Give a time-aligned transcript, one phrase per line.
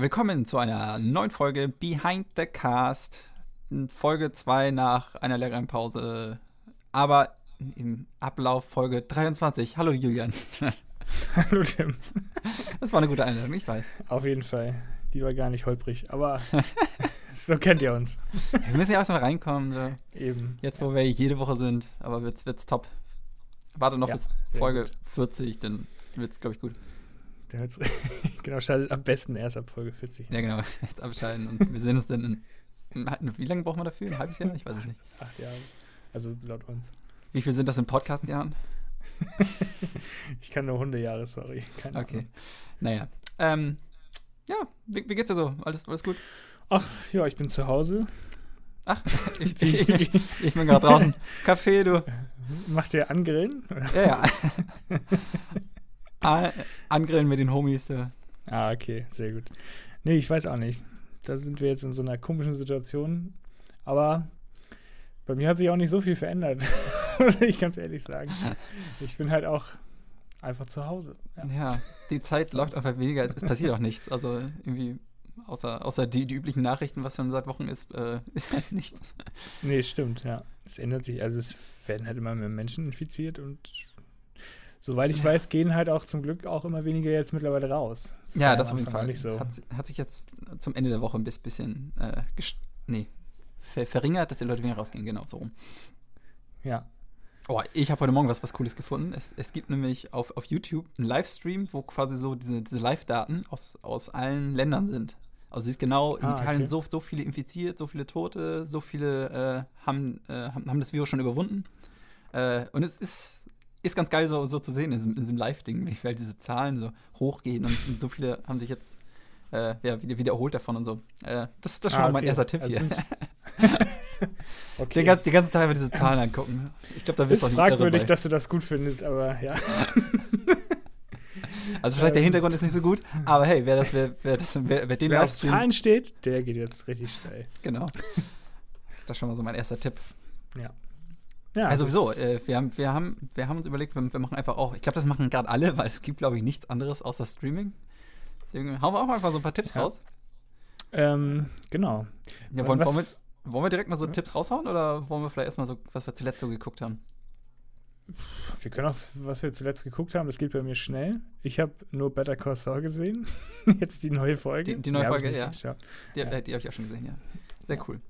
[0.00, 3.24] Willkommen zu einer neuen Folge Behind the Cast.
[3.88, 6.38] Folge 2 nach einer längeren Pause.
[6.92, 7.34] Aber
[7.74, 9.76] im Ablauf Folge 23.
[9.76, 10.32] Hallo Julian.
[11.34, 11.96] Hallo Tim.
[12.78, 13.86] Das war eine gute Einladung, ich weiß.
[14.06, 14.80] Auf jeden Fall.
[15.14, 16.40] Die war gar nicht holprig, aber
[17.32, 18.18] so kennt ihr uns.
[18.52, 19.72] Wir müssen ja erstmal reinkommen.
[19.72, 19.90] So.
[20.16, 20.58] Eben.
[20.62, 22.86] Jetzt, wo wir jede Woche sind, aber wird's, wird's top.
[23.74, 24.92] Warte noch Ja, bis Folge gut.
[25.06, 26.74] 40, dann wird's, glaube ich, gut.
[27.52, 27.78] Der hört's-
[28.42, 30.28] genau, schaltet am besten erst ab Folge 40.
[30.30, 30.58] Ja, genau.
[30.82, 32.44] Jetzt abschalten und wir sehen uns dann in.
[32.94, 34.08] in wie lange brauchen wir dafür?
[34.08, 34.54] Ein halbes Jahr?
[34.54, 34.98] Ich weiß es nicht.
[35.18, 35.54] Acht Jahre.
[36.12, 36.90] Also laut uns.
[37.32, 38.54] Wie viel sind das in Podcast-Jahren?
[40.40, 41.64] Ich kann nur Hundejahre, sorry.
[41.78, 42.18] Keine Okay.
[42.18, 42.28] Ahnung.
[42.80, 43.08] Naja.
[43.38, 43.76] Ähm,
[44.48, 45.54] ja, wie, wie geht's dir so?
[45.64, 46.16] Alles, alles gut?
[46.68, 48.06] Ach, ja, ich bin zu Hause.
[48.84, 49.02] Ach,
[49.40, 50.10] ich, ich, ich,
[50.44, 51.14] ich bin gerade draußen.
[51.44, 52.04] Kaffee, du.
[52.68, 53.64] Macht ihr Angrillen?
[53.70, 53.94] Oder?
[53.94, 54.22] Ja,
[54.88, 54.98] ja.
[56.20, 56.52] A-
[56.88, 57.88] Angrillen mit den Homies.
[57.88, 58.10] Ja.
[58.46, 59.44] Ah, okay, sehr gut.
[60.04, 60.82] Nee, ich weiß auch nicht.
[61.24, 63.34] Da sind wir jetzt in so einer komischen Situation.
[63.84, 64.26] Aber
[65.26, 66.62] bei mir hat sich auch nicht so viel verändert,
[67.18, 68.30] muss ich ganz ehrlich sagen.
[69.00, 69.66] Ich bin halt auch
[70.40, 71.16] einfach zu Hause.
[71.36, 71.46] Ja.
[71.46, 73.24] ja, die Zeit läuft einfach weniger.
[73.24, 74.08] Es, es passiert auch nichts.
[74.08, 74.98] Also irgendwie,
[75.46, 79.14] außer, außer die, die üblichen Nachrichten, was dann seit Wochen ist, äh, ist halt nichts.
[79.62, 80.44] Nee, stimmt, ja.
[80.64, 81.22] Es ändert sich.
[81.22, 81.54] Also es
[81.86, 83.58] werden halt immer mehr Menschen infiziert und
[84.80, 88.14] soweit ich weiß, gehen halt auch zum Glück auch immer weniger jetzt mittlerweile raus.
[88.34, 89.06] Ja, war das auf jeden Fall.
[89.06, 89.38] nicht so.
[89.38, 92.22] Hat, hat sich jetzt zum Ende der Woche ein bis- bisschen äh,
[92.86, 93.06] nee,
[93.60, 95.04] ver verringert, dass die Leute weniger rausgehen.
[95.04, 95.52] Genau, so rum.
[96.64, 96.86] Ja.
[97.50, 99.14] Oh, ich habe heute Morgen was, was Cooles gefunden.
[99.14, 103.44] Es, es gibt nämlich auf, auf YouTube einen Livestream, wo quasi so diese, diese Live-Daten
[103.48, 105.16] aus, aus allen Ländern sind.
[105.48, 106.68] Also siehst genau, in Ah, Italien okay.
[106.68, 110.92] so, so viele infiziert, so viele Tote, so viele äh, haben, äh, haben, haben das
[110.92, 111.64] Virus schon überwunden.
[112.32, 113.37] Äh, und es ist,
[113.88, 116.78] ist ganz geil so, so zu sehen in diesem, diesem Live-Ding, wie halt diese Zahlen
[116.80, 118.96] so hochgehen und, und so viele haben sich jetzt
[119.50, 121.00] äh, ja, wieder, wieder erholt davon und so.
[121.24, 122.28] Äh, das, das ist schon Ah, mal mein okay.
[122.28, 122.80] erster Tipp Also hier.
[122.80, 122.96] sind-
[124.94, 126.70] Den, den ganzen Tag über diese Zahlen angucken.
[126.96, 129.54] Ich glaube, da wirst Ist du irre fragwürdig, dass du das gut findest, aber ja.
[131.82, 132.24] Also vielleicht der Ähm.
[132.24, 135.10] Hintergrund ist nicht so gut, aber hey, wer das, wer, wer das, wer, wer den
[135.10, 137.46] Wer Livestream, Zahlen steht, der geht jetzt richtig steil.
[137.62, 137.86] genau.
[139.06, 139.94] Das ist schon mal so mein erster Tipp.
[140.60, 140.70] Ja.
[141.56, 142.12] Ja also wieso?
[142.12, 144.82] Äh, wir, haben, wir, haben, wir haben uns überlegt, wir, wir machen einfach auch, ich
[144.82, 147.72] glaube, das machen gerade alle, weil es gibt, glaube ich, nichts anderes außer Streaming.
[148.44, 149.82] Deswegen hauen wir auch einfach so ein paar Tipps Ja.
[149.82, 150.00] raus.
[150.92, 152.06] Ähm, genau.
[152.50, 153.04] Ja, wollen, wollen, wir,
[153.52, 154.12] wollen wir direkt mal so Ja.
[154.12, 157.00] Tipps raushauen oder wollen wir vielleicht erstmal so, was wir zuletzt so geguckt haben?
[158.62, 161.20] Wir können auch, was wir zuletzt geguckt haben, das geht bei mir schnell.
[161.42, 163.26] Ich habe nur Better Call Saul gesehen.
[163.80, 164.76] Jetzt die neue Folge.
[164.76, 165.50] Die- die neue hab Folge, ja.
[166.14, 166.24] Die, Ja.
[166.26, 167.12] äh, die habe ich auch schon gesehen, ja.
[167.64, 168.00] Sehr cool.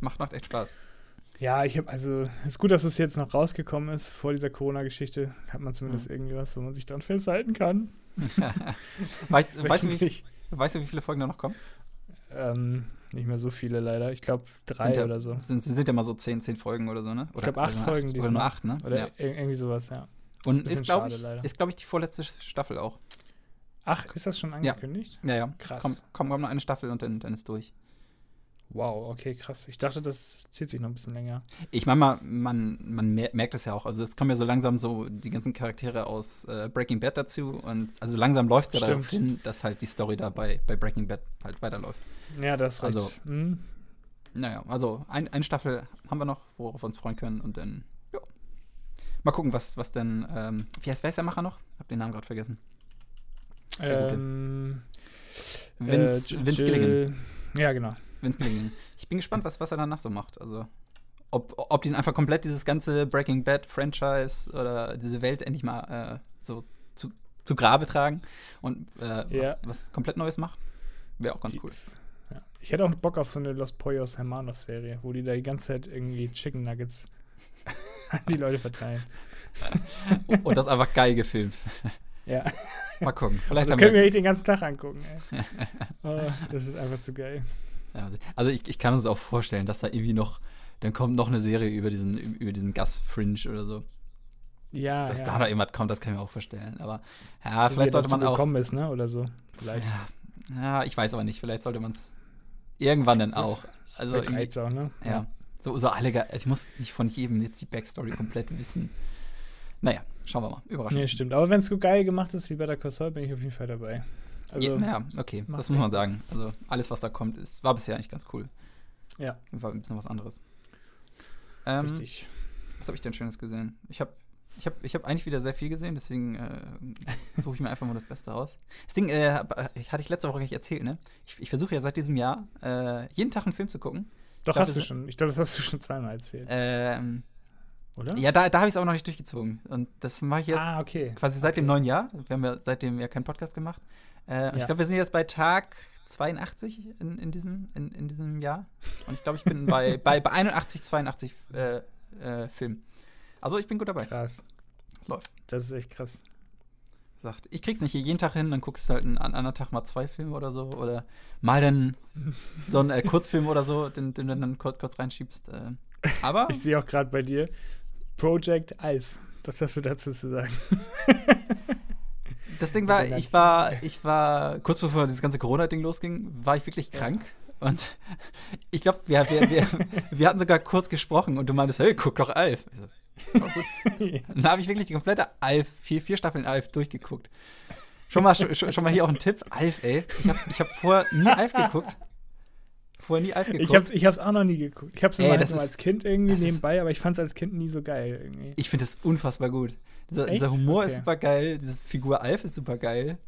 [0.00, 0.72] macht, macht echt Spaß.
[1.42, 4.48] Ja, ich habe, also, es ist gut, dass es jetzt noch rausgekommen ist vor dieser
[4.48, 5.34] Corona-Geschichte.
[5.50, 6.14] Hat man zumindest Mhm.
[6.14, 7.88] irgendwie was, wo man sich dran festhalten kann.
[9.28, 11.56] weißt, weißt, du, wie, weißt du, wie viele Folgen da noch kommen?
[12.30, 14.12] Ähm, nicht mehr so viele leider.
[14.12, 15.36] Ich glaube drei ja, oder so.
[15.40, 17.26] Sind, sind ja mal so 10, 10 Folgen oder so, ne?
[17.34, 18.30] Oder, glaub, acht oder nur Folgen Oder diesmal.
[18.32, 18.78] nur acht, ne?
[18.84, 19.06] Oder ja.
[19.18, 20.06] ir- irgendwie sowas, ja.
[20.44, 21.44] Und ist, glaube ich, leider.
[21.44, 23.00] ist, glaube ich, die vorletzte Staffel auch.
[23.84, 25.18] Ach, ist das schon angekündigt?
[25.24, 25.54] Ja, ja.
[25.58, 25.82] Krass.
[25.82, 27.72] Kommt, kommt, kommt noch eine Staffel und dann, dann ist durch.
[28.74, 29.68] Wow, okay, krass.
[29.68, 31.42] Ich dachte, das zieht sich noch ein bisschen länger.
[31.70, 33.84] Ich meine mal, man, man mer- merkt es ja auch.
[33.84, 37.50] Also es kommen ja so langsam so die ganzen Charaktere aus äh, Breaking Bad dazu.
[37.50, 40.76] Und also langsam läuft es ja darauf hin, dass halt die Story da bei, bei
[40.76, 42.00] Breaking Bad halt weiterläuft.
[42.40, 42.96] Ja, das ist recht.
[42.96, 43.58] Also- Hm.
[44.34, 47.42] Naja, also ein, eine Staffel haben wir noch, worauf wir uns freuen können.
[47.42, 47.84] Und dann,
[48.14, 48.20] ja.
[49.24, 51.58] Mal gucken, was, was denn, ähm, wie heißt, wer ist der Macher noch?
[51.78, 52.56] Hab den Namen gerade vergessen.
[53.78, 54.14] Der Gute.
[54.14, 54.82] Ähm,
[55.78, 57.16] Vince, äh, Vince Gilligan.
[57.58, 57.94] Ja, genau.
[58.22, 58.72] Vince Gilligan.
[58.96, 60.40] Ich bin gespannt, was, was er danach so macht.
[60.40, 60.66] Also,
[61.30, 66.20] ob, ob die einfach komplett dieses ganze Breaking Bad Franchise oder diese Welt endlich mal
[66.20, 67.10] äh, so zu,
[67.44, 68.22] zu Grabe tragen
[68.60, 69.56] und äh, Ja.
[69.64, 70.58] was, was komplett Neues macht.
[71.18, 71.72] Wäre auch ganz Die- cool.
[72.30, 72.42] Ja.
[72.60, 75.42] Ich hätte auch Bock auf so eine Los Pollos Hermanos Serie, wo die da die
[75.42, 77.08] ganze Zeit irgendwie Chicken Nuggets
[78.10, 79.02] an die Leute verteilen.
[80.44, 81.54] und das einfach geil gefilmt.
[82.26, 82.44] Ja,
[83.00, 83.40] Mal gucken.
[83.48, 85.00] Vielleicht das können wir echt den ganzen Tag angucken.
[85.32, 85.40] Ey.
[86.04, 86.20] oh,
[86.52, 87.42] das ist einfach zu geil.
[87.94, 90.40] Ja, also ich, ich kann uns auch vorstellen, dass da irgendwie noch,
[90.80, 93.84] dann kommt noch eine Serie über diesen, über diesen Gas Fringe oder so.
[94.72, 95.24] Ja, Dass ja.
[95.26, 96.80] da noch irgendwas kommt, das kann ich mir auch vorstellen.
[96.80, 97.02] Aber
[97.44, 98.32] ja, So vielleicht sollte man auch.
[98.32, 98.88] gekommen ist, ne?
[98.88, 99.26] Oder so.
[99.58, 99.84] Vielleicht.
[100.50, 101.40] Ja, ja, ich weiß aber nicht.
[101.40, 102.10] Vielleicht sollte man es
[102.78, 103.62] irgendwann dann auch.
[103.98, 104.90] Also Vielleicht auch, ne?
[105.04, 105.26] ja,
[105.58, 106.22] so, so alle.
[106.24, 108.88] Also ich muss nicht von jedem jetzt die Backstory komplett wissen.
[109.82, 110.62] Naja, schauen wir mal.
[110.68, 111.00] Überraschend.
[111.00, 111.34] Nee, stimmt.
[111.34, 113.40] Aber wenn es so geil gemacht ist wie bei der Call Saul, bin ich auf
[113.40, 114.02] jeden Fall dabei.
[114.52, 116.22] Also, ja, naja, okay, das muss man sagen.
[116.30, 118.48] Also alles, was da kommt, ist, war bisher eigentlich ganz cool.
[119.18, 119.38] Ja.
[119.50, 120.40] War ein bisschen was anderes.
[121.66, 122.26] Ähm, richtig.
[122.78, 123.78] was habe ich denn Schönes gesehen?
[123.88, 124.12] Ich habe
[124.58, 126.60] Ich habe ich hab eigentlich wieder sehr viel gesehen, deswegen äh,
[127.40, 128.58] suche ich mir einfach mal das Beste raus.
[128.86, 129.42] Das Ding äh, äh,
[129.88, 130.98] hatte ich letzte Woche nicht erzählt, ne?
[131.26, 134.10] Ich, ich versuche ja seit diesem Jahr äh, jeden Tag einen Film zu gucken.
[134.44, 135.08] Doch, glaub, hast du schon.
[135.08, 137.22] Ich glaube, das hast du schon zweimal erzählt, Ähm,
[137.96, 138.16] oder?
[138.18, 139.60] ja, da, da habe ich es aber noch nicht durchgezogen.
[139.68, 141.12] Und das mache ich jetzt Ah, okay.
[141.14, 141.68] quasi seit dem okay.
[141.68, 142.10] neuen Jahr.
[142.12, 143.80] Wir haben ja seitdem ja keinen Podcast gemacht.
[144.26, 144.66] Äh, und Ich Ja.
[144.66, 145.76] glaube, wir sind jetzt bei Tag
[146.06, 148.66] 82 in, in, diesem, in, in diesem Jahr.
[149.06, 151.80] Und ich glaube, ich bin bei, bei, bei 81, 82 äh,
[152.20, 152.82] äh, Filmen.
[153.40, 154.04] Also ich bin gut dabei.
[154.04, 154.44] Krass.
[155.00, 155.30] Es läuft.
[155.46, 156.22] Das ist echt krass.
[157.18, 159.54] Sagt, ich krieg's nicht hier jeden Tag hin, dann guckst du halt einen an anderen
[159.54, 160.64] Tag mal zwei Filme oder so.
[160.72, 161.04] Oder
[161.40, 161.96] mal dann
[162.68, 165.48] so einen äh, Kurzfilm oder so, den, den du dann kurz, kurz reinschiebst.
[165.48, 165.72] Äh.
[166.20, 167.48] Aber Ich sehe auch gerade bei dir
[168.16, 169.18] Project Alf.
[169.44, 170.52] Was hast du dazu zu sagen?
[172.62, 176.64] Das Ding war, ich war, ich war, kurz bevor dieses ganze Corona-Ding losging, war ich
[176.64, 177.20] wirklich krank.
[177.58, 177.96] Und
[178.70, 179.66] ich glaube, wir, wir, wir,
[180.12, 182.64] wir hatten sogar kurz gesprochen und du meintest, hey, guck doch Alf.
[182.72, 183.48] So, "Oh,
[183.98, 187.30] gut." Dann habe ich wirklich die komplette Alf, vier, vier Staffeln Alf durchgeguckt.
[188.06, 190.04] Schon mal, schon, schon mal hier auch ein Tipp, Alf, ey.
[190.22, 191.96] Ich habe ich hab vorher nie Alf geguckt.
[193.02, 193.68] Vorher nie Alf geguckt.
[193.68, 194.92] Ich hab's, ich hab's auch noch nie geguckt.
[194.96, 197.18] Ich hab's Ey, immer das ist- als Kind irgendwie das ist- nebenbei, aber ich fand's
[197.18, 198.52] als Kind nie so geil irgendwie.
[198.56, 199.76] Ich finde es unfassbar gut.
[200.10, 201.00] Dieser, dieser Humor ist Okay.
[201.00, 203.18] super geil, diese Figur Alf ist super geil.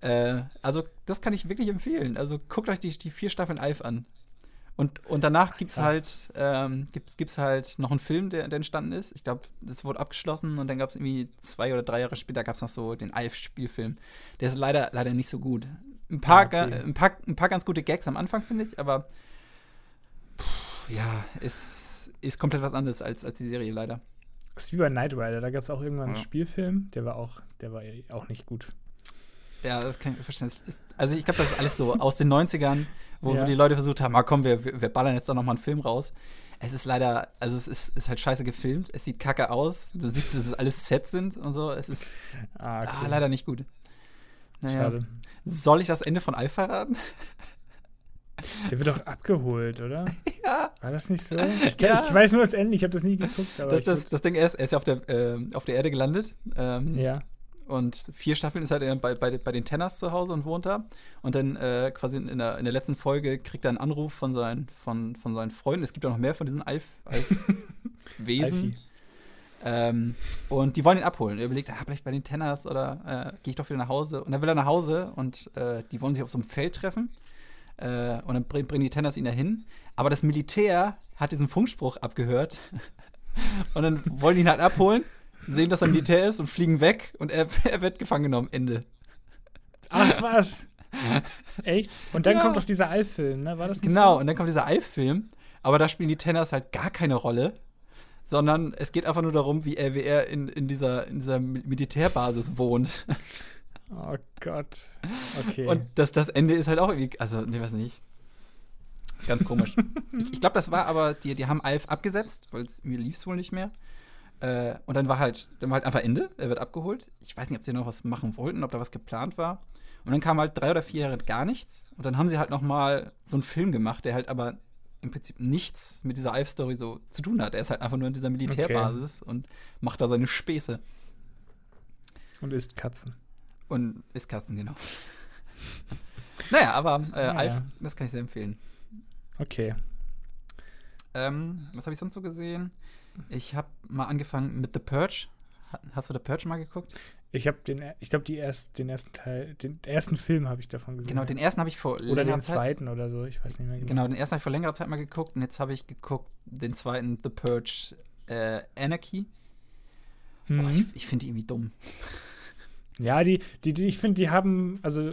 [0.00, 2.16] Äh, also, das kann ich wirklich empfehlen.
[2.16, 4.04] Also, guckt euch die, die vier Staffeln Alf an.
[4.74, 6.28] Und, und danach gibt's halt, krass.
[6.34, 9.12] ähm, gibt's, gibt's halt noch einen Film, der, der entstanden ist.
[9.14, 12.42] Ich glaube, das wurde abgeschlossen und dann gab es irgendwie zwei oder drei Jahre später
[12.42, 13.96] gab's noch so den Alf-Spielfilm.
[14.40, 15.68] Der ist leider, leider nicht so gut.
[16.12, 16.70] Ein paar, Ah, okay.
[16.70, 19.08] ga- ein, paar, ein paar ganz gute Gags am Anfang, finde ich, aber
[20.38, 23.98] pff, ja, ist, ist komplett was anderes als, als die Serie leider.
[24.54, 26.22] Das ist wie bei Knight Rider, da gab's auch irgendwann einen Ja.
[26.22, 28.68] Spielfilm, der war auch, der war auch nicht gut.
[29.62, 30.48] Ja, das kann ich verstehen.
[30.48, 32.84] Ist, also ich glaube, das ist alles so aus den 90ern,
[33.20, 33.44] wo Ja.
[33.44, 35.80] die Leute versucht haben, ah, komm, wir, wir ballern jetzt da noch mal einen Film
[35.80, 36.12] raus.
[36.58, 40.08] Es ist leider, also es ist, ist halt scheiße gefilmt, es sieht kacke aus, du
[40.08, 42.08] siehst, dass es alles Sets sind und so, es ist
[42.58, 43.08] Ah, ah, cool.
[43.08, 43.64] leider nicht gut.
[44.60, 44.82] Naja.
[44.82, 45.06] Schade.
[45.44, 46.96] Soll ich das Ende von Alpha verraten?
[48.70, 50.04] Der wird doch abgeholt, oder?
[50.44, 50.72] ja.
[50.80, 51.36] War das nicht so?
[51.36, 52.04] Ich, kenn, Ja.
[52.06, 53.60] ich weiß nur das Ende, ich habe das nie geguckt.
[53.60, 55.90] Aber Das, das, das Ding ist, er ist ja auf der, ähm, auf der Erde
[55.90, 56.34] gelandet.
[56.56, 57.20] Ähm, ja.
[57.66, 60.66] Und vier Staffeln ist er dann bei, bei, bei den Tenners zu Hause und wohnt
[60.66, 60.84] da.
[61.22, 64.34] Und dann äh, quasi in der, in der letzten Folge kriegt er einen Anruf von
[64.34, 65.84] seinen, von, von seinen Freunden.
[65.84, 68.58] Es gibt auch noch mehr von diesen Alf, Alf-Wesen.
[68.64, 68.76] Alfie.
[69.64, 70.14] Ähm,
[70.48, 71.38] und die wollen ihn abholen.
[71.38, 74.22] Er überlegt, ah, vielleicht bei den Tenners oder äh, gehe ich doch wieder nach Hause.
[74.24, 76.74] Und dann will er nach Hause und äh, die wollen sich auf so einem Feld
[76.76, 77.10] treffen.
[77.76, 79.64] Äh, und dann bring, bringen die Tenners ihn dahin.
[79.96, 82.58] Aber das Militär hat diesen Funkspruch abgehört.
[83.74, 85.04] und dann wollen die ihn halt abholen,
[85.46, 87.14] sehen, dass er Militär ist und fliegen weg.
[87.18, 88.48] Und er, er wird gefangen genommen.
[88.52, 88.84] Ende.
[89.90, 90.64] Ach was?
[91.62, 91.90] Echt?
[92.12, 92.42] Und dann Ja.
[92.42, 93.58] kommt doch dieser Alf-Film, ne?
[93.58, 94.20] War das nicht Genau, So?
[94.20, 95.30] und dann kommt dieser Alf-Film,
[95.62, 97.54] aber da spielen die Tenners halt gar keine Rolle,
[98.24, 101.38] sondern es geht einfach nur darum, wie er, wie er in, in, dieser, in dieser
[101.38, 103.06] Mil- Militärbasis wohnt.
[103.90, 104.88] Oh Gott.
[105.46, 105.66] Okay.
[105.66, 108.00] Und das, das Ende ist halt auch irgendwie, also, ne, weiß nicht.
[109.26, 109.76] Ganz komisch.
[110.18, 113.16] ich ich glaube, das war aber, die, die haben Alf abgesetzt, weil es mir lief
[113.16, 113.70] es wohl nicht mehr.
[114.40, 117.06] Äh, und dann war halt, dann war halt einfach Ende, er wird abgeholt.
[117.20, 119.62] Ich weiß nicht, ob sie noch was machen wollten, ob da was geplant war.
[120.04, 121.86] Und dann kam halt drei oder vier Jahre gar nichts.
[121.96, 124.58] Und dann haben sie halt noch mal so einen Film gemacht, der halt aber
[125.02, 127.54] im Prinzip nichts mit dieser Alf-Story so zu tun hat.
[127.54, 129.46] Er ist halt einfach nur in dieser Militärbasis und
[129.80, 130.78] macht da seine Späße.
[132.40, 133.14] Und isst Katzen.
[133.68, 134.74] Und ist Katzen, genau.
[136.50, 137.62] naja, aber äh, Ja, Alf, ja.
[137.80, 138.58] das kann ich sehr empfehlen.
[139.38, 139.74] Okay.
[141.14, 142.70] Ähm, was habe ich sonst so gesehen?
[143.28, 145.26] Ich habe mal angefangen mit The Purge.
[145.72, 146.94] Ha- Hast du The Purge mal geguckt?
[147.34, 150.68] Ich habe den, ich glaube, die erst, den ersten Teil, den ersten Film habe ich
[150.68, 151.14] davon gesehen.
[151.14, 152.54] Genau, den ersten habe ich vor Oder längerer den Zeit.
[152.56, 153.88] zweiten oder so, ich weiß nicht mehr genau.
[153.88, 156.30] Genau, den ersten habe ich vor längerer Zeit mal geguckt und jetzt habe ich geguckt
[156.44, 157.96] den zweiten The Purge
[158.26, 159.26] äh, Anarchy.
[160.48, 160.60] Mhm.
[160.60, 161.72] Oh, ich ich finde die irgendwie dumm.
[162.98, 165.08] Ja, die, die, die ich finde, die haben, also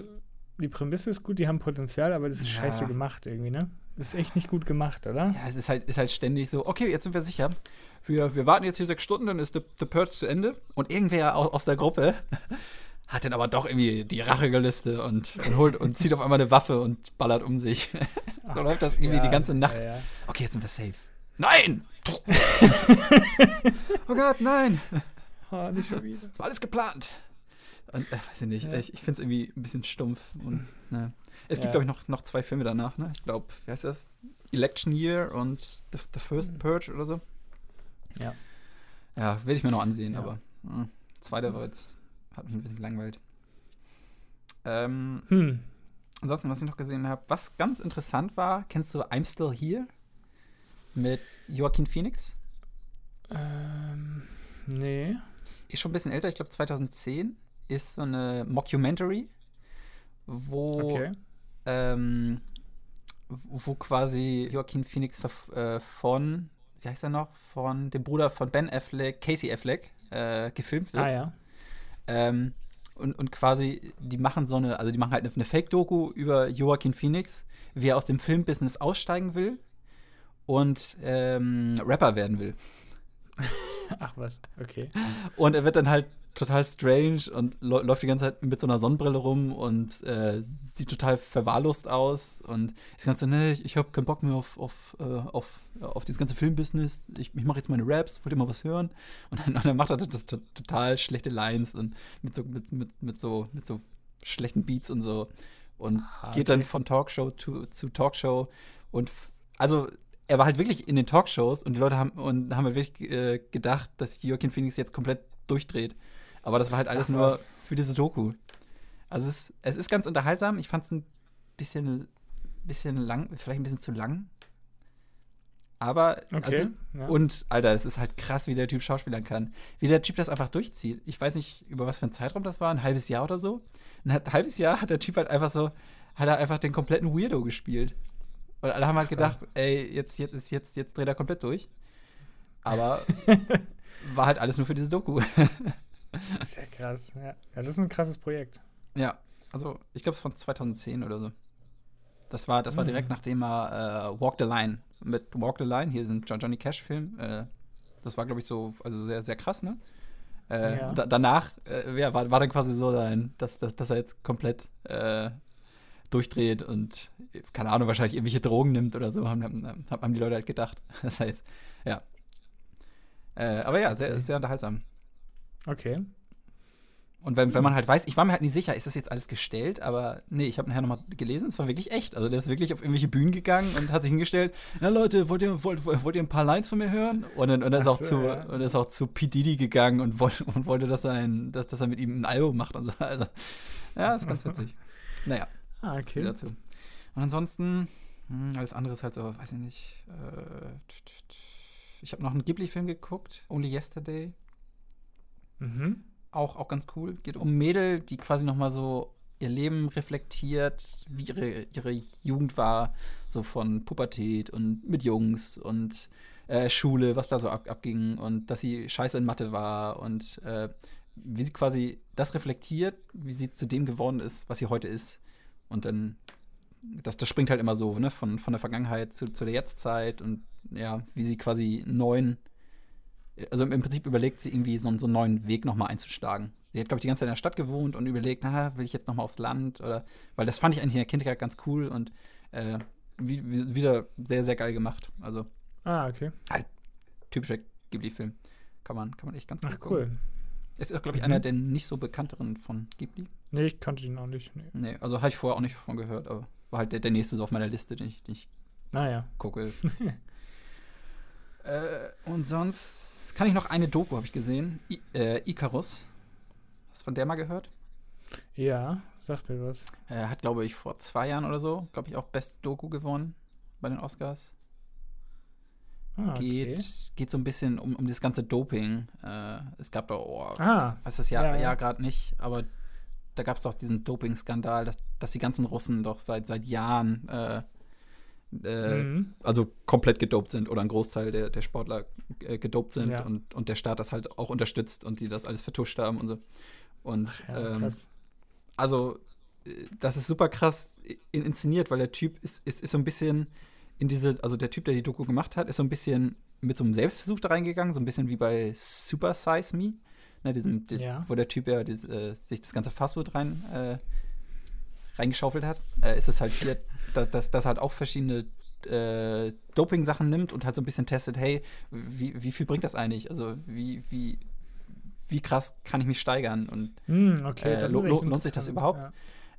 [0.58, 2.62] die Prämisse ist gut, die haben Potenzial, aber das ist Ja.
[2.62, 3.70] scheiße gemacht irgendwie, ne?
[4.00, 5.27] Das ist echt nicht gut gemacht, oder?
[5.27, 7.50] Ja, es ist halt, ist halt ständig so, okay, jetzt sind wir sicher.
[8.06, 10.56] Wir, wir warten jetzt hier sechs Stunden, dann ist The, The Purge zu Ende.
[10.74, 12.13] Und irgendwer aus, aus der Gruppe
[13.10, 16.50] hat dann aber doch irgendwie die Rachegeliste und, und holt und zieht auf einmal eine
[16.50, 17.89] Waffe und ballert um sich.
[18.56, 19.75] so läuft das irgendwie Ja, die ganze Nacht.
[19.75, 20.01] Ja, ja.
[20.27, 20.94] Okay, jetzt sind wir safe.
[21.38, 21.86] Nein!
[24.08, 24.79] oh Gott, nein!
[25.51, 26.25] Oh, nicht schon wieder.
[26.25, 27.10] Das war alles geplant.
[27.91, 30.22] Und, äh, weiß ich nicht, ich, ich finde es irgendwie ein bisschen stumpf.
[30.46, 31.12] Und, ne.
[31.50, 31.82] Es gibt, Ja.
[31.82, 33.12] glaube ich, noch, noch zwei Filme danach, ne?
[33.13, 34.10] Ich glaube, wie heißt das?
[34.51, 35.60] Election Year und
[35.91, 37.20] The, The First Purge oder so.
[38.20, 38.34] Ja.
[39.18, 40.20] Ja, will ich mir noch ansehen, Ja.
[40.20, 40.86] aber äh,
[41.20, 41.98] zweiter war jetzt,
[42.36, 43.20] hat mich ein bisschen gelangweilt.
[44.65, 45.60] Ähm, Hm.
[46.22, 49.88] ansonsten, was ich noch gesehen habe, was ganz interessant war, kennst du I'm Still Here?
[50.94, 52.36] Mit Joaquin Phoenix?
[53.32, 54.24] Ähm,
[54.68, 55.15] nee.
[55.68, 57.38] ist schon ein bisschen älter, ich glaube 2010,
[57.68, 59.29] ist so eine Mockumentary,
[60.25, 61.12] wo, Okay.
[61.70, 62.42] Ähm,
[63.28, 65.24] wo quasi Joaquin Phoenix
[65.54, 66.50] äh, von,
[66.82, 71.04] wie heißt er noch, von dem Bruder von Ben Affleck, Casey Affleck, äh, gefilmt wird.
[71.04, 71.34] Ah ja.
[72.08, 72.54] Ähm,
[72.96, 76.48] und, und quasi, die machen so eine, also die machen halt eine, eine Fake-Doku über
[76.48, 77.46] Joaquin Phoenix,
[77.76, 79.60] wie er aus dem Filmbusiness aussteigen will
[80.48, 82.56] und ähm, Rapper werden will.
[84.00, 84.90] Ach was, okay.
[85.38, 86.08] Und er wird dann halt
[86.39, 90.89] total strange und läuft die ganze Zeit mit so einer Sonnenbrille rum und äh, sieht
[90.89, 94.58] total verwahrlost aus und ist ganz so, nee, ich, ich habe keinen Bock mehr auf,
[94.58, 97.05] auf, äh, auf, auf dieses ganze Filmbusiness.
[97.17, 98.89] Ich, ich mache jetzt meine Raps, wollt ihr mal was hören?
[99.31, 102.72] Und dann, und dann macht er das to- total schlechte Lines und mit so, mit,
[102.72, 103.81] mit, mit so, mit so
[104.24, 105.27] schlechten Beats und so.
[105.77, 106.67] Und Ah, geht dann okay.
[106.69, 108.50] von Talkshow zu, zu Talkshow
[108.91, 109.12] und
[109.58, 109.88] also
[110.27, 113.10] er war halt wirklich in den Talkshows und die Leute haben und haben halt wirklich
[113.12, 115.96] äh, gedacht, dass Joaquin Phoenix jetzt komplett durchdreht.
[116.43, 118.34] Aber das war halt alles Ach, nur für diese Doku.
[119.10, 120.58] Also es, es ist ganz unterhaltsam.
[120.58, 121.05] Ich fand es ein
[121.58, 122.08] bisschen,
[122.63, 124.29] bisschen lang, vielleicht ein bisschen zu lang.
[125.81, 126.41] Aber Okay.
[126.43, 127.08] also, ja.
[127.08, 129.53] und Alter, es ist halt krass, wie der Typ schauspielern kann.
[129.79, 131.01] Wie der Typ das einfach durchzieht.
[131.05, 133.62] Ich weiß nicht, über was für einen Zeitraum das war, ein halbes Jahr oder so.
[134.05, 135.72] Ein halb- halbes Jahr hat der Typ halt einfach so,
[136.15, 137.96] hat er einfach den kompletten Weirdo gespielt.
[138.62, 141.69] Und alle haben halt gedacht, ey, jetzt, jetzt ist jetzt, jetzt dreht er komplett durch.
[142.62, 143.01] Aber
[144.15, 145.22] war halt alles nur für diese Doku.
[146.42, 147.12] ist ja krass.
[147.16, 147.22] Ja.
[147.24, 148.60] ja, das ist ein krasses Projekt.
[148.96, 149.18] ja,
[149.51, 151.32] also ich glaube, es ist von 2010 oder so.
[152.30, 152.89] Das war, das war Mhm.
[152.89, 156.58] direkt nachdem er äh, Walk the Line mit Walk the Line, hier sind John Johnny
[156.58, 157.18] Cash Film.
[157.20, 157.46] Äh,
[158.04, 159.78] das war, glaube ich, so, also sehr, sehr krass, ne?
[160.50, 160.94] Äh, Ja.
[160.94, 164.24] da, danach äh, ja, war, war dann quasi so sein, dass, dass, dass er jetzt
[164.24, 165.32] komplett äh,
[166.12, 167.12] durchdreht und
[167.54, 170.82] keine Ahnung, wahrscheinlich irgendwelche Drogen nimmt oder so, haben, haben, haben die Leute halt gedacht.
[171.01, 171.44] Das heißt,
[171.86, 172.01] ja.
[173.36, 174.82] Äh, aber ja, sehr, sehr unterhaltsam.
[175.66, 175.98] Okay.
[177.22, 179.12] Und wenn, wenn man halt weiß, ich war mir halt nicht sicher, ist das jetzt
[179.12, 182.16] alles gestellt, aber nee, ich habe nachher nochmal gelesen, es war wirklich echt.
[182.16, 185.42] Also der ist wirklich auf irgendwelche Bühnen gegangen und hat sich hingestellt, na Leute, wollt
[185.42, 187.25] ihr, wollt, wollt ihr ein paar Lines von mir hören?
[187.36, 188.46] Und dann, und dann ist, Ach auch so, zu, ja.
[188.46, 189.28] und ist auch zu P.
[189.28, 192.25] Diddy gegangen und wollte, und wollte dass, er ein, dass, dass er mit ihm ein
[192.25, 192.94] Album macht und so.
[193.00, 193.25] Also,
[193.98, 194.74] ja, ist ganz witzig.
[195.25, 195.48] Naja,
[195.82, 196.24] Ah, okay.
[196.24, 196.48] dazu.
[197.16, 197.89] Und ansonsten,
[198.30, 200.04] hm, alles andere ist halt so, weiß ich nicht.
[200.08, 200.70] Äh,
[202.01, 204.32] ich habe noch einen Ghibli-Film geguckt, Only Yesterday
[205.60, 206.04] Mhm.
[206.32, 207.16] auch, auch ganz cool.
[207.24, 212.58] Geht um Mädel, die quasi noch mal so ihr Leben reflektiert, wie ihre, ihre Jugend
[212.58, 212.94] war,
[213.28, 216.10] so von Pubertät und mit Jungs und
[216.48, 220.42] äh, Schule, was da so ab, abging und dass sie scheiße in Mathe war und
[220.44, 220.70] äh,
[221.16, 225.20] wie sie quasi das reflektiert, wie sie zu dem geworden ist, was sie heute ist.
[225.68, 226.18] Und dann,
[226.82, 230.22] das, das springt halt immer so, ne, von, von der Vergangenheit zu, zu der Jetztzeit
[230.22, 232.38] und ja, wie sie quasi neuen
[233.51, 236.53] also im Prinzip überlegt sie irgendwie so, einen- so einen neuen Weg nochmal einzuschlagen.
[236.72, 238.86] Sie hat, glaube ich, die ganze Zeit in der Stadt gewohnt und überlegt, na, will
[238.86, 240.05] ich jetzt nochmal aufs Land oder,
[240.36, 242.12] weil das fand ich eigentlich in der Kindheit ganz cool und
[242.51, 242.77] äh,
[243.17, 245.12] wie, wie, wieder sehr, sehr geil gemacht.
[245.22, 245.46] Also
[245.84, 246.31] Ah, okay.
[247.31, 247.58] typischer
[247.91, 248.34] Ghibli-Film.
[248.84, 249.98] Kann man, kann man echt ganz gut Ach, gucken.
[249.98, 250.12] cool.
[250.77, 251.25] Es ist, glaube ich, Mhm.
[251.31, 253.27] einer der nicht so bekannteren von Ghibli.
[253.51, 254.55] Nee, ich kannte ihn auch nicht.
[254.55, 254.63] Nee.
[254.74, 257.36] Nee, also habe ich vorher auch nicht von gehört, aber war halt der, der nächste
[257.36, 258.48] so auf meiner Liste, den ich, den ich
[258.91, 259.25] Naja.
[259.38, 259.74] gucke.
[261.63, 264.80] äh, und sonst kann ich noch eine Doku, habe ich gesehen.
[264.90, 266.06] I äh, Icarus.
[266.90, 267.70] Hast du von der mal gehört?
[268.56, 269.86] Ja, sag mir was.
[270.10, 273.36] Äh, hat, glaube ich, vor zwei Jahren oder so, glaube ich, auch Best Doku gewonnen
[273.82, 274.52] bei den Oscars.
[276.18, 276.76] Ah, okay.
[276.76, 279.08] Geht, geht so ein bisschen um, um das ganze Doping.
[279.24, 281.76] Äh, es gab da, oh, Ah, weiß das ja, Ja, ja, ja.
[281.76, 282.64] gerade nicht, aber
[283.36, 287.28] da gab es doch diesen Doping-Skandal, dass, dass die ganzen Russen doch seit, seit Jahren
[287.30, 287.64] äh,
[288.63, 289.34] äh, mhm.
[289.44, 292.06] also komplett gedopt sind oder ein Großteil der, der Sportler
[292.44, 293.24] äh, gedopt sind Ja.
[293.25, 296.27] und, und der Staat das halt auch unterstützt und die das alles vertuscht haben und
[296.27, 296.38] so.
[297.03, 298.08] Und ja, ähm, krass.
[298.75, 299.20] also
[299.65, 301.00] äh, das ist super krass
[301.32, 303.48] in, inszeniert, weil der Typ ist, ist, ist so ein bisschen
[304.00, 306.77] in diese, also der Typ, der die Doku gemacht hat, ist so ein bisschen mit
[306.77, 309.94] so einem Selbstversuch da reingegangen, so ein bisschen wie bei Super Size Me,
[310.44, 311.25] ne, diesem, di- Ja.
[311.27, 313.98] wo der Typ ja dies, äh, sich das ganze Fastfood rein äh,
[315.20, 316.78] reingeschaufelt hat, äh, ist es halt hier,
[317.14, 318.46] dass, dass, dass er halt auch verschiedene
[318.86, 321.62] äh, Doping-Sachen nimmt und halt so ein bisschen testet, hey,
[321.92, 323.30] wie, wie viel bringt das eigentlich?
[323.30, 324.40] Also wie, wie,
[325.28, 326.68] wie krass kann ich mich steigern?
[326.70, 329.00] Und Hm, okay, äh, lo- lo- lohnt sich das überhaupt?
[329.00, 329.12] Ja.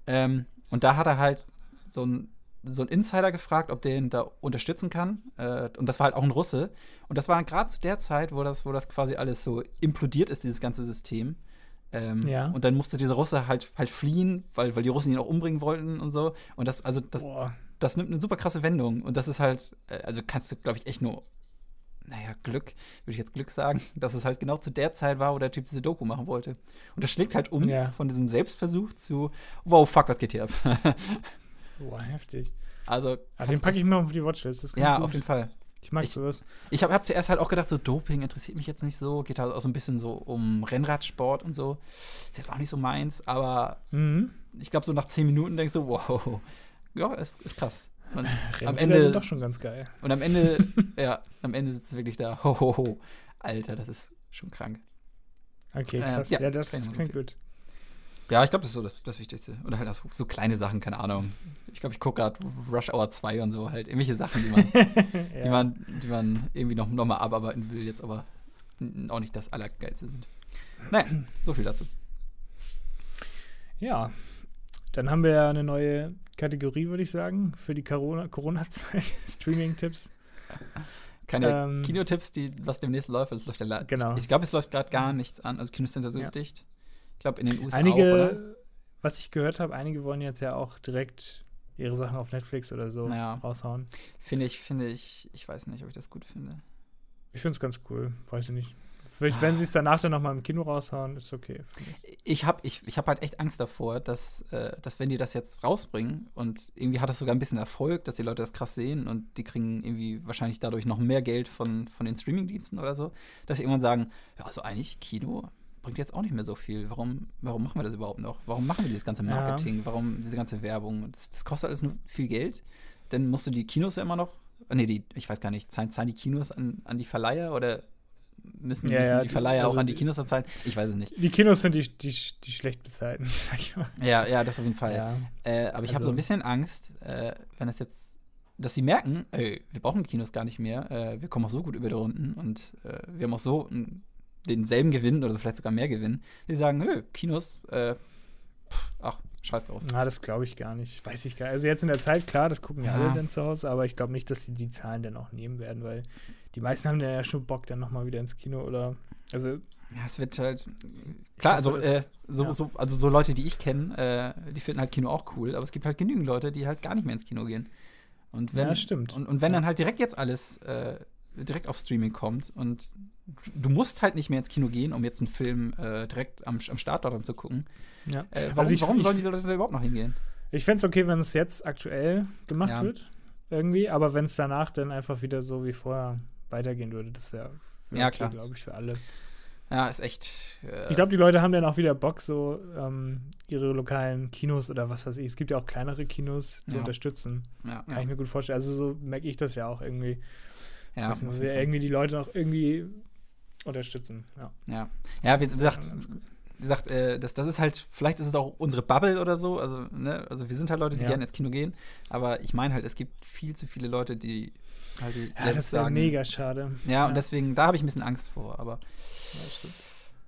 [0.06, 1.46] ähm, und da hat er halt
[1.84, 2.28] so ein
[2.62, 5.22] so ein Insider gefragt, ob der ihn da unterstützen kann.
[5.38, 6.70] Äh, und das war halt auch ein Russe.
[7.08, 10.28] Und das war gerade zu der Zeit, wo das, wo das quasi alles so implodiert
[10.28, 11.36] ist, dieses ganze System.
[11.92, 12.46] Ähm, Ja.
[12.50, 15.60] Und dann musste dieser Russe halt, halt fliehen, weil, weil die Russen ihn auch umbringen
[15.60, 16.34] wollten und so.
[16.56, 17.52] Und das, also das, Boah.
[17.78, 19.02] das nimmt eine super krasse Wendung.
[19.02, 21.22] Und das ist halt, äh, also kannst du, glaube ich, echt nur
[22.06, 25.32] naja, Glück, würde ich jetzt Glück sagen, dass es halt genau zu der Zeit war,
[25.32, 26.50] wo der Typ diese Doku machen wollte.
[26.96, 27.90] Und das schlägt halt um Ja.
[27.90, 29.30] von diesem Selbstversuch zu,
[29.64, 30.50] wow, fuck, was geht hier ab?
[31.78, 32.52] Boah, heftig.
[32.86, 34.76] also, Ah, den packe ich mir auf die Watchlist.
[34.76, 35.04] Ja, gut.
[35.04, 35.50] auf jeden Fall.
[35.82, 36.42] Ich mag Ich- sowas.
[36.70, 39.22] Ich habe hab zuerst halt auch gedacht, so Doping interessiert mich jetzt nicht so.
[39.22, 41.78] Geht halt auch so ein bisschen so um Rennradsport und so.
[42.28, 44.30] Ist jetzt auch nicht so meins, aber Mhm.
[44.58, 46.40] ich glaube, so nach zehn Minuten denkst du, wow,
[46.94, 47.90] ja, ist, ist krass.
[48.14, 48.26] Und
[48.66, 49.88] am Ende, sind doch schon ganz geil.
[50.02, 50.58] und am Ende,
[50.98, 52.98] ja, am Ende sitzt du wirklich da, ho, ho, ho.
[53.38, 54.80] Alter, das ist schon krank.
[55.72, 56.30] Okay, Äh, krass.
[56.30, 57.36] ja, ja, das klingt gut.
[58.30, 59.56] Ja, ich glaube, das ist so das, das Wichtigste.
[59.66, 61.32] Oder halt auch so, kleine Sachen, keine Ahnung.
[61.72, 62.38] Ich glaube, ich gucke gerade
[62.70, 64.72] Rush Hour 2 und so, halt irgendwelche Sachen, die man,
[65.34, 65.50] die Ja.
[65.50, 68.24] man, die man irgendwie noch, noch mal abarbeiten will, jetzt aber
[69.08, 70.28] auch nicht das Allergeilste sind.
[70.90, 71.06] Naja,
[71.44, 71.84] so viel dazu.
[73.78, 74.10] Ja,
[74.92, 79.04] dann haben wir ja eine neue Kategorie, würde ich sagen, für die Corona- Corona-Zeit.
[79.28, 80.10] Streaming-Tipps.
[81.26, 84.16] Keine Ähm, Kinotipps, die, was demnächst läuft, weil es läuft ja Genau.
[84.16, 85.58] Ich glaube, es läuft gerade gar nichts an.
[85.60, 86.30] Also Kinos sind ja so Ja.
[86.30, 86.64] dicht.
[87.20, 88.56] Ich glaube, in den USA einige, auch, oder?
[89.02, 91.44] was ich gehört habe, einige wollen jetzt ja auch direkt
[91.76, 93.34] ihre Sachen auf Netflix oder so Ja.
[93.34, 93.84] raushauen.
[94.18, 96.62] Finde ich, finde ich, ich weiß nicht, ob ich das gut finde.
[97.34, 98.14] Ich finde es ganz cool.
[98.30, 98.74] Weiß ich nicht.
[99.10, 101.62] Vielleicht, wenn sie es danach dann nochmal im Kino raushauen, ist okay.
[102.02, 102.18] ich.
[102.24, 105.34] Ich habe ich, ich hab halt echt Angst davor, dass, äh, dass wenn die das
[105.34, 108.74] jetzt rausbringen und irgendwie hat das sogar ein bisschen Erfolg, dass die Leute das krass
[108.74, 112.94] sehen und die kriegen irgendwie wahrscheinlich dadurch noch mehr Geld von, von den Streamingdiensten oder
[112.94, 113.12] so,
[113.44, 115.50] dass sie irgendwann sagen, ja, also eigentlich Kino
[115.82, 116.88] bringt jetzt auch nicht mehr so viel.
[116.90, 118.38] Warum, warum machen wir das überhaupt noch?
[118.46, 119.30] Warum machen wir dieses ganze Ja.
[119.30, 119.80] Marketing?
[119.84, 121.10] Warum diese ganze Werbung?
[121.12, 122.62] Das, das kostet alles nur viel Geld.
[123.10, 124.30] Dann musst du die Kinos ja immer noch,
[124.68, 127.52] äh, nee, die, ich weiß gar nicht, zahlen, zahlen die Kinos an, an die Verleiher
[127.54, 127.82] oder
[128.60, 130.44] müssen, Ja, müssen ja, die Verleiher also auch an die Kinos zahlen?
[130.64, 131.12] Ich weiß es nicht.
[131.16, 133.88] Die Kinos sind die, die, die schlecht bezahlten, sag ich mal.
[134.02, 134.94] Ja, ja, das auf jeden Fall.
[134.94, 135.16] Ja.
[135.44, 138.14] Äh, aber ich habe Also- so ein bisschen Angst, äh, wenn das jetzt,
[138.58, 141.62] dass sie merken, ey, wir brauchen Kinos gar nicht mehr, äh, wir kommen auch so
[141.62, 144.02] gut über die Runden und äh, wir haben auch so n-
[144.48, 146.22] denselben Gewinn oder vielleicht sogar mehr Gewinn.
[146.48, 149.82] Sie sagen, nö, Kinos, äh, pff, ach, scheiß drauf.
[149.92, 151.04] Na, das glaube ich gar nicht.
[151.04, 151.52] Weiß ich gar nicht.
[151.52, 153.04] Also jetzt in der Zeit, klar, das gucken ja, Ja.
[153.04, 155.58] alle dann zu Hause, aber ich glaube nicht, dass sie die Zahlen dann auch nehmen
[155.58, 156.02] werden, weil
[156.54, 158.96] die meisten haben dann ja schon Bock, dann nochmal wieder ins Kino oder.
[159.32, 159.48] Also,
[159.94, 160.64] Ja, es wird halt,
[161.38, 162.52] klar, also, äh, so, ja.
[162.52, 165.64] so, also so Leute, die ich kenne, äh, die finden halt Kino auch cool, aber
[165.64, 167.68] es gibt halt genügend Leute, die halt gar nicht mehr ins Kino gehen.
[168.32, 169.12] Und wenn, Ja, stimmt.
[169.14, 170.96] Und, und wenn dann halt direkt jetzt alles äh,
[171.36, 172.90] direkt auf Streaming kommt und
[173.54, 176.58] du musst halt nicht mehr ins Kino gehen, um jetzt einen Film äh, direkt am,
[176.68, 177.66] am Startort dann zu gucken.
[178.06, 178.20] ja.
[178.30, 180.14] Äh, warum Also ich- warum sollen die Leute da überhaupt noch hingehen?
[180.50, 182.82] Ich fände es okay, wenn es jetzt aktuell gemacht Ja.
[182.82, 183.08] wird,
[183.50, 186.18] irgendwie, aber wenn es danach dann einfach wieder so wie vorher
[186.50, 187.50] weitergehen würde, das wäre
[187.90, 188.94] wär Ja, okay, glaube ich, für alle.
[189.70, 190.58] Ja, ist echt.
[190.68, 194.68] Äh, Ich glaube, die Leute haben dann auch wieder Bock, so ähm, ihre lokalen Kinos
[194.68, 195.26] oder was weiß ich.
[195.26, 196.80] Es gibt ja auch kleinere Kinos zu Ja.
[196.80, 197.44] unterstützen.
[197.64, 198.56] ja, Kann ich mir gut vorstellen.
[198.56, 200.18] Also so merke ich das ja auch irgendwie.
[200.96, 201.42] ja, dass wir Fall.
[201.44, 202.84] irgendwie die Leute noch irgendwie
[203.64, 204.24] unterstützen.
[204.36, 204.50] Ja.
[204.66, 204.88] ja.
[205.22, 205.88] ja, wie gesagt,
[206.56, 209.58] wie gesagt äh, das, das ist halt, vielleicht ist es auch unsere Bubble oder so.
[209.58, 211.08] Also, ne, also wir sind halt Leute, die Ja.
[211.08, 211.74] gerne ins Kino gehen.
[212.08, 214.52] Aber ich meine halt, es gibt viel zu viele Leute, die
[215.00, 216.70] halt die Ja, das wäre mega schade.
[216.86, 218.58] Ja, und deswegen, da habe ich ein bisschen Angst vor.
[218.60, 218.78] Aber
[219.34, 219.74] Ja, stimmt.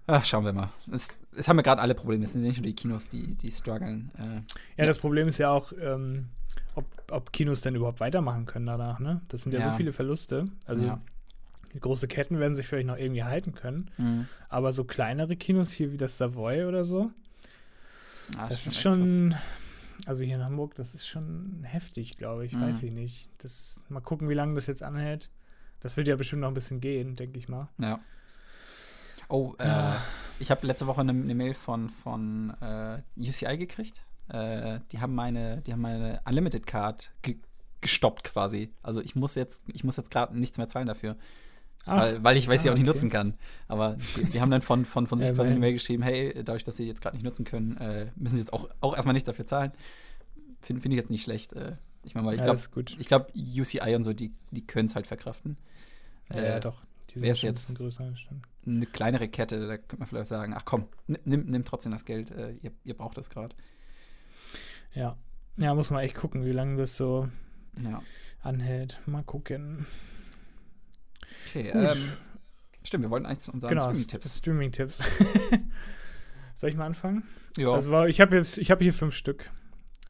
[0.09, 0.71] Ach, schauen wir mal.
[0.91, 2.25] Es, es haben wir gerade alle Probleme.
[2.25, 4.11] Es sind nicht nur die Kinos, die, die strugglen.
[4.19, 6.27] Äh, Ja, das Problem ist ja auch, ähm,
[6.75, 9.21] ob, ob Kinos denn überhaupt weitermachen können danach, ne?
[9.29, 9.71] Das sind ja, Ja.
[9.71, 10.47] so viele Verluste.
[10.67, 11.01] Also Ja.
[11.75, 13.91] Die große Ketten werden sich vielleicht noch irgendwie halten können.
[13.97, 14.27] mhm.
[14.49, 17.11] Aber so kleinere Kinos hier wie das Savoy oder so,
[18.37, 19.35] Ah, das ist schon,
[20.07, 22.53] also hier in Hamburg, das ist schon heftig, glaube ich.
[22.53, 22.63] Mhm.
[22.63, 23.31] Weiß ich nicht.
[23.39, 25.31] Das, mal gucken, wie lange das jetzt anhält.
[25.81, 27.69] Das wird ja bestimmt noch ein bisschen gehen, denke ich mal.
[27.79, 27.99] Ja.
[29.29, 29.93] Oh, äh,
[30.39, 34.05] ich habe letzte Woche eine, eine Mail von, von äh, UCI gekriegt.
[34.29, 37.39] Äh, die haben meine, die haben meine Unlimited Card ge
[37.81, 38.73] gestoppt quasi.
[38.85, 41.17] Also ich muss jetzt, ich muss jetzt gerade nichts mehr zahlen dafür.
[41.87, 42.93] Weil, weil ich weiß sie ah, auch nicht okay.
[42.95, 43.35] nutzen kann.
[43.69, 45.61] Aber die, die haben dann von, von, von sich Ja, quasi eine.
[45.61, 48.53] Mail geschrieben, hey, dadurch, dass sie jetzt gerade nicht nutzen können, äh, müssen sie jetzt
[48.53, 49.73] auch, auch erstmal nichts dafür zahlen.
[50.61, 51.53] Finde find ich jetzt nicht schlecht.
[51.55, 52.97] Äh, ich meine mal, ich ja, glaube, gut.
[52.99, 55.57] ich glaube, UCI und so, die, die können es halt verkraften.
[56.33, 56.83] Ja, Äh, ja, doch.
[57.11, 58.13] Die sind schon ein jetzt- bisschen größer.
[58.65, 62.05] Eine kleinere Kette, da könnte man vielleicht sagen, ach komm, nimm, nimm, nimm trotzdem das
[62.05, 63.55] Geld, äh, ihr, ihr braucht das gerade.
[64.95, 65.17] Ja.
[65.57, 67.29] Ja, muss man echt gucken, wie lange das so
[67.83, 68.01] Ja.
[68.41, 69.01] anhält.
[69.07, 69.87] Mal gucken.
[71.49, 72.13] Okay, ähm,
[72.85, 74.39] stimmt, wir wollten eigentlich zu unseren genau, Streaming-Tipps.
[74.39, 74.99] Streaming-Tipps.
[76.55, 77.25] Soll ich mal anfangen?
[77.57, 79.51] Ja, Also ich habe jetzt, ich habe hier fünf Stück.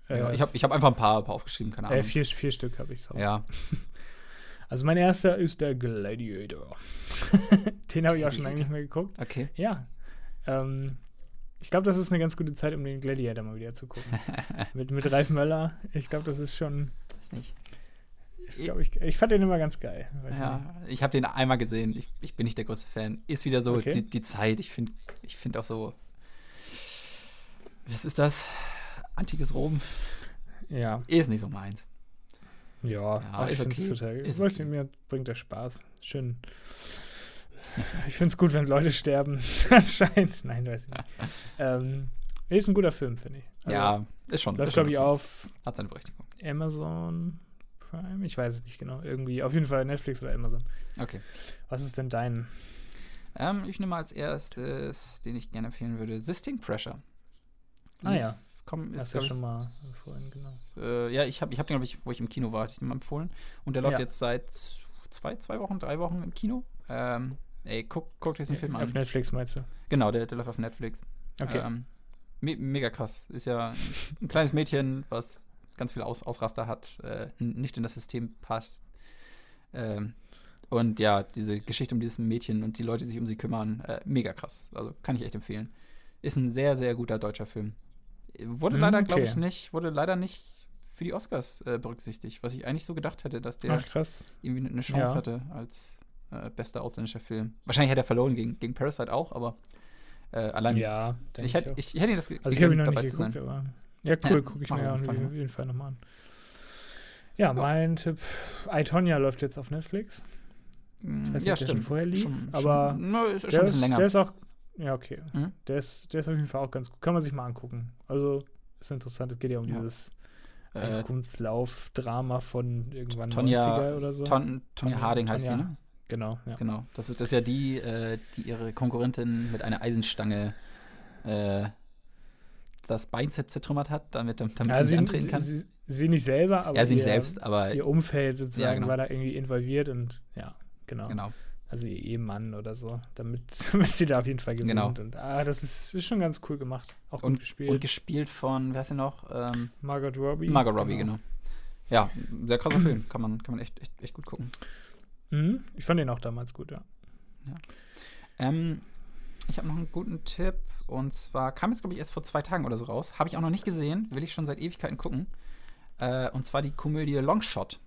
[0.09, 2.01] ja, Äh, ich habe ich hab einfach ein paar, paar aufgeschrieben, keine Ahnung.
[2.01, 3.17] äh, vier, vier Stück habe ich so.
[3.17, 3.45] ja,
[4.69, 6.75] Also mein erster ist der Gladiator.
[7.95, 9.19] den habe ich auch schon lange nicht mehr geguckt.
[9.21, 9.51] okay.
[9.55, 9.87] Ja.
[10.47, 10.97] Ähm,
[11.61, 14.19] ich glaube, das ist eine ganz gute Zeit, um den Gladiator mal wieder zu gucken.
[14.73, 15.75] mit, mit Ralf Möller.
[15.93, 16.91] Ich glaube, das ist schon.
[17.19, 17.55] Weiß nicht.
[18.47, 20.09] Ist, ich, ich fand den immer ganz geil.
[20.39, 20.93] Ja, nicht.
[20.93, 21.97] ich habe den einmal gesehen.
[21.97, 23.23] Ich, ich bin nicht der größte Fan.
[23.27, 23.93] Ist wieder so Okay.
[23.95, 24.61] die, die Zeit.
[24.61, 25.95] Ich finde ich find auch so.
[27.87, 28.49] Was ist das?
[29.17, 29.81] Antikes Rom?
[30.69, 31.85] Ja, Ist nicht so meins.
[32.83, 33.89] ja, Ja, ist okay.
[33.89, 34.65] total Ist okay.
[34.65, 35.81] mir bringt der Spaß.
[36.01, 36.37] Schön.
[38.07, 39.41] Ich finde es gut, wenn Leute sterben.
[39.71, 40.45] Anscheinend.
[40.45, 41.05] Nein, weiß ich nicht.
[41.59, 42.11] ähm,
[42.49, 43.45] ist ein guter Film, finde ich.
[43.65, 44.57] Also, ja, ist schon.
[44.57, 46.27] Läuft, glaube ich, auf Hat seine Berechtigung.
[46.45, 47.39] Amazon
[47.93, 48.25] Prime.
[48.25, 49.03] Ich weiß es nicht genau.
[49.03, 49.43] Irgendwie.
[49.43, 50.65] Auf jeden Fall Netflix oder Amazon.
[50.99, 51.21] Okay.
[51.69, 52.47] Was ist denn dein?
[53.37, 57.01] Ähm, ich nehme als erstes, den ich gerne empfehlen würde, System Pressure.
[58.05, 59.69] Ah ja, Komm, hast ist du ja glaub ich, schon mal
[60.05, 60.87] vorhin, genau.
[60.87, 62.73] Äh, ja, ich habe ich hab den, glaube ich, wo ich im Kino war, hatte
[62.73, 63.31] ich den mal empfohlen.
[63.65, 64.01] Und der läuft Ja.
[64.01, 64.51] jetzt seit
[65.11, 66.65] zwei, zwei Wochen, drei Wochen im Kino.
[66.89, 68.93] Ähm, ey, guck, guck dir diesen Film Auf an.
[68.93, 69.65] Netflix meinst du?
[69.89, 71.01] Genau, der, der läuft auf Netflix.
[71.41, 71.59] Okay.
[71.59, 71.85] Ähm,
[72.41, 73.25] me mega krass.
[73.31, 73.75] Ist ja
[74.21, 75.41] ein kleines Mädchen, was
[75.83, 78.81] ganz viele Aus Ausraster hat, äh, nicht in das System passt.
[79.75, 80.15] Ähm,
[80.71, 83.81] und ja, diese Geschichte um dieses Mädchen und die Leute, die sich um sie kümmern,
[83.81, 84.71] äh, mega krass.
[84.75, 85.73] Also kann ich echt empfehlen.
[86.23, 87.73] Ist ein sehr, sehr guter deutscher Film.
[88.39, 89.31] Wurde leider, glaube okay.
[89.31, 90.45] ich, nicht, wurde leider nicht
[90.83, 94.05] für die Oscars äh, berücksichtigt, was ich eigentlich so gedacht hätte, dass der Ach,
[94.41, 95.17] irgendwie eine Chance Ja.
[95.17, 95.99] hatte als
[96.31, 97.55] äh, bester ausländischer Film.
[97.65, 99.57] Wahrscheinlich hätte er verloren gegen, gegen Parasite auch, aber
[100.31, 103.03] äh, allein Ja, ich, hätte, ich, ich hätte ihn das Also ich ihn noch dabei
[103.03, 103.73] nicht zu geguckt, sein.
[104.03, 105.97] Ja, cool, Ja, gucke ich mir auf auf jeden Fall jeden Fall nochmal an.
[107.37, 108.19] Ja, mein Tipp,
[108.73, 110.23] I, Tonya läuft jetzt auf Netflix.
[111.03, 111.85] Mm, weiß nicht, ja, der schon stimmt.
[111.85, 114.33] vorher lief, schon, aber schon, na, ist Der ist, der ist auch,
[114.77, 115.23] ja, okay.
[115.33, 115.53] Mhm.
[115.67, 117.01] Der, ist, der ist auf jeden Fall auch ganz gut.
[117.01, 117.93] Kann man sich mal angucken.
[118.09, 118.43] Also,
[118.81, 119.33] ist interessant.
[119.33, 119.77] Es geht ja um Ja.
[119.81, 120.11] dieses
[120.75, 124.25] äh, Eiskunstlauf-Drama von irgendwann Tonja- 90er oder so.
[124.25, 125.65] Ton, Tonja Tonja- Harding heißt sie, Tonja.
[125.65, 125.77] ne?
[126.09, 126.55] Genau, ja.
[126.57, 126.87] Genau.
[126.95, 130.55] Das ist, das ist ja die, äh, die ihre Konkurrentin mit einer Eisenstange
[131.25, 131.65] äh,
[132.87, 135.43] das Bein zer- zertrümmert hat, damit, damit Ja, sie sie, nicht antreten kann.
[135.43, 138.75] sie, sie nicht selber, aber ja, sie nicht ihr, selbst, aber ihr Umfeld sozusagen Ja,
[138.75, 138.89] genau.
[138.89, 140.55] war da irgendwie involviert und ja,
[140.87, 141.09] genau.
[141.09, 141.33] genau.
[141.69, 143.43] Also ihr Ehemann oder so, damit,
[143.73, 144.69] damit sie da auf jeden Fall gewinnt.
[144.71, 144.89] Genau.
[144.89, 146.95] Und ah, das ist, ist schon ganz cool gemacht.
[147.11, 147.71] Auch gut Und, gespielt.
[147.71, 149.25] und gespielt von, wer ist sie noch?
[149.31, 150.49] Ähm, Margot Robbie.
[150.51, 151.19] Margot Robbie, genau.
[151.89, 152.11] Ja,
[152.45, 153.09] sehr krasser Film.
[153.09, 154.51] Kann man, kann man echt, echt, echt gut gucken.
[155.31, 155.65] Mhm.
[155.75, 156.83] Ich fand den auch damals gut, ja.
[158.39, 158.81] Ähm,
[159.49, 160.55] ich habe noch einen guten Tipp.
[160.87, 163.19] Und zwar kam jetzt, glaube ich, erst vor zwei Tagen oder so raus.
[163.19, 164.09] Habe ich auch noch nicht gesehen.
[164.11, 165.27] Will ich schon seit Ewigkeiten gucken.
[165.99, 167.79] Äh, und zwar die Komödie Longshot.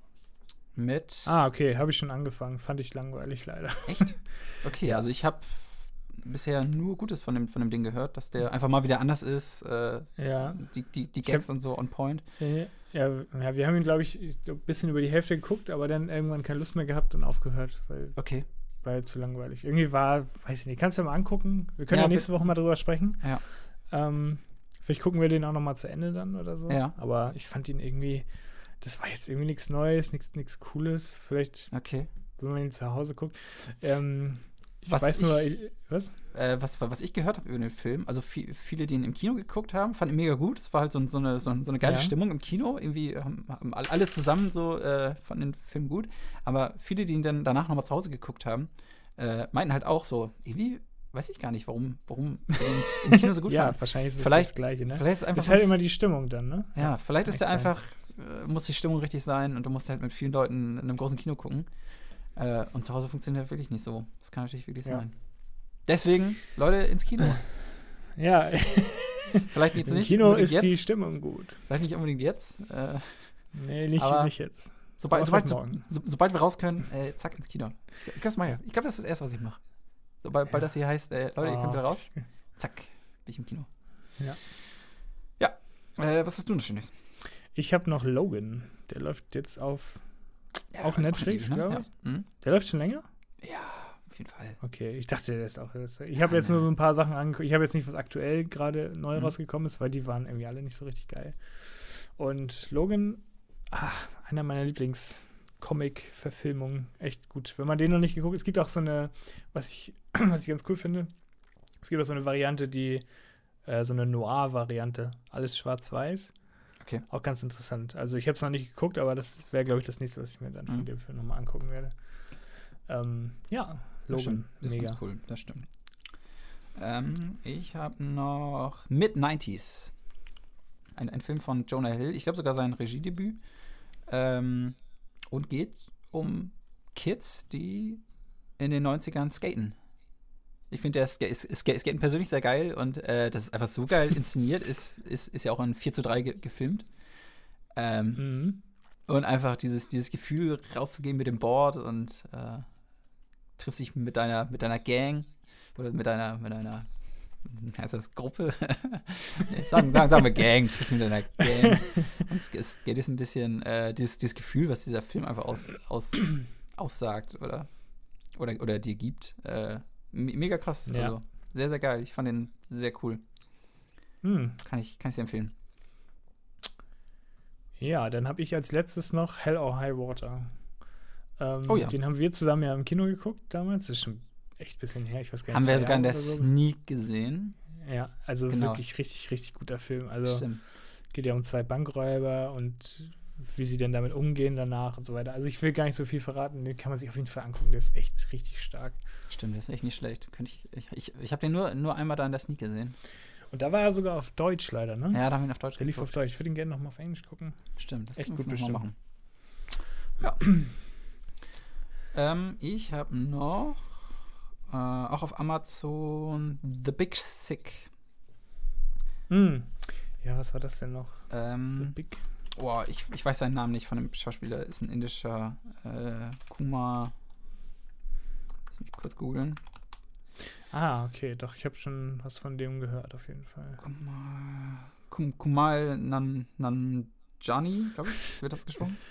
[0.78, 1.22] Mit.
[1.26, 2.60] Ah, okay, habe ich schon angefangen.
[2.60, 3.70] Fand ich langweilig leider.
[3.88, 4.02] Echt?
[4.66, 5.38] Okay, also ich habe
[6.26, 9.22] bisher nur Gutes von dem, von dem Ding gehört, dass der einfach mal wieder anders
[9.22, 9.62] ist.
[9.62, 10.56] Äh, Ja.
[10.74, 12.24] Die, die, die Gags und so on point.
[12.42, 15.88] Äh, Ja, ja, wir haben ihn, glaube ich, ein bisschen über die Hälfte geguckt, aber
[15.88, 18.44] dann irgendwann keine Lust mehr gehabt und aufgehört, weil, Okay.
[18.86, 19.64] Weil zu langweilig.
[19.66, 21.68] Irgendwie war, weiß ich nicht, kannst du mal angucken?
[21.78, 23.18] Wir können Ja, ja, nächste Woche mal drüber sprechen.
[23.24, 23.40] Ja.
[23.92, 24.40] Ähm,
[24.82, 26.70] vielleicht gucken wir den auch noch mal zu Ende dann oder so.
[26.70, 26.94] Ja.
[26.98, 28.26] Aber ich fand ihn irgendwie,
[28.82, 31.18] das war jetzt irgendwie nichts Neues, nichts Cooles.
[31.18, 32.08] Vielleicht, Okay.
[32.40, 33.36] wenn man ihn zu Hause guckt.
[33.82, 34.38] Ähm,
[34.82, 36.14] ich Was weiß ich- nur, was?
[36.36, 39.14] Äh, was, was ich gehört habe über den Film, also vi- viele, die ihn im
[39.14, 40.60] Kino geguckt haben, fanden ihn mega gut.
[40.60, 42.02] Es war halt so, so, eine, so, eine geile Ja.
[42.02, 42.78] Stimmung im Kino.
[42.78, 46.08] Irgendwie haben, haben all- alle zusammen so äh, fanden den Film gut.
[46.44, 48.70] Aber viele, die ihn dann danach nochmal zu Hause geguckt haben,
[49.18, 50.80] äh, meinten halt auch so, irgendwie
[51.14, 52.40] weiß ich gar nicht, warum, warum
[53.10, 53.80] im Kino so gut ja, fanden.
[53.80, 54.98] wahrscheinlich ist es Vielleicht- das Gleiche, ne?
[54.98, 56.66] Vielleicht ist einfach Das ist halt immer die Stimmung dann, ne?
[56.76, 57.48] Ja, vielleicht ist sein.
[57.50, 57.82] einfach,
[58.18, 60.98] äh, muss die Stimmung richtig sein und du musst halt mit vielen Leuten in einem
[60.98, 61.66] großen Kino gucken.
[62.36, 64.06] Äh, und zu Hause funktioniert das wirklich nicht so.
[64.20, 64.98] Das kann natürlich wirklich Ja.
[65.00, 65.14] sein.
[65.88, 67.24] Deswegen, Leute, ins Kino.
[68.18, 68.52] Ja,
[69.50, 70.82] Vielleicht jetzt im nicht Kino unbedingt ist die jetzt.
[70.82, 71.58] Stimmung gut.
[71.68, 72.60] Vielleicht nicht unbedingt jetzt.
[72.72, 73.00] Äh,
[73.68, 74.74] Nee, nicht, nicht jetzt.
[74.98, 77.72] sobald, sobald, so, sobald wir raus können, äh, zack, ins Kino.
[78.06, 78.68] Ich glaube, ich.
[78.68, 79.62] Ich glaub, das ist das Erste, was ich mache.
[80.24, 82.12] Sobald bald das hier heißt, äh, Leute, ihr könnt wieder raus,
[82.58, 83.66] zack, bin ich im Kino.
[84.20, 84.36] Ja.
[85.40, 86.92] Ja, äh, was hast du noch Schönes?
[87.54, 88.64] Ich habe noch Logan.
[88.90, 90.00] Der läuft jetzt auf.
[90.84, 91.56] Auf Netflix, ne?
[91.56, 91.80] glaub ja.
[91.80, 91.88] ich.
[92.04, 92.24] Mhm.
[92.44, 93.04] Der läuft schon länger?
[93.42, 93.60] ja,
[94.16, 94.56] auf jeden Fall.
[94.62, 95.74] Okay, ich dachte, der ist auch.
[95.74, 97.46] das- Ich habe jetzt nur so ein paar Sachen angeguckt.
[97.46, 99.24] Ich habe jetzt nicht, was aktuell gerade neu Mhm.
[99.26, 101.34] rausgekommen ist, weil die waren irgendwie alle nicht so richtig geil.
[102.18, 103.18] Und Logan,
[103.72, 103.92] ah,
[104.30, 106.88] einer meiner Lieblings-Comic-Verfilmungen.
[107.00, 107.54] Echt gut.
[107.58, 109.10] Wenn man den noch nicht geguckt Es gibt auch so eine,
[109.54, 109.94] was ich,
[110.30, 111.08] was ich ganz cool finde,
[111.82, 113.00] es gibt auch so eine Variante, die,
[113.66, 115.12] äh, so eine Noir-Variante.
[115.30, 116.34] Alles schwarz-weiß.
[116.82, 117.02] Okay.
[117.10, 117.96] Auch ganz interessant.
[117.96, 120.32] Also ich habe es noch nicht geguckt, aber das wäre, glaube ich, das nächste, was
[120.32, 120.86] ich mir dann von Mhm.
[120.86, 121.90] dem Film nochmal angucken werde.
[122.88, 124.46] Ähm, ja, Logan, stimmt.
[124.62, 125.68] Das ist ganz cool, das stimmt.
[126.82, 129.92] Ähm, ich habe noch Mid-90s.
[130.96, 132.16] Ein, ein Film von Jonah Hill.
[132.16, 133.36] Ich glaube sogar sein Regiedebüt.
[134.12, 134.76] Ähm,
[135.30, 135.74] und geht
[136.12, 136.52] um
[136.96, 138.00] Kids, die
[138.58, 139.74] in den 90ern skaten.
[140.70, 143.86] Ich finde der ist, ist, Skaten persönlich sehr geil und äh, das ist einfach so
[143.86, 144.64] geil inszeniert.
[144.64, 146.86] ist, ist, ist ja auch in 4 zu 3 ge gefilmt.
[147.76, 148.62] Ähm, Mhm.
[149.08, 152.58] Und einfach dieses, dieses Gefühl, rauszugehen mit dem Board und äh,
[153.66, 155.26] triffst dich mit deiner, mit deiner Gang
[155.78, 156.86] oder mit deiner, mit deiner,
[157.78, 158.54] heißt das, Gruppe?
[159.52, 161.80] nee, sagen, sagen, sagen wir Gang, triffst dich mit deiner Gang.
[162.30, 165.46] Und es, es geht jetzt ein bisschen, äh, dieses, dieses Gefühl, was dieser Film einfach
[165.46, 166.12] aus, aus,
[166.76, 167.68] aussagt oder,
[168.38, 169.36] oder, oder dir gibt.
[169.44, 169.80] Äh,
[170.12, 170.90] me- mega krass.
[170.94, 171.04] Ja.
[171.06, 171.22] Also
[171.54, 172.04] sehr, sehr geil.
[172.04, 173.20] Ich fand den sehr cool.
[174.22, 174.52] Hm.
[174.70, 175.54] Kann ich, kann ich sehr empfehlen.
[177.80, 180.46] Ja, dann habe ich als letztes noch Hell or High Water.
[181.40, 181.88] Ähm, Oh ja.
[181.88, 183.88] Den haben wir zusammen ja im Kino geguckt damals.
[183.88, 184.22] Das ist schon
[184.58, 185.22] echt ein bisschen her.
[185.22, 185.56] Ich weiß gar nicht.
[185.56, 186.36] Haben wir sogar in der so.
[186.38, 187.56] Sneak gesehen.
[187.92, 188.68] Ja, also Genau.
[188.68, 190.08] wirklich richtig, richtig guter Film.
[190.10, 190.60] Also Stimmt.
[191.14, 193.12] geht ja um zwei Bankräuber und
[193.58, 195.34] wie sie denn damit umgehen danach und so weiter.
[195.34, 196.64] Also ich will gar nicht so viel verraten.
[196.64, 197.72] Den kann man sich auf jeden Fall angucken.
[197.72, 198.94] Der ist echt richtig stark.
[199.30, 200.32] Stimmt, der ist echt nicht schlecht.
[200.32, 202.96] Könnte ich ich, ich, ich habe den nur, nur einmal da in der Sneak gesehen.
[203.52, 205.12] Und da war er sogar auf Deutsch leider, ne?
[205.14, 206.12] Ja, da haben wir ihn auf Deutsch Der lief auf.
[206.12, 206.34] Deutsch.
[206.34, 207.54] Ich würde ihn gerne nochmal auf Englisch gucken.
[207.78, 208.94] Stimmt, das Echt gut bestimmt.
[210.22, 210.38] Ja.
[212.16, 213.76] Ähm, ich habe noch
[214.72, 217.90] äh, auch auf Amazon The Big Sick.
[219.30, 219.64] Hm.
[220.24, 221.10] Ja, was war das denn noch?
[221.32, 222.18] The Ähm, Big.
[222.58, 224.66] boah, ich, ich weiß seinen Namen nicht von dem Schauspieler.
[224.66, 227.12] Ist ein indischer äh, Kumar.
[228.68, 229.56] Lass mich kurz googeln.
[230.72, 233.78] Ah, okay, doch, ich habe schon was von dem gehört, auf jeden Fall.
[233.82, 238.98] Kumar, Kum, Kumal Nan, Nanjani, glaube ich, wird das gesprochen.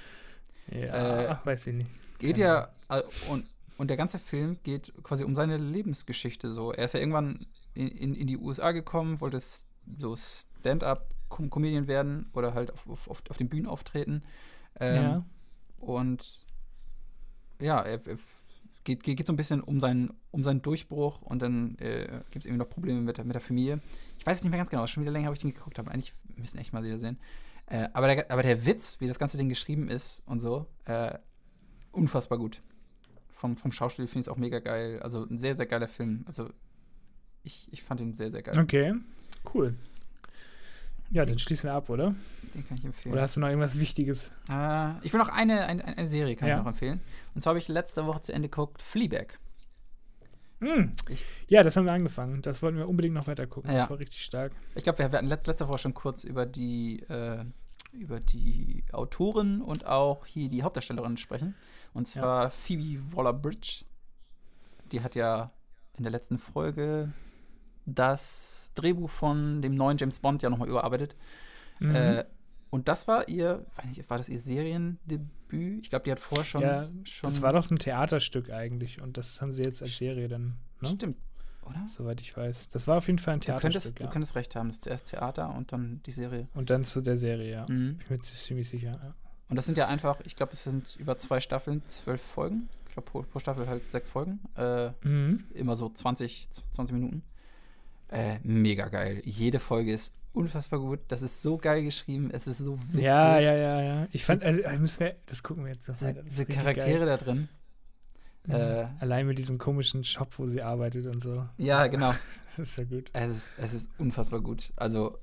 [0.71, 1.90] Ja, Äh, weiß ich nicht.
[2.24, 2.46] Geht Keine
[2.88, 6.72] ja äh, und, und der ganze Film geht quasi um seine Lebensgeschichte so.
[6.72, 9.38] Er ist ja irgendwann in, in, in die USA gekommen, wollte
[9.98, 14.22] so Stand-up-Comedian werden oder halt auf, auf, auf, den Bühnen auftreten.
[14.80, 15.24] Ähm, ja.
[15.78, 16.40] Und
[17.60, 18.18] ja, er, er
[18.84, 22.44] geht, geht, geht so ein bisschen um seinen, um seinen Durchbruch und dann äh, gibt
[22.44, 23.80] es irgendwie noch Probleme mit, der- mit der Familie.
[24.18, 25.90] Ich weiß es nicht mehr ganz genau, schon wieder länger habe ich den geguckt, aber
[25.92, 27.18] eigentlich müssen echt mal wieder sehen.
[27.66, 31.18] Äh, aber, der, aber der Witz, wie das ganze Ding geschrieben ist und so, äh,
[31.94, 32.61] unfassbar gut.
[33.35, 35.00] Vom, vom Schauspiel finde ich es auch mega geil.
[35.02, 36.24] Also ein sehr, sehr geiler Film.
[36.26, 36.48] Also
[37.42, 38.59] ich, ich fand ihn sehr, sehr geil.
[38.59, 38.94] Okay,
[39.54, 39.74] cool.
[41.11, 42.14] Ja, dann schließen wir ab, oder?
[42.54, 43.12] Den kann ich empfehlen.
[43.12, 44.30] Oder hast du noch irgendwas Wichtiges?
[44.50, 46.54] Äh, ich will noch eine, eine, eine Serie kann Ja.
[46.57, 47.00] ich noch empfehlen.
[47.35, 49.38] Und zwar habe ich letzte Woche zu Ende geguckt, Fleabag.
[50.61, 50.92] Hm.
[51.11, 52.40] Ich- Ja, das haben wir angefangen.
[52.40, 53.70] Das wollten wir unbedingt noch weiter gucken.
[53.70, 53.80] Ja.
[53.80, 54.52] Das war richtig stark.
[54.74, 57.44] Ich glaube, wir, wir hatten letzt, letzte Woche schon kurz über die, äh,
[57.94, 61.54] über die Autorin und auch hier die Hauptdarstellerin sprechen.
[61.92, 63.85] Und zwar Phoebe Waller-Bridge.
[64.92, 65.52] Die hat ja
[65.96, 67.12] in der letzten Folge
[67.87, 71.14] das Drehbuch von dem neuen James Bond ja nochmal überarbeitet.
[71.80, 71.94] Mhm.
[71.94, 72.24] Äh,
[72.70, 75.85] und das war ihr, weiß nicht, war das ihr Seriendebüt?
[75.85, 76.62] Ich glaube, die hat vorher schon.
[76.62, 79.00] ja, schon das war doch ein Theaterstück eigentlich.
[79.00, 80.88] Und das haben sie jetzt als Serie dann, ne?
[80.88, 81.16] Stimmt,
[81.66, 81.85] oder?
[81.87, 82.68] Soweit ich weiß.
[82.70, 84.11] Das war auf jeden Fall ein Du könntest, Theaterstück, du ja.
[84.11, 84.68] könntest recht haben.
[84.68, 86.48] Das ist zuerst Theater und dann die Serie.
[86.55, 87.62] Und dann zu der Serie, ja.
[87.62, 87.96] Mhm.
[87.96, 88.92] Bin ich mir ziemlich sicher.
[88.92, 89.14] Ja.
[89.48, 92.68] Und das sind ja einfach, ich glaube, es sind über zwei Staffeln zwölf Folgen.
[92.88, 94.40] Ich glaube, pro, pro Staffel halt sechs Folgen.
[94.57, 95.44] Äh, Mhm.
[95.55, 97.22] immer so 20, 20 Minuten.
[98.09, 99.20] Äh, mega geil.
[99.24, 101.00] Jede Folge ist unfassbar gut.
[101.09, 102.31] Das ist so geil geschrieben.
[102.33, 103.03] Es ist so witzig.
[103.03, 104.09] Ja, ja, ja, ja.
[104.12, 107.48] Ich fand, also, müssen wir, das gucken wir jetzt noch Diese, diese Charaktere da drin.
[108.48, 108.87] Äh.
[109.00, 111.46] Allein mit diesem komischen Shop, wo sie arbeitet und so.
[111.57, 112.14] Ja, genau.
[112.57, 113.11] Das ist ja gut.
[113.12, 114.72] Es ist, es ist unfassbar gut.
[114.76, 115.18] Also,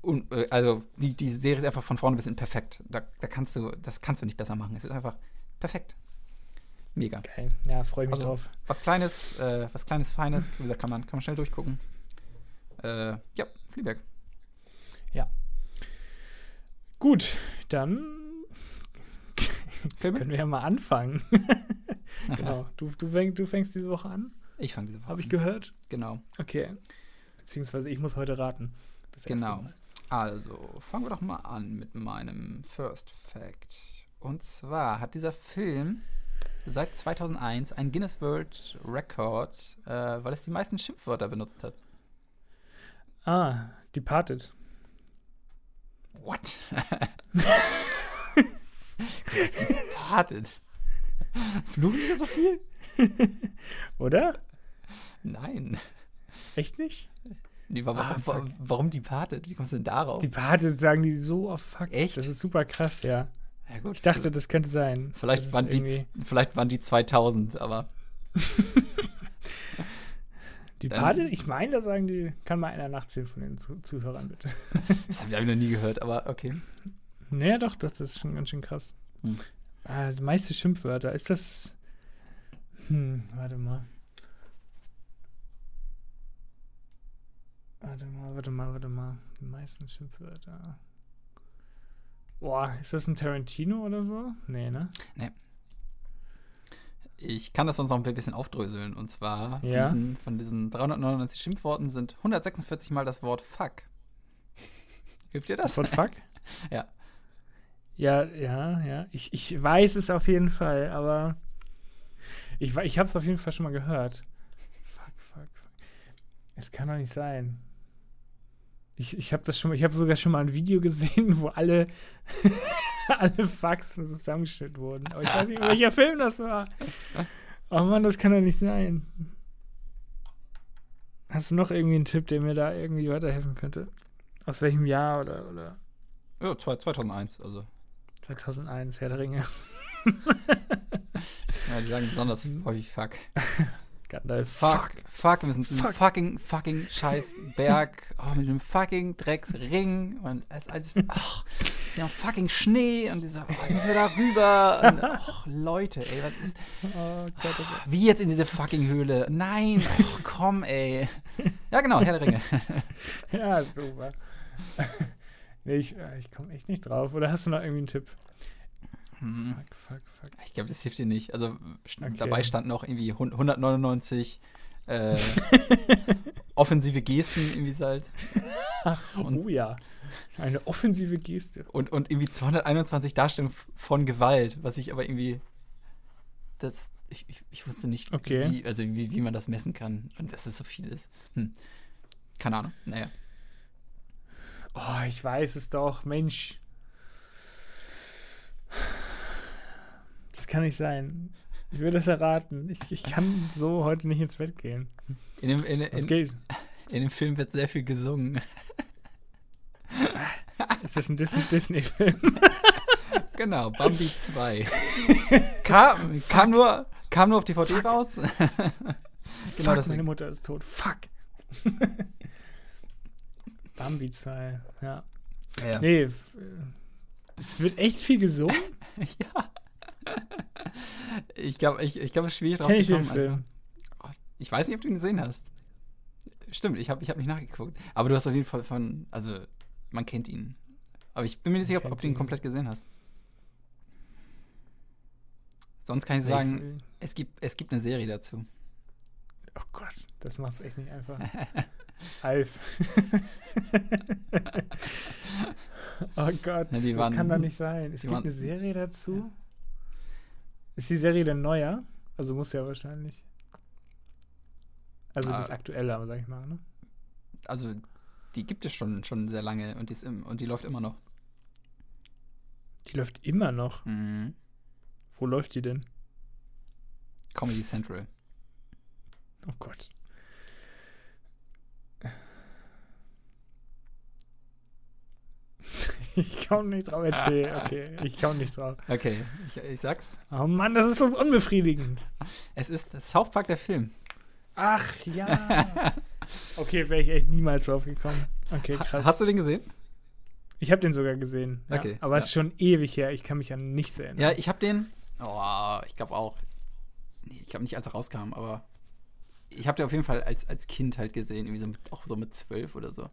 [0.00, 2.82] un, äh, also die, die Serie ist einfach von vorne bis hinten perfekt.
[2.88, 4.74] Da, da kannst du, das kannst du nicht besser machen.
[4.74, 5.16] Es ist einfach
[5.60, 5.94] perfekt.
[6.96, 7.20] Mega.
[7.20, 7.50] Geil.
[7.64, 8.50] Ja, freue mich Also, drauf.
[8.66, 11.78] Was Kleines, äh, was Kleines, Feines, wie gesagt, kann man, kann man schnell durchgucken.
[12.82, 13.98] Äh, ja, Fleabag.
[17.02, 17.36] Gut,
[17.68, 17.98] dann
[19.96, 20.18] Filme?
[20.18, 21.20] können wir ja mal anfangen.
[22.36, 22.66] genau.
[22.76, 25.30] Du, du, fäng, du fängst diese Woche an, Ich fange diese Woche habe ich an.
[25.30, 25.74] gehört.
[25.88, 26.20] Genau.
[26.38, 26.70] Okay.
[27.38, 28.72] Beziehungsweise ich muss heute raten.
[29.26, 29.64] Genau.
[30.08, 34.06] Also, fangen wir doch mal an mit meinem First Fact.
[34.20, 36.02] Und zwar hat dieser Film
[36.66, 41.74] seit 2001 ein Guinness World Record, äh, weil es die meisten Schimpfwörter benutzt hat.
[43.24, 44.52] Ah, Departed.
[46.12, 46.58] What?
[49.58, 50.48] Departed.
[51.72, 52.60] Fluchen wir so viel?
[53.98, 54.38] Oder?
[55.22, 55.78] Nein.
[56.56, 57.08] Echt nicht?
[57.68, 59.48] Nee, warum, Ah, warum, warum Departed?
[59.48, 60.20] Wie kommst du denn darauf?
[60.20, 61.92] Departed sagen die so oft fuck.
[61.92, 62.16] Echt?
[62.16, 63.28] Das ist super krass, ja.
[63.70, 65.12] ja, gut, Ich dachte, das könnte sein.
[65.14, 67.88] vielleicht, waren die, vielleicht waren die 2000, aber
[70.82, 74.50] Departed, ich meine, da sagen die, kann mal einer nachzählen von den Zu Zuhörern, bitte.
[75.06, 76.52] das habe ich noch nie gehört, aber okay.
[77.30, 78.94] naja, doch, das ist schon ganz schön krass.
[79.22, 79.36] Hm.
[79.84, 81.12] Ah, die meiste Schimpfwörter.
[81.12, 81.76] Ist das.
[82.88, 83.84] Hm, warte mal.
[87.80, 89.18] Warte mal, warte mal, warte mal.
[89.40, 90.78] Die meisten Schimpfwörter.
[92.40, 94.32] Boah, ist das ein Tarantino oder so?
[94.46, 94.88] Nee, ne?
[97.18, 98.94] Ich kann das sonst noch ein bisschen aufdröseln.
[98.94, 99.86] Und zwar Ja.
[99.86, 103.82] von, diesen, von diesen 399 Schimpfworten sind 146 Mal das Wort Fuck.
[105.30, 105.74] Hilft dir das?
[105.74, 106.10] Das Wort Fuck?
[106.72, 106.88] Ja.
[107.96, 109.06] Ja, ja, ja.
[109.10, 111.36] Ich, ich weiß es auf jeden Fall, aber
[112.58, 114.24] ich, ich habe es auf jeden Fall schon mal gehört.
[114.84, 115.70] Fuck, fuck, fuck.
[116.56, 117.58] Es kann doch nicht sein.
[118.96, 121.48] Ich, ich habe das schon mal, ich habe sogar schon mal ein Video gesehen, wo
[121.48, 121.86] alle,
[123.08, 125.06] alle Faxen zusammengestellt wurden.
[125.08, 126.66] Aber ich weiß nicht, welcher Film das war.
[127.70, 129.06] Oh Mann, das kann doch nicht sein.
[131.28, 133.88] Hast du noch irgendwie einen Tipp, der mir da irgendwie weiterhelfen könnte?
[134.44, 135.76] Aus welchem Jahr oder, oder
[136.42, 137.40] Ja, zwei- 2001.
[137.40, 137.64] Also,
[138.26, 139.44] 2001, Herr der Ringe?
[140.04, 143.10] ja, die sagen besonders häufig Fuck.
[144.12, 144.48] Gandalf.
[144.50, 145.86] Fuck, fuck, wir sind in Fuck.
[145.88, 148.14] diesem fucking, fucking scheiß Berg.
[148.18, 150.18] Oh, mit diesem fucking Drecksring.
[150.22, 151.44] Und als alles, ach,
[151.86, 153.10] ist ja fucking Schnee.
[153.10, 154.82] Und dieser, oh, jetzt müssen wir da rüber.
[154.84, 156.56] Und, ach, Leute, ey, was ist,
[156.94, 159.26] Oh Gott, oh wie jetzt in diese fucking Höhle?
[159.30, 161.08] Nein, ach, komm, ey.
[161.70, 162.40] Ja, genau, Herr der Ringe.
[163.32, 164.12] Ja, super.
[165.64, 167.14] Nee, ich, äh, ich komme echt nicht drauf.
[167.14, 168.08] Oder hast du noch irgendwie einen Tipp?
[169.18, 169.54] Hm.
[169.54, 170.30] Fuck, fuck, fuck.
[170.44, 171.32] Ich glaube, das hilft dir nicht.
[171.34, 171.56] Also
[172.00, 172.14] Okay.
[172.16, 174.40] dabei standen auch irgendwie hun- 199
[174.88, 175.16] äh,
[176.54, 178.10] offensive Gesten irgendwie halt.
[179.16, 179.76] Und- oh ja.
[180.36, 181.64] Eine offensive Geste.
[181.72, 185.40] Und, und irgendwie 221 Darstellungen von Gewalt, was ich aber irgendwie.
[186.58, 186.86] Das.
[187.08, 188.50] Ich, ich, ich wusste nicht, Okay.
[188.50, 190.08] wie, also wie, wie man das messen kann.
[190.18, 191.06] Und dass es so viel ist.
[191.34, 191.54] Hm.
[192.38, 192.72] Keine Ahnung.
[192.86, 193.06] Naja.
[194.74, 196.04] Oh, ich weiß es doch.
[196.04, 196.58] Mensch.
[200.32, 201.32] Das kann nicht sein.
[201.70, 202.68] Ich würde es erraten.
[202.70, 204.88] Ich, ich kann so heute nicht ins Bett gehen.
[205.40, 208.40] In dem, in, in, in dem Film wird sehr viel gesungen.
[210.82, 212.20] Ist das ein Dis- Disney-Film?
[213.34, 214.64] Genau, Bambi 2.
[215.64, 218.16] kam, kam, nur, kam nur auf DVD raus.
[219.56, 220.02] genau Fuck, meine.
[220.02, 220.62] Mutter ist tot.
[220.62, 220.98] Fuck.
[223.82, 225.04] Bambi 2, ja.
[225.60, 225.80] Ja.
[225.80, 226.10] Nee, äh,
[227.36, 228.56] es wird echt viel gesungen.
[228.96, 229.46] ja.
[231.34, 233.06] Ich glaube, ich, ich glaub, es ist schwierig drauf Kenn zu kommen.
[233.06, 233.44] Film?
[233.98, 234.14] einfach.
[234.38, 235.50] Ich weiß nicht, ob du ihn gesehen hast.
[236.50, 237.76] Stimmt, ich habe ich hab nicht nachgeguckt.
[237.94, 239.40] Aber du hast auf jeden Fall von, also
[239.90, 240.54] man kennt ihn.
[241.14, 242.86] Aber ich bin mir nicht sicher, ob, ob du ihn komplett gesehen hast.
[245.82, 248.46] Sonst kann ich sagen, es gibt, es gibt eine Serie dazu.
[249.56, 251.18] Oh Gott, das macht's echt nicht einfach.
[252.22, 252.58] Alf.
[256.16, 257.92] oh Gott, Na, die das waren- kann doch nicht sein.
[257.92, 259.32] Es gibt waren- eine Serie dazu.
[260.76, 261.82] Ist die Serie denn neuer?
[262.16, 263.24] Also muss ja wahrscheinlich.
[265.14, 265.38] Also Ah.
[265.38, 266.58] das aktuelle, aber sag ich mal, ne?
[267.46, 267.74] Also,
[268.34, 270.80] die gibt es schon, schon sehr lange und die, ist im, und die läuft immer
[270.80, 270.94] noch.
[272.86, 273.84] Die läuft immer noch.
[273.84, 274.34] Mhm.
[275.18, 275.84] Wo läuft die denn?
[277.34, 278.06] Comedy Central.
[279.46, 279.88] Oh Gott.
[286.14, 287.56] Ich komme nicht drauf erzählen.
[287.64, 288.76] Okay, ich komme nicht drauf.
[288.88, 289.16] Okay,
[289.48, 290.18] ich, ich sag's.
[290.30, 292.06] Oh Mann, das ist so unbefriedigend.
[292.54, 293.90] Es ist South Park der Film.
[294.54, 295.94] Ach ja.
[296.56, 298.26] Okay, wäre ich echt niemals drauf gekommen.
[298.50, 299.04] Okay, krass.
[299.04, 299.60] Hast du den gesehen?
[300.60, 301.62] Ich habe den sogar gesehen.
[301.68, 302.26] Ja, Okay, aber es ja.
[302.26, 303.10] ist schon ewig her.
[303.10, 304.20] Ich kann mich an nichts erinnern.
[304.20, 304.86] Ja, ich habe den.
[305.22, 306.36] Oh, ich glaube auch.
[307.22, 308.64] Nee, ich glaube nicht, als er rauskam, aber
[309.50, 312.06] ich habe den auf jeden Fall als, als Kind halt gesehen, irgendwie so mit, auch
[312.06, 313.10] so mit zwölf oder so.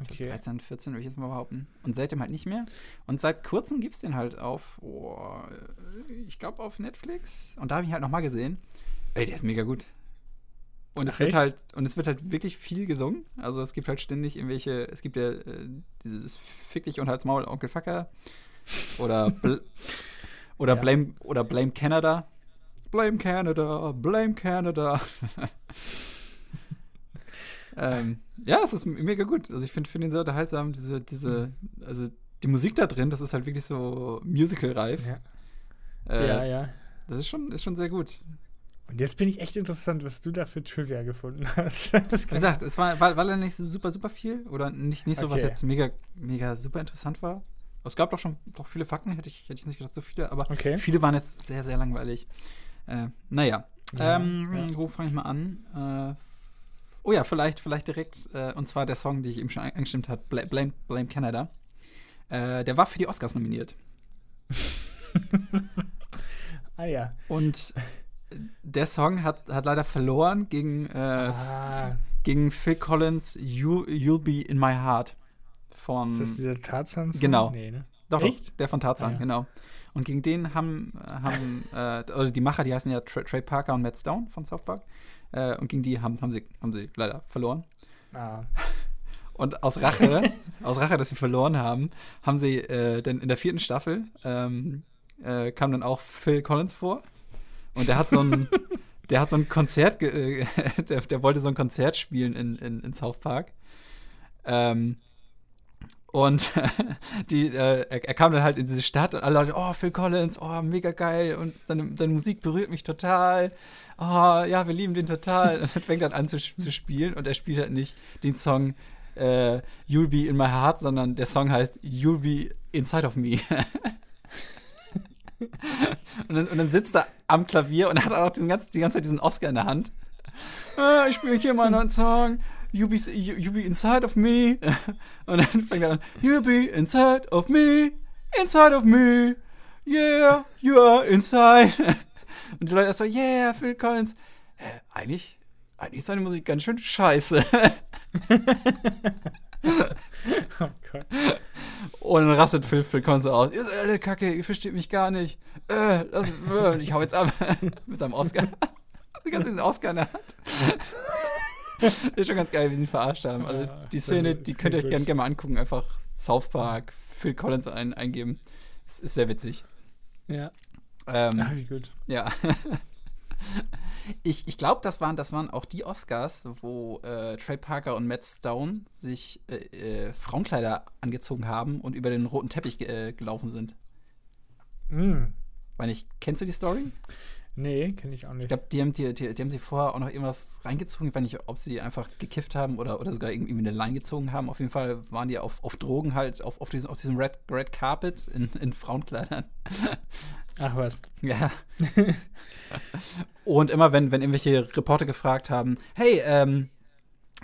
[0.00, 0.26] Okay.
[0.28, 1.66] 13, 14 würde ich jetzt mal behaupten.
[1.82, 2.66] Und seitdem halt nicht mehr.
[3.06, 5.38] Und seit kurzem gibt es den halt auf, oh,
[6.26, 7.54] ich glaube auf Netflix.
[7.56, 8.58] Und da habe ich ihn halt nochmal gesehen.
[9.14, 9.84] Ey, der ist mega gut.
[10.94, 11.36] Und es Ach, wird echt?
[11.36, 13.24] halt, und es wird halt wirklich viel gesungen.
[13.36, 15.68] Also es gibt halt ständig irgendwelche, es gibt ja äh,
[16.04, 18.08] dieses Fick dich und halt's Maul, Onkel Facker.
[18.98, 19.60] Oder bl
[20.58, 20.80] oder Ja.
[20.80, 22.28] Blame oder Blame Canada.
[22.92, 25.00] Blame Canada, Blame Canada.
[27.76, 29.50] ähm, ja, es ist mega gut.
[29.50, 30.72] Also ich finde find ihn sehr unterhaltsam.
[30.72, 31.52] Diese, diese,
[31.86, 32.08] also
[32.42, 35.00] die Musik da drin, das ist halt wirklich so musical-reif.
[35.06, 35.18] Ja.
[36.08, 36.68] Äh, ja, ja.
[37.08, 38.20] Das ist schon, ist schon sehr gut.
[38.88, 41.92] Und jetzt bin ich echt interessant, was du da für Trivia gefunden hast.
[42.30, 45.18] Wie gesagt, es war, war, war leider nicht so super, super viel oder nicht, nicht
[45.18, 45.46] so, was Okay.
[45.48, 47.42] jetzt mega, mega super interessant war.
[47.86, 50.30] Es gab doch schon doch viele Fakten, hätte ich, hätte ich nicht gedacht, so viele,
[50.32, 50.78] aber Okay.
[50.78, 52.26] viele waren jetzt sehr, sehr langweilig.
[52.86, 53.66] Äh, naja,
[53.98, 54.76] Ja, ähm, ja.
[54.76, 55.64] wo fange ich mal an?
[55.74, 56.14] Äh,
[57.04, 60.08] oh ja, vielleicht, vielleicht direkt, äh, und zwar der Song, den ich eben schon angestimmt
[60.08, 61.48] habe, Bla- Blame, Blame Canada.
[62.28, 63.74] Äh, der war für die Oscars nominiert.
[66.76, 67.12] Ah ja.
[67.28, 67.72] Und
[68.64, 74.40] der Song hat, hat leider verloren gegen, äh, Ah, gegen Phil Collins You, You'll Be
[74.40, 75.14] in My Heart
[75.70, 77.10] von ist das dieser Tarzan?
[77.12, 77.50] Genau.
[77.50, 77.84] Nee, ne?
[78.10, 78.58] Doch, doch, Echt?
[78.58, 79.18] der von Tarzan, Ah, ja.
[79.18, 79.46] genau.
[79.92, 83.82] Und gegen den haben, haben äh, oder die Macher, die heißen ja Trey Parker und
[83.82, 84.82] Matt Stone von South Park.
[85.34, 87.64] Äh, und gegen die haben, haben, sie, haben sie leider verloren.
[88.12, 88.44] Ah.
[89.32, 90.30] Und aus Rache,
[90.62, 91.90] aus Rache, dass sie verloren haben,
[92.22, 94.84] haben sie äh, denn in der vierten Staffel ähm,
[95.24, 97.02] äh, kam dann auch Phil Collins vor.
[97.74, 98.46] Und der hat so ein,
[99.10, 100.46] der hat so ein Konzert, äh,
[100.88, 103.50] der, der wollte so ein Konzert spielen in, in, in South Park.
[104.44, 104.98] Ähm,
[106.14, 106.52] und
[107.30, 109.90] die, äh, er, er kam dann halt in diese Stadt und alle Leute, oh, Phil
[109.90, 113.50] Collins, oh, mega geil und seine, seine Musik berührt mich total.
[113.98, 115.62] Oh, ja, wir lieben den total.
[115.62, 118.74] Und dann fängt er an zu, zu spielen und er spielt halt nicht den Song
[119.16, 119.56] äh,
[119.88, 123.40] You'll Be in My Heart, sondern der Song heißt You'll Be Inside of Me.
[126.28, 128.98] und, dann, und dann sitzt er am Klavier und hat auch diesen ganzen, die ganze
[128.98, 129.90] Zeit diesen Oscar in der Hand.
[130.78, 132.38] Äh, ich spiele hier mal einen neuen Song.
[132.74, 134.58] You be, you, you be inside of me.
[135.26, 136.00] Und dann fängt er an.
[136.20, 137.92] You be inside of me.
[138.36, 139.36] Inside of me.
[139.86, 141.72] Yeah, you are inside.
[142.58, 144.16] Und die Leute so, yeah, Phil Collins.
[144.56, 145.38] Äh, eigentlich,
[145.78, 147.44] eigentlich ist seine Musik ganz schön scheiße.
[150.60, 151.06] Oh Gott.
[152.00, 153.50] Und dann rastet Phil, Phil Collins aus.
[153.52, 155.38] Ihr seid alle kacke, ihr versteht mich gar nicht.
[155.70, 157.32] Äh, lass, äh, ich hau jetzt ab.
[157.86, 158.46] Mit seinem Oscar.
[159.26, 160.34] Die ganze Oscar in der Hand.
[162.16, 163.46] ist schon ganz geil, wie sie ihn verarscht haben.
[163.46, 165.58] Also die Szene, die könnt ihr euch gerne gerne mal angucken.
[165.58, 165.84] Einfach
[166.18, 168.40] South Park, Phil Collins ein, eingeben.
[168.86, 169.64] Es ist sehr witzig.
[170.28, 170.50] Ja.
[171.06, 171.90] Ähm, Ach, wie gut.
[172.06, 172.30] ja.
[174.22, 178.06] Ich, ich glaube, das waren, das waren auch die Oscars, wo äh, Trey Parker und
[178.06, 183.50] Matt Stone sich äh, äh, Frauenkleider angezogen haben und über den roten Teppich äh, gelaufen
[183.50, 183.74] sind.
[184.88, 185.24] Mm.
[185.76, 186.92] Weil nicht, kennst du die Story?
[187.56, 188.48] Nee, kenne ich auch Ich nicht.
[188.48, 191.08] glaube, die, haben- die, die, die haben sie vorher auch noch irgendwas reingezogen.
[191.08, 194.32] Ich weiß nicht, ob sie einfach gekifft haben oder, oder sogar irgendwie eine Line gezogen
[194.32, 194.50] haben.
[194.50, 197.38] Auf jeden Fall waren die auf, auf Drogen halt, auf, auf diesem, auf diesem Red,
[197.50, 199.44] Red Carpet in, in Frauenkleidern.
[200.58, 200.98] Ach was.
[201.20, 201.50] Ja.
[203.44, 206.70] Und immer, wenn, wenn irgendwelche Reporter gefragt haben, hey, ähm,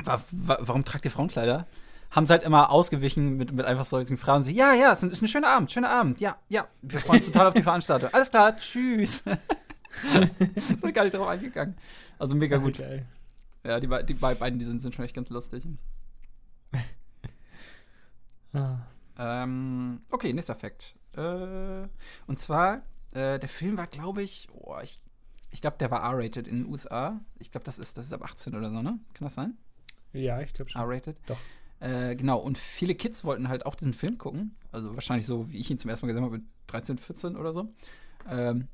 [0.02, 1.66] wa wa warum tragt ihr Frauenkleider?
[2.10, 4.42] Haben sie halt immer ausgewichen mit, mit einfach solchen Fragen.
[4.42, 6.20] Sie, ja, ja, es ist ein schöner Abend, schöner Abend.
[6.20, 8.10] Ja, ja, wir freuen uns total auf die Veranstaltung.
[8.12, 9.22] Alles klar, tschüss.
[10.80, 11.76] sind gar nicht drauf eingegangen.
[12.18, 12.78] Also mega gut.
[12.78, 13.06] Geil.
[13.64, 15.64] Ja, die, die be- beiden, die sind, sind schon echt ganz lustig.
[18.52, 18.78] Ah.
[19.18, 20.96] Ähm, okay, nächster Fakt.
[21.16, 21.86] Äh,
[22.26, 22.78] und zwar,
[23.12, 25.00] äh, der Film war, glaube ich, oh, ich,
[25.50, 27.20] ich glaube, der war R-rated in den USA.
[27.38, 28.98] Ich glaube, das ist, das ist ab 18 oder so, ne?
[29.14, 29.56] Kann das sein?
[30.12, 30.80] Ja, ich glaube schon.
[30.82, 31.20] R-rated?
[31.26, 31.38] Doch.
[31.80, 34.56] Äh, genau, und viele Kids wollten halt auch diesen Film gucken.
[34.72, 37.52] Also wahrscheinlich so, wie ich ihn zum ersten Mal gesehen habe, mit 13, 14 oder
[37.52, 37.72] so.
[38.28, 38.68] Ähm,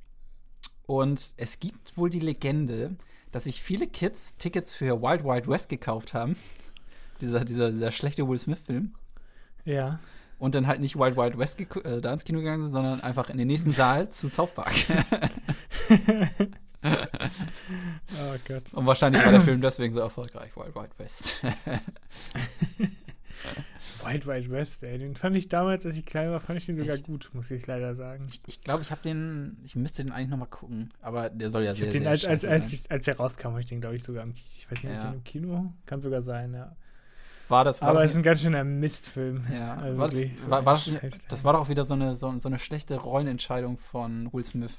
[0.86, 2.96] und es gibt wohl die Legende,
[3.32, 6.36] dass sich viele Kids Tickets für Wild Wild West gekauft haben.
[7.22, 8.94] Dieser, dieser, dieser schlechte Will Smith-Film.
[9.64, 10.00] Ja.
[10.38, 13.30] Und dann halt nicht Wild Wild West äh, da ins Kino gegangen sind, sondern einfach
[13.30, 14.74] in den nächsten Saal zu South Park.
[16.84, 18.72] Oh Gott.
[18.74, 21.42] Und wahrscheinlich war der Film deswegen so erfolgreich, Wild Wild West.
[24.06, 24.98] Wild Wild West, ey.
[24.98, 27.66] Den fand ich damals, als ich klein war, fand ich den sogar gut, muss ich
[27.66, 28.26] leider sagen.
[28.28, 31.64] ich ich glaube, ich habe den, ich müsste den eigentlich nochmal gucken, aber der soll
[31.64, 32.80] ja Ich sehr, den, sehr als, als, als, sein.
[32.84, 34.46] ich, als er rauskam, habe ich den, glaube ich, sogar im Kino.
[34.58, 35.10] Ich weiß nicht, ob Ja.
[35.10, 35.72] den im Kino.
[35.86, 36.76] Kann sogar sein, ja.
[37.48, 39.44] War das, war Aber es das ist ein ganz schöner Mistfilm.
[39.54, 42.16] Ja, Also war, das, so war, war das, das war doch auch wieder so eine,
[42.16, 44.72] so, so eine schlechte Rollenentscheidung von Will Smith.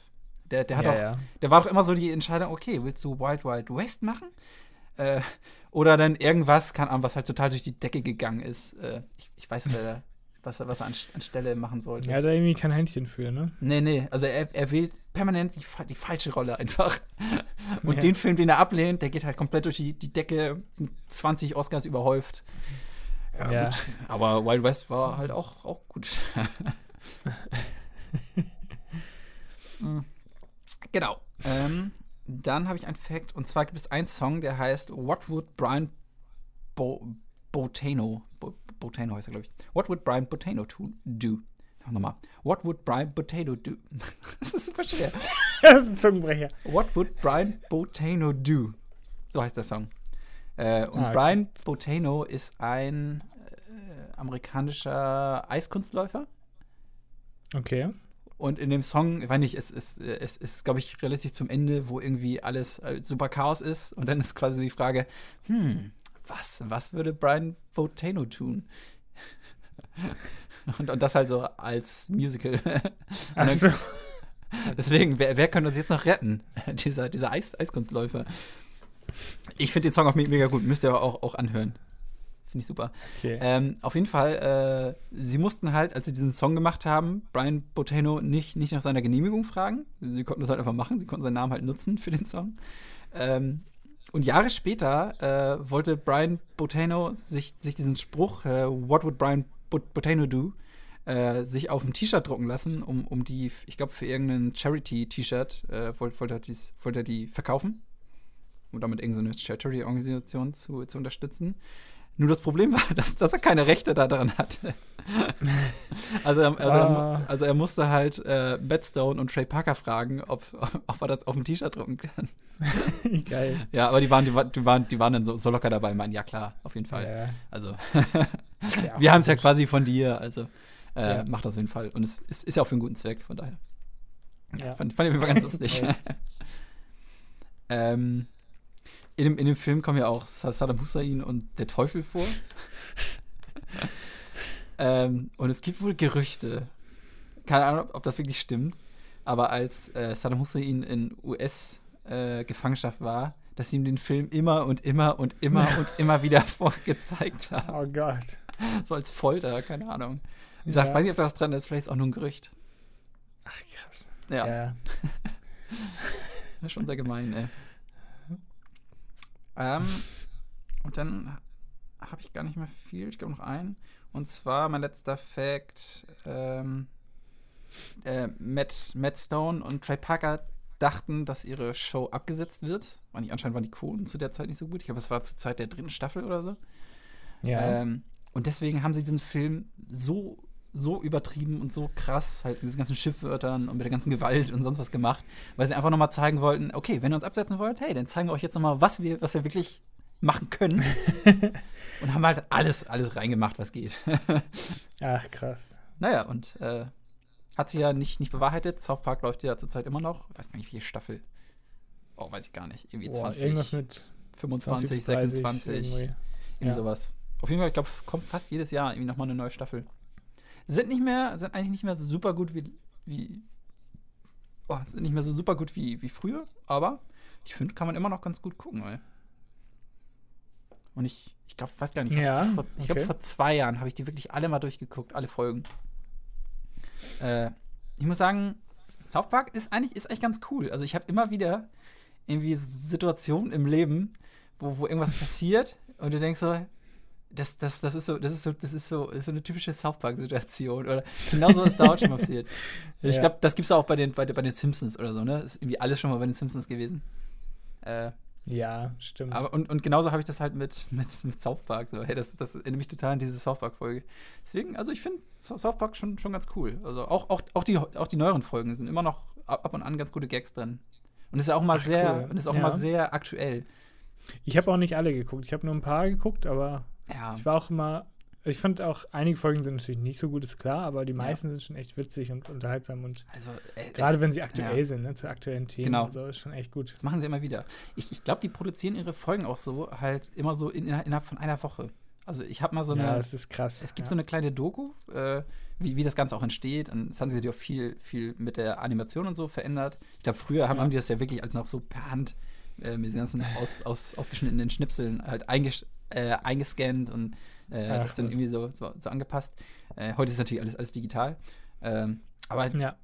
[0.51, 1.17] Der, der hat ja, auch, ja.
[1.41, 4.29] der war doch immer so die Entscheidung, okay, willst du Wild Wild West machen?
[4.97, 5.21] Äh,
[5.71, 8.73] oder dann irgendwas, kann Ahnung, was halt total durch die Decke gegangen ist.
[8.73, 10.03] Äh, ich, ich weiß leider,
[10.43, 12.09] was er, was er an, anstelle machen sollte.
[12.09, 13.51] Er hat da irgendwie kein Händchen für, ne?
[13.59, 16.99] Nee, nee, also er, er wählt permanent die, die falsche Rolle einfach.
[17.83, 17.99] Und Ja.
[18.01, 21.55] den Film, den er ablehnt, der geht halt komplett durch die, die Decke, mit 20
[21.55, 22.43] Oscars überhäuft.
[23.37, 23.63] Ja, Ja.
[23.65, 23.75] gut.
[24.07, 26.07] Aber Wild West war halt auch, auch gut.
[29.79, 29.99] Mm.
[30.91, 31.19] genau.
[31.43, 31.91] Ähm,
[32.27, 35.55] dann habe ich einen Fact, und zwar gibt es einen Song, der heißt What Would
[35.55, 35.89] Brian
[36.75, 37.07] Bo
[37.51, 39.65] Botano, Bo Botano heißt er, glaube ich.
[39.73, 40.65] What would Brian Botano
[41.05, 41.39] do?
[41.89, 42.15] Nochmal.
[42.43, 43.71] What would Brian Botano do?
[44.39, 45.11] das ist super schwer.
[45.61, 46.49] das ist ein Zungenbrecher.
[46.65, 48.73] What would Brian Botano do?
[49.29, 49.87] So heißt der Song.
[50.57, 51.13] Äh, und Ah, okay.
[51.13, 53.23] Brian Botano ist ein
[53.69, 56.27] äh, amerikanischer Eiskunstläufer.
[57.55, 57.89] Okay.
[58.37, 61.33] Und in dem Song, ich weiß nicht, es ist, äh, es ist, glaube ich, relativ
[61.33, 63.93] zum Ende, wo irgendwie alles äh, super Chaos ist.
[63.93, 65.07] Und dann ist quasi die Frage,
[65.47, 65.91] hm,
[66.27, 68.65] was, was würde Brian Botano tun?
[70.79, 72.59] und, und das halt so als Musical.
[73.35, 73.69] Dann- Achso.
[74.77, 76.41] Deswegen, wer, wer könnte uns jetzt noch retten?
[76.73, 78.23] dieser dieser Eis, Eiskunstläufer.
[79.57, 80.63] Ich finde den Song auch me- mega gut.
[80.63, 81.73] Müsst ihr aber auch, auch anhören.
[82.49, 82.91] Finde ich super.
[83.17, 83.37] Okay.
[83.41, 87.63] Ähm, auf jeden Fall, äh, sie mussten halt, als sie diesen Song gemacht haben, Brian
[87.75, 89.85] Botano nicht, nicht nach seiner Genehmigung fragen.
[89.99, 92.57] Sie konnten das halt einfach machen, sie konnten seinen Namen halt nutzen für den Song.
[93.13, 93.61] Ähm,
[94.13, 95.13] und Jahre später
[95.61, 100.53] äh, wollte Brian Botano sich, sich diesen Spruch, äh, What would Brian Bot Botano do?
[101.03, 105.65] Äh, sich auf ein T-Shirt drucken lassen, um, um die, ich glaube, für irgendein Charity-T-Shirt
[105.69, 107.81] äh, wollte wollt er, dies- wollte er die verkaufen,
[108.73, 111.55] um damit irgendeine Charity-Organisation zu, zu unterstützen.
[112.17, 114.73] Nur das Problem war, dass, dass er keine Rechte daran hatte.
[116.23, 117.21] also, er, also, Ah.
[117.21, 120.43] er, also er musste halt äh, Matt Stone und Trey Parker fragen, ob,
[120.87, 122.29] ob er das auf ein T-Shirt drucken kann.
[123.25, 123.55] Geil.
[123.71, 126.11] Ja, aber die waren, die, die waren, die waren dann so, so locker dabei, meinen,
[126.11, 127.03] ja klar, auf jeden Fall.
[127.07, 127.75] Ja, Also,
[128.83, 130.47] ja wir haben es ja quasi von dir, also
[130.95, 131.25] äh, Ja.
[131.29, 131.89] macht das auf jeden Fall.
[131.89, 133.57] Und es ist, ist ja auch für einen guten Zweck, von daher.
[134.57, 134.73] Ja.
[134.75, 135.83] Fand, fand ich auf jeden Fall ganz lustig.
[137.69, 138.27] Ähm,
[139.17, 142.25] in, dem, in dem Film kommen ja auch Sa- Saddam Hussein und der Teufel vor.
[144.77, 146.67] ähm, und es gibt wohl Gerüchte,
[147.45, 148.75] keine Ahnung, ob- das wirklich stimmt,
[149.25, 154.85] aber als äh, Saddam Hussein in US-Gefangenschaft war, dass sie ihm den Film immer und
[154.85, 157.73] immer und immer und immer wieder vorgezeigt haben.
[157.73, 158.37] Oh Gott.
[158.85, 160.19] So als Folter, keine Ahnung.
[160.63, 160.93] Wie gesagt, Ja.
[160.93, 162.51] weiß nicht, ob das dran ist, vielleicht ist auch nur ein Gerücht.
[163.45, 164.09] Ach, krass.
[164.29, 164.75] Ja, Ja.
[166.55, 167.47] das ist schon sehr gemein, ey.
[169.57, 169.85] Ähm,
[170.83, 171.37] und dann
[171.99, 173.75] habe ich gar nicht mehr viel, ich glaube noch einen.
[174.13, 176.87] Und zwar mein letzter Fact: ähm,
[178.05, 180.45] äh, Matt, Matt Stone und Trey Parker
[180.79, 183.01] dachten, dass ihre Show abgesetzt wird.
[183.11, 184.81] War nicht, anscheinend waren die Quoten zu der Zeit nicht so gut.
[184.81, 186.55] Ich glaube, es war zur Zeit der dritten Staffel oder so.
[187.41, 187.81] Ja.
[187.81, 188.03] Ähm,
[188.33, 190.37] und deswegen haben sie diesen Film so,
[190.77, 194.51] so übertrieben und so krass, halt mit diesen ganzen Schiffwörtern und mit der ganzen Gewalt
[194.51, 195.23] und sonst was gemacht,
[195.55, 198.29] weil sie einfach nochmal zeigen wollten, okay, wenn ihr uns absetzen wollt, hey, dann zeigen
[198.29, 199.81] wir euch jetzt nochmal, was wir, was wir wirklich
[200.21, 200.83] machen können.
[202.01, 203.97] und haben halt alles, alles reingemacht, was geht.
[205.01, 205.75] Ach, krass.
[205.99, 206.85] naja, und äh,
[207.57, 208.81] hat sich ja nicht, nicht bewahrheitet.
[208.83, 210.29] South Park läuft ja zurzeit immer noch.
[210.31, 211.21] Ich weiß gar nicht, welche Staffel.
[212.15, 212.85] Oh, weiß ich gar nicht.
[212.93, 214.05] Irgendwie Boah, 20, irgendwas mit
[214.37, 215.75] 25, 20, 30 26.
[215.75, 216.13] irgendwie.
[216.59, 216.73] Irgendwie Ja.
[216.73, 217.13] sowas.
[217.41, 219.85] Auf jeden Fall, ich glaube, kommt fast jedes Jahr irgendwie nochmal eine neue Staffel.
[220.67, 222.71] Sind nicht mehr, sind eigentlich nicht mehr so super gut wie,
[223.05, 223.41] wie
[224.67, 226.99] oh, sind nicht mehr so super gut wie, wie früher, aber
[227.45, 228.99] ich finde, kann man immer noch ganz gut gucken, ey.
[230.95, 233.05] Und ich, ich glaube, weiß gar nicht, Ja, ich, vor, ich glaube, okay.
[233.05, 235.63] vor zwei Jahren habe ich die wirklich alle mal durchgeguckt, alle Folgen.
[237.21, 237.51] Äh,
[237.99, 238.55] ich muss sagen,
[239.05, 240.69] South Park ist eigentlich, ist eigentlich ganz cool.
[240.71, 241.69] Also ich habe immer wieder
[242.25, 244.13] irgendwie Situationen im Leben,
[244.59, 246.65] wo, wo irgendwas passiert und du denkst so,
[247.29, 249.73] das, das, das ist so, das ist so, das ist so, ist so eine typische
[249.73, 250.85] South Park-Situation.
[250.85, 252.47] Oder genau so ist da auch schon mal passiert.
[253.01, 253.21] Ich Ja.
[253.21, 255.39] glaube, das gibt es auch bei den, bei, bei den Simpsons oder so, ne?
[255.41, 257.01] Ist irgendwie alles schon mal bei den Simpsons gewesen.
[257.81, 258.11] Äh,
[258.45, 259.33] Ja, stimmt.
[259.33, 261.89] aber und, und genauso habe ich das halt mit, mit, mit South Park.
[261.89, 264.03] So, hey, das, das erinnert mich total an diese South Park-Folge.
[264.43, 266.79] Deswegen, also ich finde So- South Park schon, schon ganz cool.
[266.83, 269.83] Also auch, auch, auch, die, auch die neueren Folgen sind immer noch ab ab und
[269.83, 270.79] an ganz gute Gags drin.
[271.31, 272.27] Und ist ja auch mal Ach, sehr, cool.
[272.31, 272.61] und ist auch Ja.
[272.61, 273.65] mal sehr aktuell.
[274.45, 275.45] ich habe auch nicht alle geguckt.
[275.45, 277.35] Ich habe nur ein paar geguckt, aber Ja.
[277.37, 278.05] ich war auch immer.
[278.43, 281.49] Ich fand auch, einige Folgen sind natürlich nicht so gut, ist klar, aber die meisten
[281.49, 284.85] sind schon echt witzig und unterhaltsam und Also, äh, gerade es- wenn sie aktuell ja.
[284.85, 286.05] sind, ne, zu aktuellen Themen Genau.
[286.05, 286.93] und so, ist schon echt gut.
[286.93, 287.65] Das machen sie immer wieder.
[287.97, 291.37] Ich, ich glaube, die produzieren ihre Folgen auch so, halt immer so in, innerhalb von
[291.37, 291.89] einer Woche.
[292.25, 293.03] Also ich habe mal so eine.
[293.03, 293.81] ja, das ist krass.
[293.83, 294.09] Es gibt ja.
[294.11, 295.41] so eine kleine Doku, äh,
[295.79, 296.87] wie, wie das Ganze auch entsteht.
[296.87, 299.97] Und das haben sie natürlich auch viel, viel mit der Animation und so verändert.
[300.17, 300.83] Ich glaube, früher haben, Ja.
[300.83, 302.35] haben die das ja wirklich als noch so per Hand
[302.81, 307.33] äh, mit diesen ganzen aus, aus, ausgeschnittenen Schnipseln halt einges äh, eingescannt und
[307.69, 308.33] äh, Ach, das dann was.
[308.33, 309.53] irgendwie so, so, so angepasst.
[309.95, 311.37] Äh, heute ist natürlich alles, alles digital.
[311.81, 312.95] Ähm, aber Ja,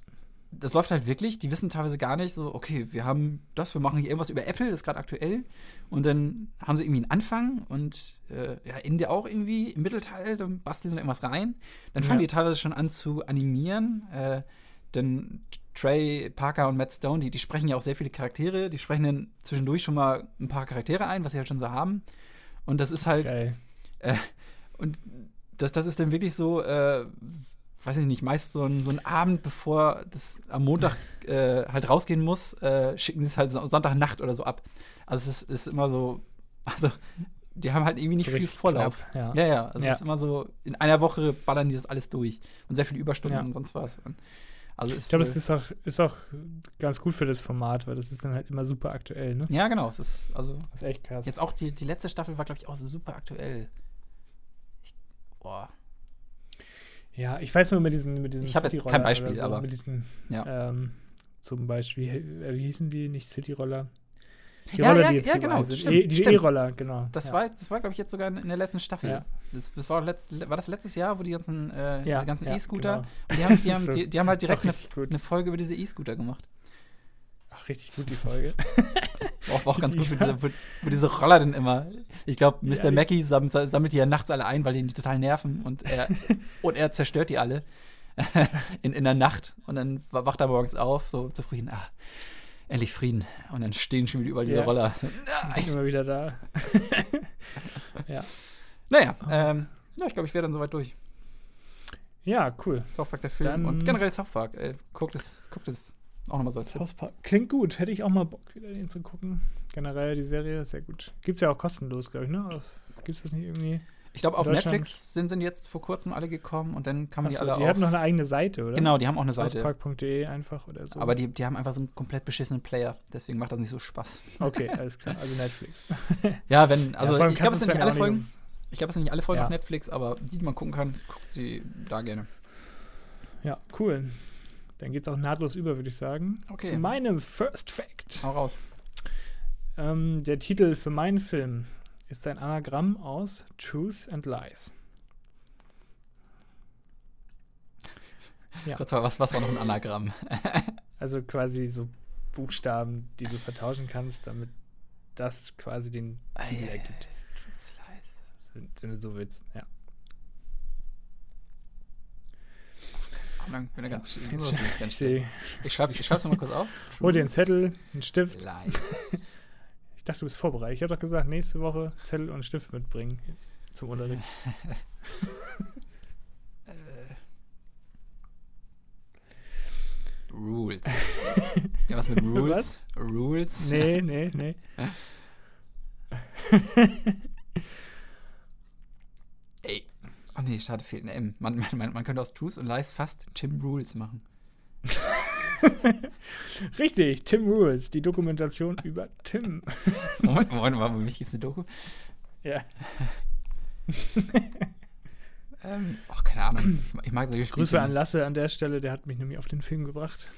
[0.50, 3.80] das läuft halt wirklich, die wissen teilweise gar nicht so, okay, wir haben das, wir
[3.80, 5.44] machen hier irgendwas über Apple, das ist gerade aktuell.
[5.90, 10.36] Und dann haben sie irgendwie einen Anfang und äh, ja, Ende auch irgendwie, im Mittelteil,
[10.36, 11.56] dann basteln sie noch irgendwas rein.
[11.92, 12.26] Dann fangen Ja.
[12.26, 14.06] die teilweise schon an zu animieren.
[14.12, 14.42] Äh,
[14.94, 15.40] denn
[15.74, 19.02] Trey Parker und Matt Stone, die, die sprechen ja auch sehr viele Charaktere, die sprechen
[19.02, 22.04] dann zwischendurch schon mal ein paar Charaktere ein, was sie halt schon so haben.
[22.66, 23.54] Und das ist halt, geil.
[24.78, 24.98] und
[25.56, 27.04] das, das ist dann wirklich so, äh,
[27.84, 30.96] weiß ich nicht, meist so ein, so ein Abend, bevor das am Montag
[31.26, 34.62] äh, halt rausgehen muss, äh, schicken sie es halt so- Sonntagnacht oder so ab.
[35.06, 36.20] Also es ist, ist immer so,
[36.64, 36.90] also
[37.54, 39.06] die haben halt irgendwie nicht viel Vorlauf.
[39.12, 39.92] knapp, Ja, ja, also Ja.
[39.92, 42.40] es ist immer so, in einer Woche ballern die das alles durch.
[42.68, 43.44] Und sehr viele Überstunden Ja.
[43.44, 43.98] und sonst was.
[44.04, 44.16] Und
[44.76, 46.16] also Ich glaube, es ist auch, ist auch
[46.78, 49.44] ganz gut für das Format, weil das ist dann halt immer super aktuell, ne?
[49.48, 49.88] Ja, genau.
[49.88, 51.26] Es ist, also Das ist echt krass.
[51.26, 53.68] jetzt auch die, die letzte Staffel war, glaube ich, auch super aktuell.
[54.82, 54.94] Ich,
[55.40, 55.68] boah.
[57.14, 59.60] Ja, ich weiß nur mit diesen, mit diesen Ich hab jetzt kein Beispiel, so, aber-
[59.60, 60.68] mit diesen, Ja.
[60.70, 60.92] ähm,
[61.40, 63.08] zum Beispiel, äh, wie hießen die?
[63.08, 63.86] Nicht Cityroller.
[64.72, 65.78] Die Ja, Roller, ja, die jetzt ja, genau, sind.
[65.78, 66.22] stimmt, E- die.
[66.24, 67.08] E-Roller, genau.
[67.12, 67.32] Das ja.
[67.34, 69.10] war, das war glaube ich, jetzt sogar in der letzten Staffel.
[69.10, 69.24] Ja.
[69.52, 72.96] Das, das war, letzt, war das letztes Jahr, wo die ganzen, äh, Ja, E-Scooter.
[72.96, 73.06] genau.
[73.30, 74.72] Und die haben, die, so- die, die haben halt direkt eine,
[75.06, 76.44] eine Folge über diese E-Scooter gemacht.
[77.50, 78.54] Ach, richtig gut, die Folge.
[79.46, 80.42] War auch, auch ganz gut, wo diese,
[80.82, 81.86] wo, diese Roller dann immer.
[82.26, 82.84] Ich glaube, Mr.
[82.86, 85.84] Ja, Mackey sammelt, sammelt die ja nachts alle ein, weil die ihn total nerven und
[85.84, 86.08] er,
[86.62, 87.62] und er zerstört die alle
[88.82, 89.54] in, in der Nacht.
[89.66, 91.68] Und dann wacht er morgens auf, so zufrieden.
[91.70, 91.86] Ah,
[92.68, 93.24] endlich Frieden.
[93.52, 94.64] Und dann stehen schon wieder überall diese Ja.
[94.64, 94.94] Roller.
[95.00, 96.38] Die sind immer wieder da.
[98.08, 98.24] ja.
[98.90, 99.66] Naja, ähm,
[99.98, 100.94] ja, ich glaube, ich wäre dann soweit durch.
[102.24, 102.82] ja, cool.
[102.88, 103.50] South Park, der Film.
[103.50, 104.54] Dann- und generell South Park.
[104.54, 105.94] Äh, guckt es, guckt es
[106.28, 106.70] auch nochmal so als.
[106.72, 107.12] South Park.
[107.22, 107.78] Klingt gut.
[107.78, 109.40] Hätte ich auch mal Bock, wieder den zu gucken.
[109.72, 111.12] Generell die Serie sehr gut.
[111.22, 112.46] Gibt's ja auch kostenlos, glaube ich, ne?
[112.52, 113.80] Aus, gibt's das nicht irgendwie?
[114.14, 117.36] Ich glaube, auf Netflix sind, sind jetzt vor kurzem alle gekommen und dann kamen die
[117.36, 117.68] Achso, alle die auf.
[117.68, 118.74] hatten noch eine eigene Seite, oder?
[118.74, 119.60] genau, die haben auch eine Seite.
[119.60, 121.00] Southpark.de einfach oder so.
[121.00, 122.96] Aber die, die haben einfach so einen komplett beschissenen Player.
[123.12, 124.20] Deswegen macht das nicht so Spaß.
[124.38, 125.16] Okay, alles klar.
[125.20, 125.84] Also Netflix.
[126.48, 128.30] Ja, wenn, also Ja, ich glaube, es sind nicht alle Folgen.
[128.70, 129.44] Ich glaube, es sind nicht alle Folgen Ja.
[129.44, 132.26] auf Netflix, aber die, die man gucken kann, guckt sie da gerne.
[133.42, 134.10] Ja, cool.
[134.78, 136.38] Dann geht's auch nahtlos über, würde ich sagen.
[136.50, 136.68] Okay.
[136.68, 138.20] Zu meinem First Fact.
[138.22, 138.58] Hau raus.
[139.76, 141.66] Ähm, der Titel für meinen Film
[142.08, 144.72] ist ein Anagramm aus Truth and Lies.
[148.66, 148.76] Ja.
[148.76, 150.12] Kurz mal, was, was war noch ein Anagramm?
[151.00, 151.86] Also quasi so
[152.32, 154.48] Buchstaben, die du vertauschen kannst, damit
[155.16, 157.08] das quasi den Titel ergibt.
[158.80, 159.66] Wenn du so willst, ja.
[163.46, 165.26] Ahnung, bin da ganz, Ich ganz sehe.
[165.62, 166.68] Ich schreibe schreib's mal kurz auf.
[167.00, 168.40] Hol dir einen Zettel, einen Stift.
[168.40, 169.32] Lies.
[170.04, 170.74] Ich dachte, du bist vorbereitet.
[170.74, 173.18] Ich habe doch gesagt, nächste Woche Zettel und Stift mitbringen
[173.72, 174.22] zum Unterricht.
[176.66, 177.14] äh.
[180.30, 180.82] Rules.
[181.88, 182.82] Ja, was mit Rules?
[182.98, 183.70] Rules?
[183.70, 184.54] Nee, nee, nee.
[189.62, 189.86] Ey.
[190.36, 191.34] Oh nee, schade, fehlt ein M.
[191.38, 194.20] Man, man, man, man könnte aus Truth und Lies fast Tim Rules machen.
[196.78, 199.62] Richtig, Tim Rules, die Dokumentation über Tim.
[200.22, 201.64] Moment, Moment, Moment, mich gibt's eine Doku?
[202.42, 202.62] Ja.
[205.66, 206.78] Ähm, ach, keine Ahnung.
[206.86, 207.54] Ich, mag- ich mag solche Spiele.
[207.62, 210.28] Grüße an Lasse an der Stelle, der hat mich nämlich auf den Film gebracht.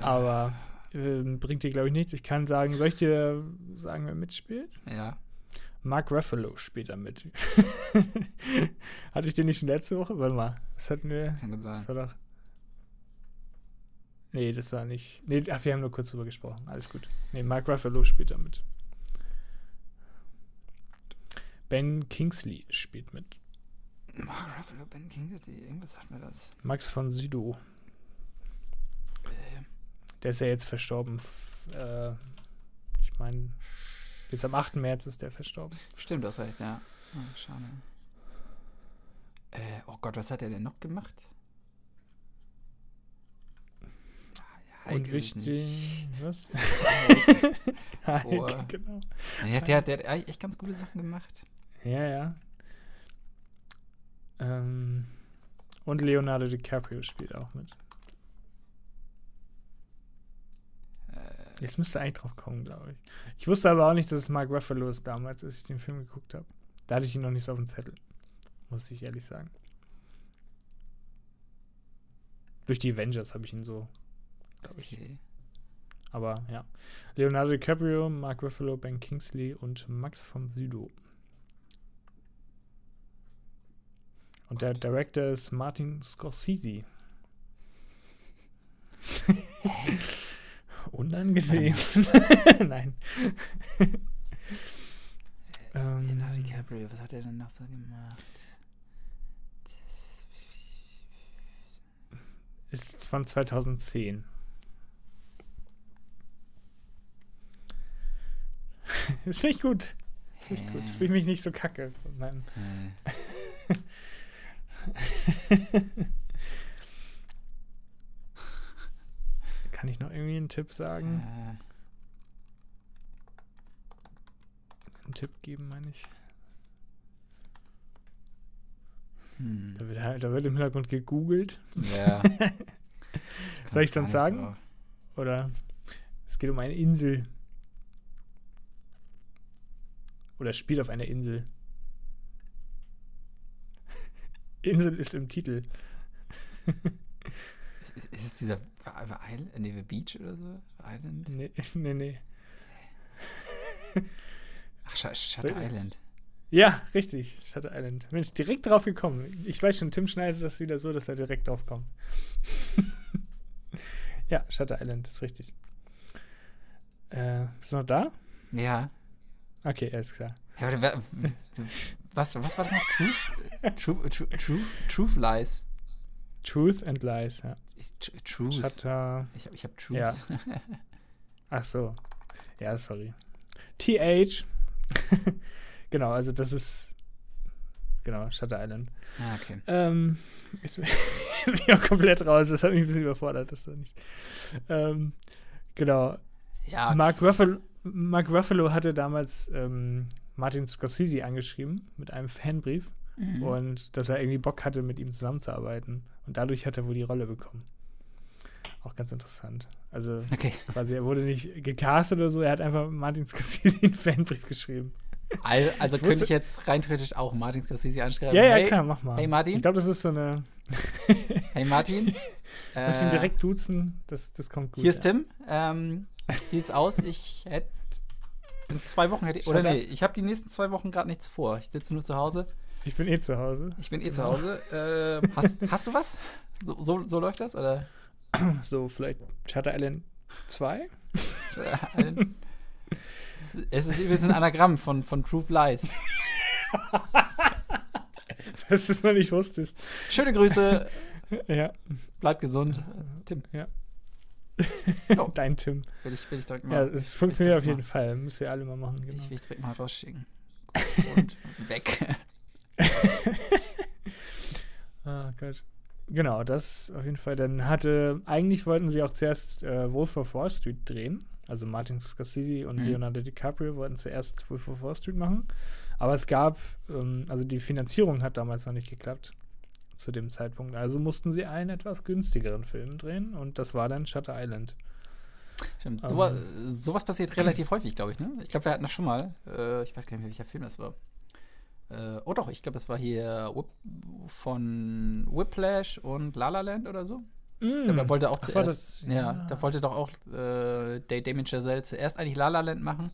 [0.00, 0.54] Aber
[0.94, 2.12] ähm, bringt dir, glaube ich, nichts.
[2.12, 3.44] Ich kann sagen, soll ich dir
[3.74, 4.70] sagen, wer mitspielt?
[4.88, 5.16] Ja.
[5.82, 7.24] Mark Ruffalo spielt da mit.
[9.12, 10.16] Hatte ich den nicht schon letzte Woche?
[10.18, 11.32] Warte mal, was hatten wir?
[11.40, 11.96] Kann gut Das sein.
[11.96, 12.14] war doch.
[14.32, 15.22] Nee, das war nicht.
[15.26, 16.66] Nee, ach, wir haben nur kurz drüber gesprochen.
[16.68, 17.08] Alles gut.
[17.32, 18.62] Nee, Mark Ruffalo spielt da mit.
[21.68, 23.38] Ben Kingsley spielt mit.
[24.14, 26.50] Mark Ruffalo, Ben Kingsley, irgendwas sagt mir das.
[26.62, 27.56] Max von Sydow.
[29.24, 29.62] Äh,
[30.22, 31.20] Der ist ja jetzt verstorben.
[31.72, 32.12] Äh,
[33.02, 33.50] ich meine,
[34.30, 34.76] jetzt am 8.
[34.76, 35.78] März ist der verstorben.
[35.96, 36.80] stimmt, du hast recht, ja.
[37.14, 37.64] Ah, schade.
[39.50, 41.14] Äh, oh Gott, was hat er denn noch gemacht?
[44.38, 45.12] Ah, ja, Und Heike nicht.
[45.12, 46.08] wichtig.
[46.20, 46.50] Was?
[48.24, 48.50] Boah.
[48.58, 49.00] Heike, genau.
[49.44, 51.46] Der, hat- der, der hat eigentlich echt ganz gute Sachen gemacht.
[51.84, 52.34] Ja, ja.
[54.40, 55.06] Ähm,
[55.84, 57.68] und Leonardo DiCaprio spielt auch mit.
[61.12, 61.18] Äh,
[61.60, 62.98] Jetzt müsste eigentlich drauf kommen, glaube ich.
[63.38, 65.98] Ich wusste aber auch nicht, dass es Mark Ruffalo ist damals, als ich den Film
[65.98, 66.46] geguckt habe.
[66.86, 67.94] Da hatte ich ihn noch nicht so auf dem Zettel.
[68.70, 69.50] Muss ich ehrlich sagen.
[72.66, 73.88] Durch die Avengers habe ich ihn so,
[74.62, 74.92] glaube ich.
[74.92, 75.18] okay.
[76.10, 76.64] Aber ja.
[77.16, 80.90] Leonardo DiCaprio, Mark Ruffalo, Ben Kingsley und Max von Sydow.
[84.48, 86.84] Und der Director ist Martin Scorsese.
[90.92, 91.74] Unangenehm.
[92.68, 92.94] Nein.
[95.74, 98.22] ähm, Leonardo DiCaprio, was hat er denn noch so gemacht?
[102.72, 104.24] ist von 2010.
[109.24, 109.94] Das finde ich gut.
[110.40, 110.82] Finde ich gut.
[110.82, 111.92] Äh, Fühle ich mich nicht so kacke.
[112.20, 112.34] Äh,
[119.70, 121.22] Kann ich noch irgendwie einen Tipp sagen?
[121.24, 121.56] äh,
[125.04, 126.02] Einen Tipp geben, meine ich.
[129.38, 129.74] hm.
[129.78, 131.58] Da wird, halt- da wird im Hintergrund gegoogelt.
[131.96, 132.20] Ja.
[133.70, 134.36] Soll dann Kannst gar sagen?
[134.42, 134.56] drauf.
[135.16, 135.50] Oder
[136.26, 137.26] es geht um eine Insel.
[140.42, 141.46] Oder spielt auf einer Insel.
[144.62, 145.62] Insel ist im Titel.
[147.94, 150.60] Ist, ist, es dieser Island, nee, The Beach oder so?
[150.84, 151.28] Island?
[151.28, 152.18] Nee, nee, nee.
[154.84, 155.96] Ach, Sh Shutter Island.
[156.50, 157.38] Ja, richtig.
[157.44, 158.10] Shutter Island.
[158.10, 159.44] Mensch, direkt drauf gekommen.
[159.44, 161.86] Ich weiß schon, Tim schneidet das wieder so, dass er direkt drauf kommt.
[164.28, 165.54] ja, Shutter Island, ist richtig.
[167.10, 168.10] Äh, bist du noch da?
[168.50, 168.90] Ja.
[169.64, 170.34] Okay, alles klar.
[170.60, 171.02] ja wa-
[172.14, 173.76] was, was war das noch?
[173.76, 175.62] Truth, Truth, Truth, Truth, Truth Lies.
[176.42, 177.56] Truth and Lies, ja.
[177.76, 178.54] Ich, Tr- Truth.
[178.54, 179.26] Shutter.
[179.34, 179.96] Ich habe ich hab Truth.
[179.98, 180.14] Ja.
[181.50, 181.94] Ach so.
[182.60, 183.12] Ja, sorry.
[183.78, 184.44] TH.
[185.90, 186.94] genau, also das ist.
[188.04, 188.90] Genau, Shutter Island.
[189.20, 189.60] Ah, okay.
[189.68, 190.18] Ähm,
[190.62, 190.86] ist mir
[191.76, 192.48] auch komplett raus.
[192.48, 193.94] Das hat mich ein bisschen überfordert, das doch nicht.
[194.68, 195.12] Ähm,
[195.76, 196.18] genau.
[196.66, 200.06] Ja, Mark Ruffalo, Mark Ruffalo hatte damals ähm,
[200.36, 203.42] Martin Scorsese angeschrieben mit einem Fanbrief mhm.
[203.42, 206.02] und dass er irgendwie Bock hatte, mit ihm zusammenzuarbeiten.
[206.26, 207.64] Und dadurch hat er wohl die Rolle bekommen.
[208.84, 209.68] Auch ganz interessant.
[209.90, 210.52] Also okay.
[210.72, 214.92] quasi, er wurde nicht gecastet oder so, er hat einfach Martin Scorsese einen Fanbrief geschrieben.
[215.42, 218.36] Al- Also Ich könnte ich jetzt rein theoretisch auch Martin Scorsese anschreiben.
[218.36, 219.16] Ja, ja, hey, klar, mach mal.
[219.16, 219.56] hey, Martin?
[219.56, 220.44] Ich glaube, das ist so eine.
[221.52, 222.14] Hey Martin.
[222.74, 224.82] Lass ihn äh, direkt duzen, das, das kommt gut.
[224.82, 225.12] Hier ist ja.
[225.12, 225.26] Tim.
[225.48, 226.06] Ähm,
[226.50, 226.98] sieht's aus?
[226.98, 227.68] Ich hätte
[228.68, 231.28] in zwei Wochen hätte ich, oder nee, ich habe die nächsten zwei Wochen gerade nichts
[231.28, 231.58] vor.
[231.58, 232.46] Ich sitze nur zu Hause.
[232.84, 233.70] Ich bin eh zu Hause.
[233.78, 234.32] Ich bin eh zu Genau.
[234.32, 235.20] Hause.
[235.22, 236.16] Äh, hast, hast du was?
[236.64, 237.86] So, so, so läuft das oder?
[238.62, 240.04] So, vielleicht Shutter Island
[240.48, 240.88] 2?
[243.70, 245.88] es ist übrigens ein Anagramm von, von Truth Lies.
[248.56, 249.76] Falls du es noch nicht wusstest.
[250.10, 250.88] Schöne Grüße.
[251.48, 251.72] Ja,
[252.20, 252.82] Bleib gesund.
[253.26, 253.42] Tim,
[255.18, 255.30] Oh.
[255.34, 255.82] dein Tim.
[256.04, 256.88] will ich, will ich direkt Ja, mal.
[256.88, 258.14] es funktioniert auf mal- jeden Fall.
[258.16, 259.00] Müsst ihr alle mal machen.
[259.04, 259.22] Genau.
[259.22, 260.26] Ich will ich direkt mal rausschicken.
[261.16, 261.36] Und
[261.68, 262.16] weg.
[265.04, 265.64] Ah, Gott.
[266.08, 267.36] Genau, das auf jeden Fall.
[267.36, 271.24] Dann hatte, eigentlich wollten sie auch zuerst äh, Wolf of Wall Street drehen.
[271.48, 272.84] Also Martin Scorsese und Mhm.
[272.84, 275.48] Leonardo DiCaprio wollten zuerst Wolf of Wall Street machen.
[275.98, 276.58] Aber es gab,
[276.88, 279.32] ähm, also die Finanzierung hat damals noch nicht geklappt
[280.02, 280.74] zu dem Zeitpunkt.
[280.74, 284.74] Also mussten sie einen etwas günstigeren Film drehen und das war dann Shutter Island.
[285.80, 286.02] Stimmt.
[286.02, 286.08] Ähm.
[286.08, 286.32] Sowas,
[286.66, 288.18] sowas passiert relativ häufig, glaube ich.
[288.18, 288.30] Ne?
[288.42, 289.34] Ich glaube, wir hatten das schon mal.
[289.46, 290.94] Äh, ich weiß gar nicht mehr, welcher Film das war.
[291.88, 293.66] Äh, oh doch, ich glaube, das war hier Whip,
[294.28, 297.22] von Whiplash und La La Land oder so.
[297.60, 297.96] Mm.
[297.96, 299.46] Da wollte auch Ach, zuerst, das- ja, ja.
[299.48, 303.12] da wollte doch auch äh, Damien Chazelle zuerst eigentlich La La Land machen,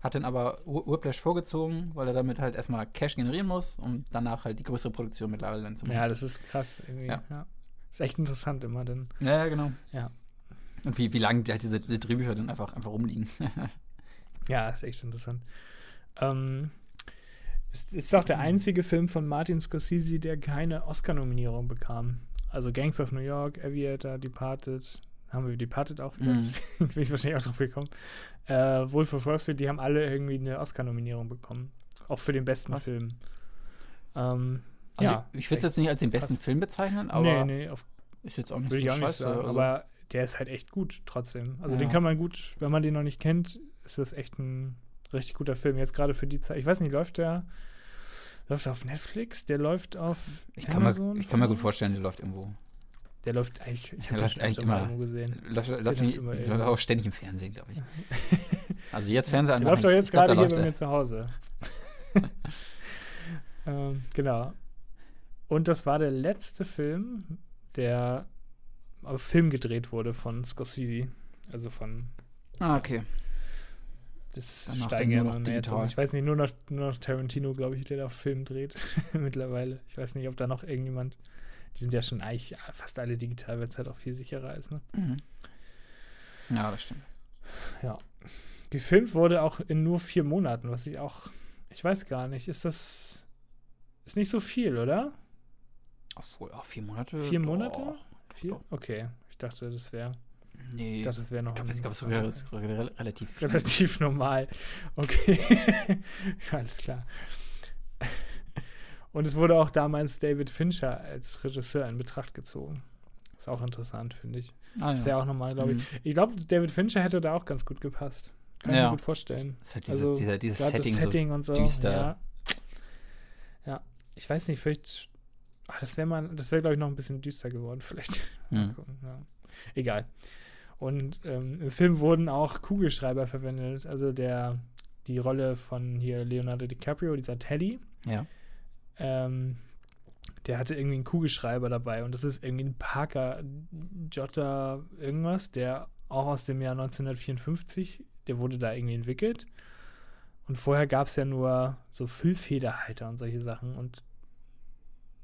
[0.00, 4.04] hat dann aber Wh- Whiplash vorgezogen, weil er damit halt erstmal Cash generieren muss, um
[4.12, 5.96] danach halt die größere Produktion mit La La Land zu machen.
[5.96, 7.06] Ja, das ist krass irgendwie.
[7.06, 7.22] Ja.
[7.28, 7.46] Ja.
[7.90, 9.08] Ist echt interessant immer dann.
[9.20, 9.72] Ja, ja, genau.
[9.92, 10.10] Ja.
[10.84, 13.28] Und wie, wie lange halt diese, diese Drehbücher dann einfach, einfach rumliegen.
[14.48, 15.42] Ja, ist echt interessant.
[16.20, 16.70] Ähm,
[17.72, 22.18] es ist auch der einzige Film von Martin Scorsese, der keine Oscar-Nominierung bekam.
[22.48, 25.00] Also Gangs of New York, Aviator, Departed,
[25.30, 26.36] haben wir Departed auch wieder, Mhm.
[26.38, 27.88] deswegen bin ich wahrscheinlich auch drauf gekommen.
[28.46, 28.54] Äh,
[28.92, 31.70] Wolf of Wall Street, die haben alle irgendwie eine Oscar-Nominierung bekommen.
[32.08, 32.84] Auch für den besten Was?
[32.84, 33.08] Film.
[34.16, 34.62] Ähm,
[34.96, 35.28] Also ja.
[35.32, 36.44] ich, ich würde es jetzt nicht als den besten krass.
[36.44, 37.84] Film bezeichnen, aber nee, nee, auf,
[38.22, 39.22] ist jetzt auch nicht so ich auch nicht scheiße.
[39.22, 39.38] sagen.
[39.38, 39.50] also.
[39.50, 41.56] Aber der ist halt echt gut trotzdem.
[41.62, 41.92] Also den Ja.
[41.92, 44.74] kann man gut, wenn man den noch nicht kennt, ist das echt ein
[45.12, 45.78] richtig guter Film.
[45.78, 46.56] Jetzt gerade für die Zeit.
[46.58, 47.44] Ich weiß nicht, läuft der
[48.48, 49.44] läuft auf Netflix?
[49.44, 50.18] Der läuft auf
[50.56, 51.16] ich, kann mir, Amazon?
[51.20, 52.52] ich kann mir gut vorstellen, der läuft irgendwo.
[53.24, 54.80] Der läuft eigentlich, ich Der habe läuft eigentlich immer.
[54.80, 55.42] irgendwo gesehen.
[55.48, 57.82] Läuft, läuft, läuft nicht, immer läuft auch ständig im Fernsehen, glaube ich.
[58.92, 61.26] Also jetzt anmachen, läuft doch jetzt gerade hier bei mir zu Hause.
[63.66, 64.52] ähm, genau.
[65.48, 67.38] Und das war der letzte Film,
[67.76, 68.26] der
[69.02, 71.08] auf Film gedreht wurde von Scorsese.
[71.52, 72.08] Also von
[72.58, 73.02] Ah, okay.
[74.32, 75.72] Das steigen ja immer mehr jetzt.
[75.86, 78.74] Ich weiß nicht, nur noch, nur noch Tarantino, glaube ich, der da auf Film dreht
[79.12, 79.80] mittlerweile.
[79.88, 81.18] Ich weiß nicht, ob da noch irgendjemand.
[81.76, 84.70] Die sind ja schon eigentlich fast alle digital, weil es halt auch viel sicherer ist.
[84.70, 84.80] Ne?
[84.94, 85.16] Mhm.
[86.50, 87.02] Ja, das stimmt.
[88.70, 91.28] Gefilmt wurde auch in nur vier Monaten, was ich auch.
[91.70, 92.46] Ich weiß gar nicht.
[92.48, 93.26] Ist das.
[94.04, 95.12] Ist nicht so viel, oder?
[96.14, 97.22] Obwohl, auch vier Monate.
[97.24, 97.46] Vier doch.
[97.46, 97.94] Monate?
[98.34, 98.50] Vier?
[98.50, 98.62] doch.
[98.70, 99.08] Okay.
[99.30, 100.12] Ich dachte, das wäre.
[100.72, 100.98] Nee.
[100.98, 101.56] Ich dachte, das wäre noch.
[101.56, 103.42] ich glaube, glaub, es wäre es wäre re- relativ.
[103.42, 104.46] Relativ normal.
[104.96, 105.98] Okay.
[106.52, 107.06] Alles klar.
[109.12, 112.82] Und es wurde auch damals David Fincher als Regisseur in Betracht gezogen.
[113.36, 114.54] Ist auch interessant, finde ich.
[114.80, 115.06] Ah, Das ja.
[115.06, 115.78] wäre auch nochmal, glaube ich.
[115.78, 115.98] Mhm.
[116.04, 118.32] Ich glaube, David Fincher hätte da auch ganz gut gepasst.
[118.60, 118.84] Kann ich Ja.
[118.84, 119.56] mir gut vorstellen.
[119.60, 121.54] Das halt dieses, Also, dieser, dieses Setting, das Setting und so.
[121.54, 121.92] düster.
[121.92, 122.18] Ja.
[123.66, 123.80] ja.
[124.14, 125.08] Ich weiß nicht, vielleicht.
[125.68, 128.14] Ach, das wäre mal, das wäre, glaube ich, noch ein bisschen düster geworden, vielleicht.
[128.50, 128.56] so.
[128.56, 128.74] Mhm.
[129.02, 129.18] ja.
[129.74, 130.06] Egal.
[130.78, 133.86] Und ähm, im Film wurden auch Kugelschreiber verwendet.
[133.86, 134.58] Also der,
[135.06, 138.26] die Rolle von hier Leonardo DiCaprio, dieser Teddy, Ja.
[138.98, 139.56] Ähm,
[140.46, 143.42] der hatte irgendwie einen Kugelschreiber dabei und das ist irgendwie ein Parker
[144.10, 149.46] Jotta irgendwas, der auch aus dem Jahr 1954, der wurde da irgendwie entwickelt.
[150.48, 153.76] Und vorher gab es ja nur so Füllfederhalter und solche Sachen.
[153.76, 154.02] Und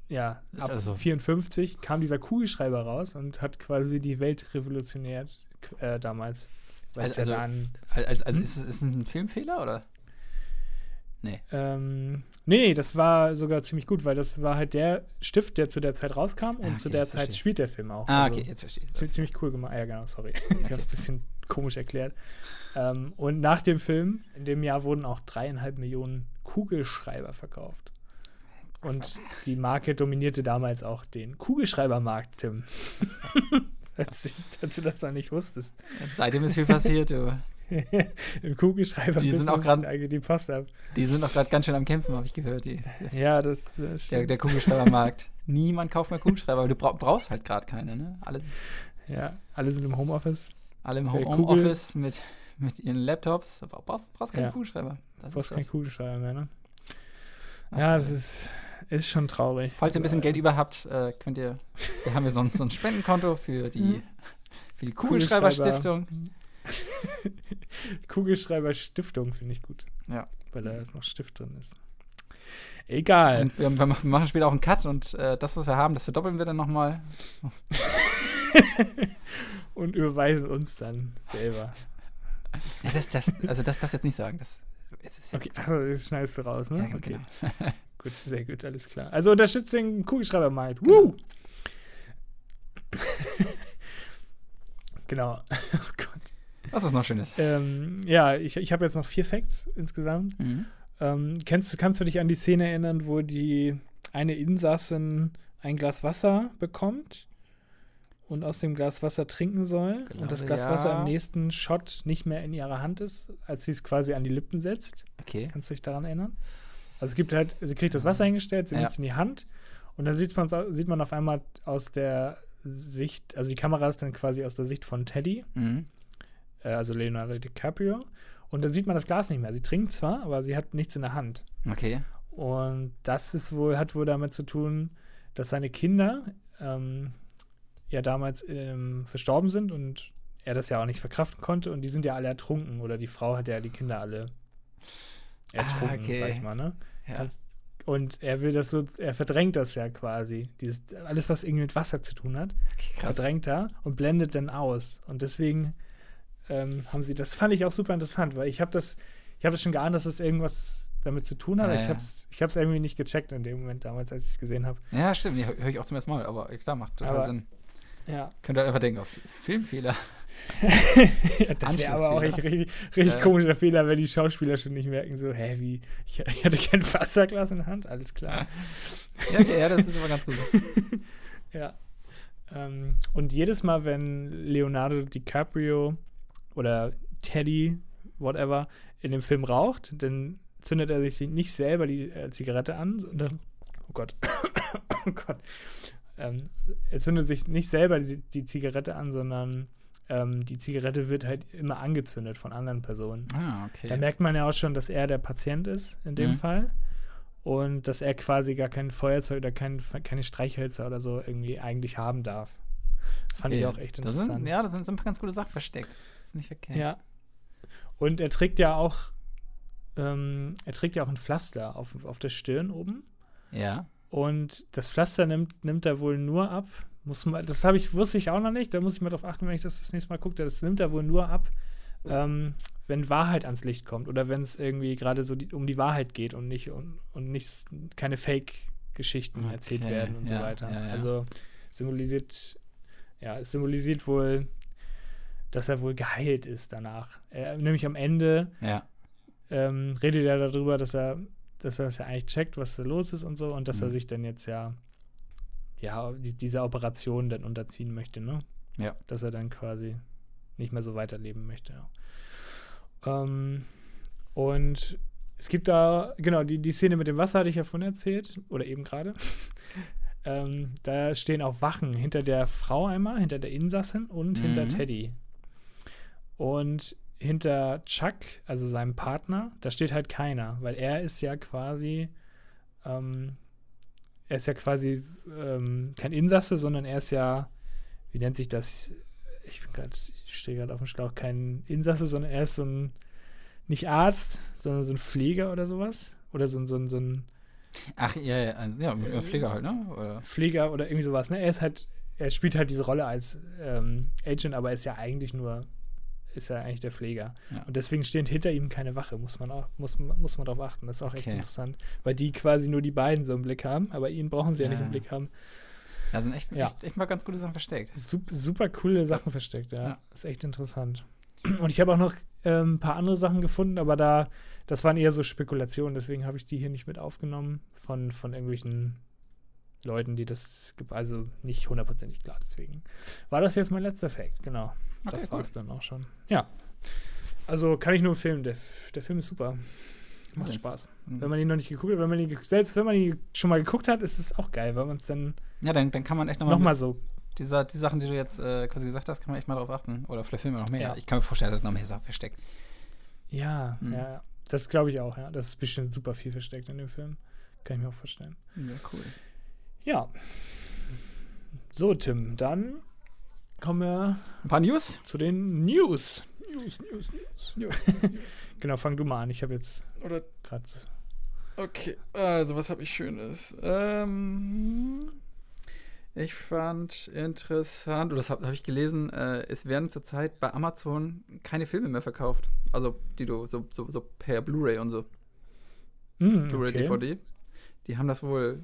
[0.07, 5.37] ja, Ist ab also- 54 kam dieser Kugelschreiber raus und hat quasi die Welt revolutioniert
[5.79, 6.49] äh, damals.
[6.95, 8.43] Also- ja dann Also, also Hm?
[8.43, 9.81] ist, es- ist es ein Filmfehler oder?
[11.23, 11.41] Nee.
[11.51, 15.69] Ähm, nee, nee, das war sogar ziemlich gut, weil das war halt der Stift, der
[15.69, 18.07] zu der Zeit rauskam und Ah, zu okay, der Zeit spielt der Film auch.
[18.07, 18.91] Ah, Also, okay, jetzt verstehe ich.
[18.93, 19.73] zie- Ziemlich cool gemacht.
[19.73, 20.33] Ah, ja, genau, sorry.
[20.49, 22.13] Ich habe es ein bisschen komisch erklärt.
[22.75, 27.91] Ähm, und nach dem Film, in dem Jahr wurden auch dreieinhalb Millionen Kugelschreiber verkauft.
[28.81, 32.63] Und die Marke dominierte damals auch den Kugelschreibermarkt, Tim.
[33.95, 35.73] Falls du- falls du das noch nicht wusstest.
[36.13, 37.35] Seitdem ist viel passiert, du.
[38.41, 40.65] Im Kugelschreiber Die sind auch eigentlich die Post ab.
[40.95, 42.65] Die sind doch gerade ganz schön am Kämpfen, habe ich gehört.
[42.65, 45.29] Die, die, Ja, das äh, der, der Kugelschreibermarkt.
[45.47, 48.17] Niemand kauft mehr Kugelschreiber, weil du brauch, brauchst halt gerade keine, ne?
[48.21, 48.41] Alle,
[49.07, 50.49] Ja, alle sind im Homeoffice.
[50.83, 52.21] alle im Kugel- Homeoffice mit,
[52.57, 53.59] mit ihren Laptops.
[53.61, 54.51] Du brauchst, brauchst keinen Ja.
[54.51, 54.97] Kugelschreiber.
[55.19, 55.67] Das brauchst keinen das.
[55.69, 56.47] Kugelschreiber mehr, ne?
[57.71, 58.49] Ach, Ja, das ist,
[58.89, 59.73] ist schon traurig.
[59.77, 61.57] Falls ihr ein bisschen Also, Geld über habt, äh, könnt ihr,
[62.05, 64.01] wir haben hier so ein, so ein Spendenkonto für die,
[64.77, 65.49] für die Kugelschreiber.
[65.49, 66.05] Kugelschreiberstiftung.
[66.07, 66.36] Kugelschreiber
[68.73, 69.85] Stiftung finde ich gut.
[70.07, 70.27] Ja.
[70.51, 71.75] Weil da noch Stift drin ist.
[72.87, 73.43] Egal.
[73.43, 76.05] Und wir, wir machen- später auch einen Cut und äh, das, was wir haben, das
[76.05, 77.01] verdoppeln wir dann nochmal.
[79.73, 81.75] Und überweisen uns dann selber.
[82.81, 84.39] Das, das, also das, das jetzt nicht sagen.
[84.39, 84.59] Das,
[85.19, 86.89] ist ja, Okay, also das schneidest du raus, ne?
[86.89, 87.19] ja, okay,
[87.59, 87.71] genau.
[87.99, 89.11] gut, sehr gut, alles klar.
[89.13, 90.83] Also unterstützt den Kugelschreibermarkt.
[90.83, 91.15] Woo!
[95.07, 95.41] genau.
[95.51, 96.31] Oh Gott.
[96.71, 97.33] Was ist noch Schönes?
[97.37, 100.39] Ähm, ja, ich, ich habe jetzt noch vier Facts insgesamt.
[100.39, 100.65] Mhm.
[100.99, 103.75] Ähm, kennst, kannst du dich an die Szene erinnern, wo die
[104.13, 107.27] eine Insassin ein Glas Wasser bekommt
[108.27, 110.71] und aus dem Glas Wasser trinken soll und das Glaube, Glas ja.
[110.71, 114.23] Wasser im nächsten Shot nicht mehr in ihrer Hand ist, als sie es quasi an
[114.23, 115.05] die Lippen setzt?
[115.21, 115.49] Okay.
[115.51, 116.35] Kannst du dich daran erinnern?
[116.99, 118.81] Also es gibt halt, sie kriegt das Wasser hingestellt, sie Ja.
[118.81, 119.45] nimmt es in die Hand
[119.97, 123.87] und dann sieht, man's, au- sieht man auf einmal aus der Sicht, also die Kamera
[123.87, 125.85] ist dann quasi aus der Sicht von Teddy, Mhm.
[126.67, 127.99] Äh, also Leonardo DiCaprio.
[128.49, 129.51] Und dann sieht man das Glas nicht mehr.
[129.51, 131.43] Sie trinkt zwar, aber sie hat nichts in der Hand.
[131.69, 132.01] Okay.
[132.31, 134.91] Und das ist wohl, hat wohl damit zu tun,
[135.33, 136.23] dass seine Kinder
[136.59, 137.11] ähm,
[137.89, 140.11] ja damals ähm, verstorben sind und
[140.45, 143.07] er das ja auch nicht verkraften konnte und die sind ja alle ertrunken oder die
[143.07, 144.27] Frau hat ja die Kinder alle
[145.51, 146.15] ertrunken, Ah, okay.
[146.15, 146.73] sag ich mal, ne?
[147.07, 147.25] Ja.
[147.85, 150.49] Und er will das so, er verdrängt das ja quasi.
[150.59, 154.49] Dieses, alles, was irgendwie mit Wasser zu tun hat, okay verdrängt er und blendet dann
[154.49, 155.01] aus.
[155.07, 155.73] Und deswegen
[156.49, 158.97] ähm, haben sie, das fand ich auch super interessant, weil ich habe das,
[159.39, 161.87] ich habe das schon geahnt, dass das irgendwas damit zu tun hat, aber Ja, ich
[161.87, 161.93] ja.
[161.93, 164.65] habe es ich hab's irgendwie nicht gecheckt in dem Moment damals, als ich es gesehen
[164.65, 164.79] habe.
[164.91, 165.43] Ja, stimmt.
[165.45, 166.25] Höre hör ich auch zum ersten Mal.
[166.25, 167.45] Aber klar, macht total Aber- Sinn.
[168.07, 168.29] Ja.
[168.41, 169.09] Könnt ihr einfach denken, auf
[169.43, 169.93] Filmfehler.
[171.39, 172.51] ja das wäre aber auch Anschlussfehler.
[172.59, 173.19] richtig, richtig Ja.
[173.21, 176.81] komischer Fehler, wenn die Schauspieler schon nicht merken, so, hä, wie, ich, ich hatte kein
[176.93, 178.47] Wasserglas in der Hand, alles klar.
[179.33, 180.35] Ja, okay, ja, das ist aber ganz gut.
[181.53, 181.73] Ja.
[182.53, 185.97] Ähm, und jedes Mal, wenn Leonardo DiCaprio
[186.57, 186.91] oder
[187.21, 187.77] Teddy,
[188.19, 188.67] whatever,
[188.99, 193.39] in dem Film raucht, dann zündet er sich nicht selber die äh, Zigarette an, sondern,
[193.87, 194.15] oh Gott,
[195.05, 195.37] oh Gott,
[196.17, 196.43] ähm,
[196.89, 199.67] er zündet sich nicht selber die, die Zigarette an, sondern
[200.09, 203.27] ähm, die Zigarette wird halt immer angezündet von anderen Personen.
[203.35, 203.87] Ah, okay.
[203.87, 206.35] Da merkt man ja auch schon, dass er der Patient ist in dem Mhm.
[206.35, 206.71] Fall.
[207.43, 211.97] Und dass er quasi gar kein Feuerzeug oder kein, keine Streichhölzer oder so irgendwie eigentlich
[211.97, 212.59] haben darf.
[213.29, 213.73] Das fand ich Okay.
[213.77, 214.33] auch echt interessant.
[214.33, 215.95] Sind, ja, da sind so ein paar ganz gute Sachen versteckt.
[216.27, 216.77] Ist nicht verkehrt.
[216.77, 216.97] Ja.
[217.97, 219.11] Und er trägt ja auch,
[219.95, 223.03] ähm, er trägt ja auch ein Pflaster auf, auf der Stirn oben.
[223.51, 223.87] Ja.
[224.09, 226.67] Und das Pflaster nimmt, nimmt er wohl nur ab.
[227.03, 228.73] Muss man, das habe ich, wusste ich auch noch nicht.
[228.73, 230.35] Da muss ich mal drauf achten, wenn ich das das nächste Mal gucke.
[230.35, 231.49] Das nimmt er wohl nur ab,
[232.05, 232.53] ähm,
[232.87, 236.13] wenn Wahrheit ans Licht kommt oder wenn es irgendwie gerade so die, um die Wahrheit
[236.13, 237.65] geht und nicht und, und nicht
[237.95, 240.71] keine Fake-Geschichten Okay, erzählt werden und ja, so weiter.
[240.71, 240.91] ja, ja.
[240.91, 241.25] Also
[241.69, 242.59] symbolisiert,
[243.19, 244.47] ja, es symbolisiert wohl,
[245.51, 247.19] dass er wohl geheilt ist danach.
[247.29, 248.87] Er, nämlich am Ende Ja.
[249.49, 251.19] ähm, redet er darüber, dass er,
[251.59, 253.87] dass er das ja eigentlich checkt, was da los ist und so, und dass er
[253.87, 253.91] Mhm.
[253.91, 254.73] sich dann jetzt ja,
[255.79, 258.39] ja, die, dieser Operation dann unterziehen möchte, ne?
[258.77, 258.95] Ja.
[259.07, 259.95] Dass er dann quasi
[260.57, 261.73] nicht mehr so weiterleben möchte.
[261.73, 263.23] Ja.
[263.23, 263.65] Ähm,
[264.33, 264.99] und
[265.39, 268.39] es gibt da, genau, die, die Szene mit dem Wasser hatte ich ja von erzählt,
[268.49, 269.13] oder eben gerade.
[270.25, 274.69] ähm, da stehen auch Wachen hinter der Frau einmal, hinter der Insassin und hinter Mhm.
[274.69, 275.13] Teddy.
[276.37, 278.15] Und hinter Chuck,
[278.45, 282.09] also seinem Partner, da steht halt keiner, weil er ist ja quasi,
[282.85, 283.37] ähm,
[284.29, 285.03] er ist ja quasi
[285.35, 287.49] ähm, kein Insasse, sondern er ist ja,
[288.11, 288.91] wie nennt sich das?
[289.45, 289.89] Ich bin gerade,
[290.25, 292.93] ich stehe gerade auf dem Schlauch, kein Insasse, sondern er ist so ein,
[293.67, 296.15] nicht Arzt, sondern so ein Pfleger oder sowas.
[296.33, 297.23] Oder so, ein- so, ein- so ein
[297.95, 299.87] Ach, ja, ja, ja, ja Pfleger halt, ne?
[299.95, 300.21] Oder?
[300.21, 301.29] Pfleger oder irgendwie sowas.
[301.29, 301.39] Ne?
[301.39, 305.33] Er ist halt, er spielt halt diese Rolle als ähm, Agent, aber ist ja eigentlich
[305.33, 305.61] nur,
[306.37, 307.33] ist ja eigentlich der Pfleger.
[307.51, 307.63] Ja.
[307.63, 310.87] Und deswegen steht hinter ihm keine Wache, muss man auch, muss, muss man darauf achten.
[310.87, 311.35] Das ist auch echt Okay.
[311.37, 311.77] interessant.
[312.03, 314.69] Weil die quasi nur die beiden so im Blick haben, aber ihn brauchen sie ja,
[314.69, 314.85] nicht Ja.
[314.85, 315.29] im Blick haben.
[316.13, 317.91] Da sind echt, echt, echt mal ganz gute Sachen versteckt.
[317.97, 319.97] Super, super coole Sachen versteckt, ja.
[320.13, 321.05] Ist echt interessant.
[321.59, 322.13] Und ich habe auch noch
[322.45, 324.29] ähm, ein paar andere Sachen gefunden, aber da,
[324.67, 328.33] das waren eher so Spekulationen, deswegen habe ich die hier nicht mit aufgenommen von, von
[328.33, 328.95] irgendwelchen
[329.83, 332.81] Leuten, die das, ge- also nicht hundertprozentig klar, deswegen
[333.29, 334.73] war das jetzt mein letzter Fact, genau.
[335.05, 335.41] Das Okay, war cool.
[335.43, 336.05] es dann auch schon.
[336.27, 336.47] Ja.
[337.45, 338.55] Also kann ich nur empfehlen, der,
[338.93, 339.57] der Film ist super.
[340.35, 340.57] Macht Okay.
[340.59, 340.89] Spaß.
[341.07, 341.21] Mhm.
[341.21, 343.49] Wenn man ihn noch nicht geguckt hat, wenn man ihn, selbst wenn man ihn schon
[343.49, 346.17] mal geguckt hat, ist es auch geil, weil man es dann Ja, dann, dann kann
[346.17, 346.99] man echt nochmal nochmal so
[347.39, 349.69] die, die Sachen, die du jetzt äh, quasi gesagt hast, kann man echt mal drauf
[349.69, 350.05] achten.
[350.05, 350.81] Oder vielleicht filmen wir noch mehr.
[350.81, 350.95] Ja.
[350.97, 352.39] Ich kann mir vorstellen, dass noch mehr Sachen versteckt.
[353.29, 353.93] Ja, Mhm.
[353.93, 354.23] ja.
[354.49, 355.29] Das glaube ich auch, ja.
[355.31, 357.17] Das ist bestimmt super viel versteckt in dem Film.
[357.63, 358.35] Kann ich mir auch vorstellen.
[358.55, 359.03] Ja, cool.
[359.83, 360.09] Ja.
[361.71, 362.81] So, Tim, dann
[363.61, 364.99] kommen wir Ein paar News?
[365.03, 366.23] zu den News.
[366.53, 367.75] News, News, News.
[368.59, 369.29] genau, fang du mal an.
[369.29, 370.63] Ich habe jetzt Oder gerade.
[371.57, 373.55] Okay, also was habe ich Schönes?
[373.61, 375.11] Ähm,
[376.13, 381.23] Ich fand interessant, oder das habe hab ich gelesen, äh, es werden zurzeit bei Amazon
[381.43, 382.49] keine Filme mehr verkauft.
[382.71, 385.05] Also, die du so, so, so per Blu-ray und so.
[386.19, 386.87] Mm, Blu-ray, okay.
[386.87, 387.19] DVD.
[387.85, 388.63] Die haben das wohl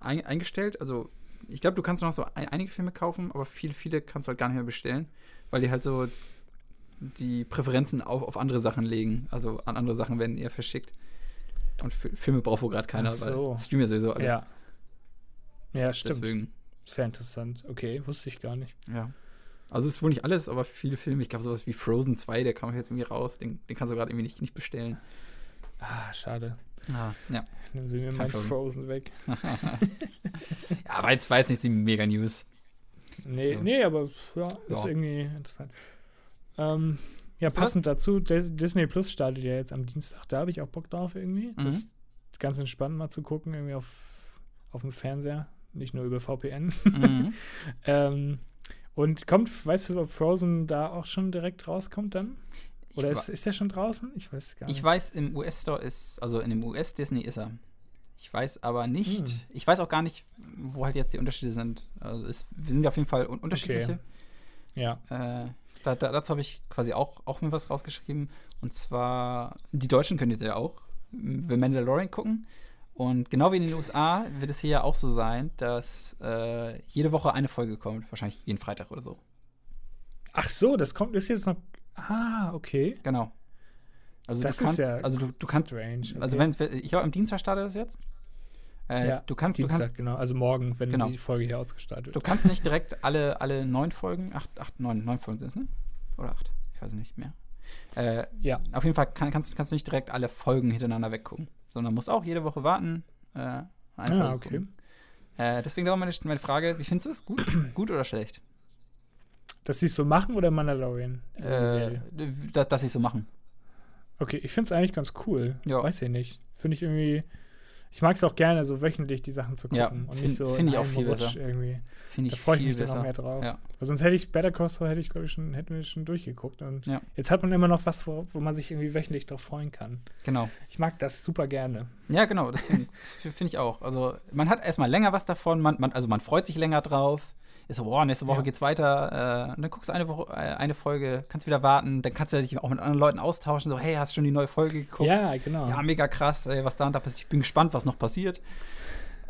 [0.00, 0.80] ein, eingestellt.
[0.80, 1.10] Also,
[1.48, 4.30] ich glaube, du kannst noch so ein, einige Filme kaufen, aber viele, viele kannst du
[4.30, 5.08] halt gar nicht mehr bestellen,
[5.50, 6.08] weil die halt so
[7.00, 9.28] die Präferenzen auf, auf andere Sachen legen.
[9.30, 10.92] Also, an andere Sachen werden eher verschickt.
[11.82, 13.50] Und Fi- Filme braucht wohl gerade keiner, Ach so.
[13.50, 14.24] weil Streamer sowieso alle.
[14.24, 14.46] Ja.
[15.72, 16.16] Ja, stimmt.
[16.16, 16.52] Deswegen,
[16.86, 17.64] Sehr interessant.
[17.68, 18.74] Okay, wusste ich gar nicht.
[18.92, 19.10] ja.
[19.70, 21.20] Also, es ist wohl nicht alles, aber viele Filme.
[21.22, 23.36] Ich glaube, sowas wie Frozen 2, der kam jetzt irgendwie raus.
[23.36, 24.96] Den, den kannst du gerade irgendwie nicht, nicht bestellen.
[25.78, 26.56] Ah, schade.
[26.92, 27.44] Ah, ja.
[27.74, 28.48] Nehmen Sie mir Kein mein Frozen.
[28.48, 29.10] Frozen weg.
[29.26, 29.78] ja,
[30.86, 32.46] aber jetzt war jetzt nicht die Mega-News.
[33.24, 33.62] Nee, So.
[33.62, 34.88] nee, aber ja, ist Ja.
[34.88, 35.72] irgendwie interessant.
[36.56, 36.98] Ähm,
[37.40, 37.60] ja, So.
[37.60, 40.26] passend dazu, Dis- Disney Plus startet ja jetzt am Dienstag.
[40.28, 41.52] Da habe ich auch Bock drauf irgendwie.
[41.56, 41.68] Das Mhm.
[41.68, 41.90] ist
[42.40, 46.72] ganz entspannt mal zu gucken, irgendwie auf, auf dem Fernseher, nicht nur über VPN.
[46.84, 47.32] Mhm.
[47.84, 48.38] ähm,
[48.94, 52.36] und kommt, weißt du, ob Frozen da auch schon direkt rauskommt dann?
[52.94, 54.12] Oder ist, ist der schon draußen?
[54.16, 54.76] Ich weiß gar nicht.
[54.76, 57.50] ich weiß, im US-Store ist, also in dem US-Disney ist er.
[58.20, 59.40] Ich weiß aber nicht, Hm.
[59.50, 60.24] ich weiß auch gar nicht,
[60.56, 61.88] wo halt jetzt die Unterschiede sind.
[62.00, 64.00] Also es, wir sind ja auf jeden Fall un unterschiedliche.
[64.74, 65.00] Ja.
[65.08, 65.50] Äh,
[65.84, 68.28] da, da, dazu habe ich quasi auch, auch mir was rausgeschrieben.
[68.60, 70.82] Und zwar, die Deutschen können jetzt ja auch
[71.12, 72.46] The Mandalorian gucken.
[72.94, 76.82] Und genau wie in den USA wird es hier ja auch so sein, dass äh,
[76.88, 78.10] jede Woche eine Folge kommt.
[78.10, 79.16] Wahrscheinlich jeden Freitag oder so.
[80.32, 81.56] Ach so, das kommt, ist jetzt noch.
[81.98, 82.98] Ah, okay.
[83.02, 83.32] Genau.
[84.26, 86.02] Also Das du ist kannst, ja also du, du kannst, Strange.
[86.10, 86.20] Okay.
[86.20, 87.96] also wenn, ich glaube am Dienstag startet das jetzt.
[88.90, 90.16] Äh, ja, du kannst, du Dienstag, kannst, genau.
[90.16, 91.08] Also morgen, wenn Genau.
[91.08, 92.24] die Folge hier ausgestartet du wird.
[92.24, 95.66] kannst nicht direkt alle, alle neun Folgen, acht, acht, neun, neun Folgen sind es, ne?
[96.16, 96.50] Oder acht?
[96.74, 97.32] Ich weiß nicht mehr.
[97.96, 98.60] Äh, Ja.
[98.72, 102.08] auf jeden Fall kann, kannst, kannst du nicht direkt alle Folgen hintereinander weggucken, sondern musst
[102.08, 103.04] auch jede Woche warten.
[103.34, 104.48] Äh, Ah, Folge okay.
[104.50, 104.74] gucken.
[105.38, 107.24] Äh, deswegen da meine, meine Frage, wie findest du es?
[107.24, 107.44] Gut?
[107.74, 108.40] Gut oder schlecht?
[109.68, 111.20] Dass sie es so machen oder Mandalorian?
[111.34, 111.98] Äh,
[112.52, 113.26] dass, dass sie es so machen.
[114.18, 115.56] Okay, ich finde es eigentlich ganz cool.
[115.64, 115.82] Ja.
[115.82, 116.40] Weiß ich nicht.
[116.54, 117.22] Finde ich irgendwie.
[117.90, 119.78] Ich mag es auch gerne, so wöchentlich die Sachen zu gucken.
[119.78, 121.40] Ja, und find- nicht so find in ich auch viel Rutsch besser.
[121.40, 121.80] irgendwie.
[122.10, 122.96] Finde Da ich freue ich mich dann besser.
[122.96, 123.44] noch mehr drauf.
[123.44, 123.58] Ja.
[123.78, 126.04] Weil sonst hätte ich Better Call Saul hätte ich, glaube ich, schon, hätten wir schon
[126.06, 126.60] durchgeguckt.
[126.62, 127.00] Und Ja.
[127.16, 130.00] jetzt hat man immer noch was, wo, wo man sich irgendwie wöchentlich drauf freuen kann.
[130.24, 130.48] Genau.
[130.70, 131.86] Ich mag das super gerne.
[132.08, 132.88] Ja, genau, das finde
[133.32, 133.80] find ich auch.
[133.82, 137.34] Also, man hat erstmal länger was davon, man, man, also man freut sich länger drauf.
[137.68, 138.42] Ist so, boah, nächste Woche Ja.
[138.42, 139.48] geht's weiter.
[139.50, 142.32] Äh, und dann guckst du eine, Woche, äh, eine Folge, kannst wieder warten, dann kannst
[142.32, 143.70] du dich auch mit anderen Leuten austauschen.
[143.70, 145.06] So, hey, hast du schon die neue Folge geguckt?
[145.08, 145.68] Ja, genau.
[145.68, 147.24] Ja, mega krass, ey, was da und da passiert.
[147.24, 148.40] Ich bin gespannt, was noch passiert.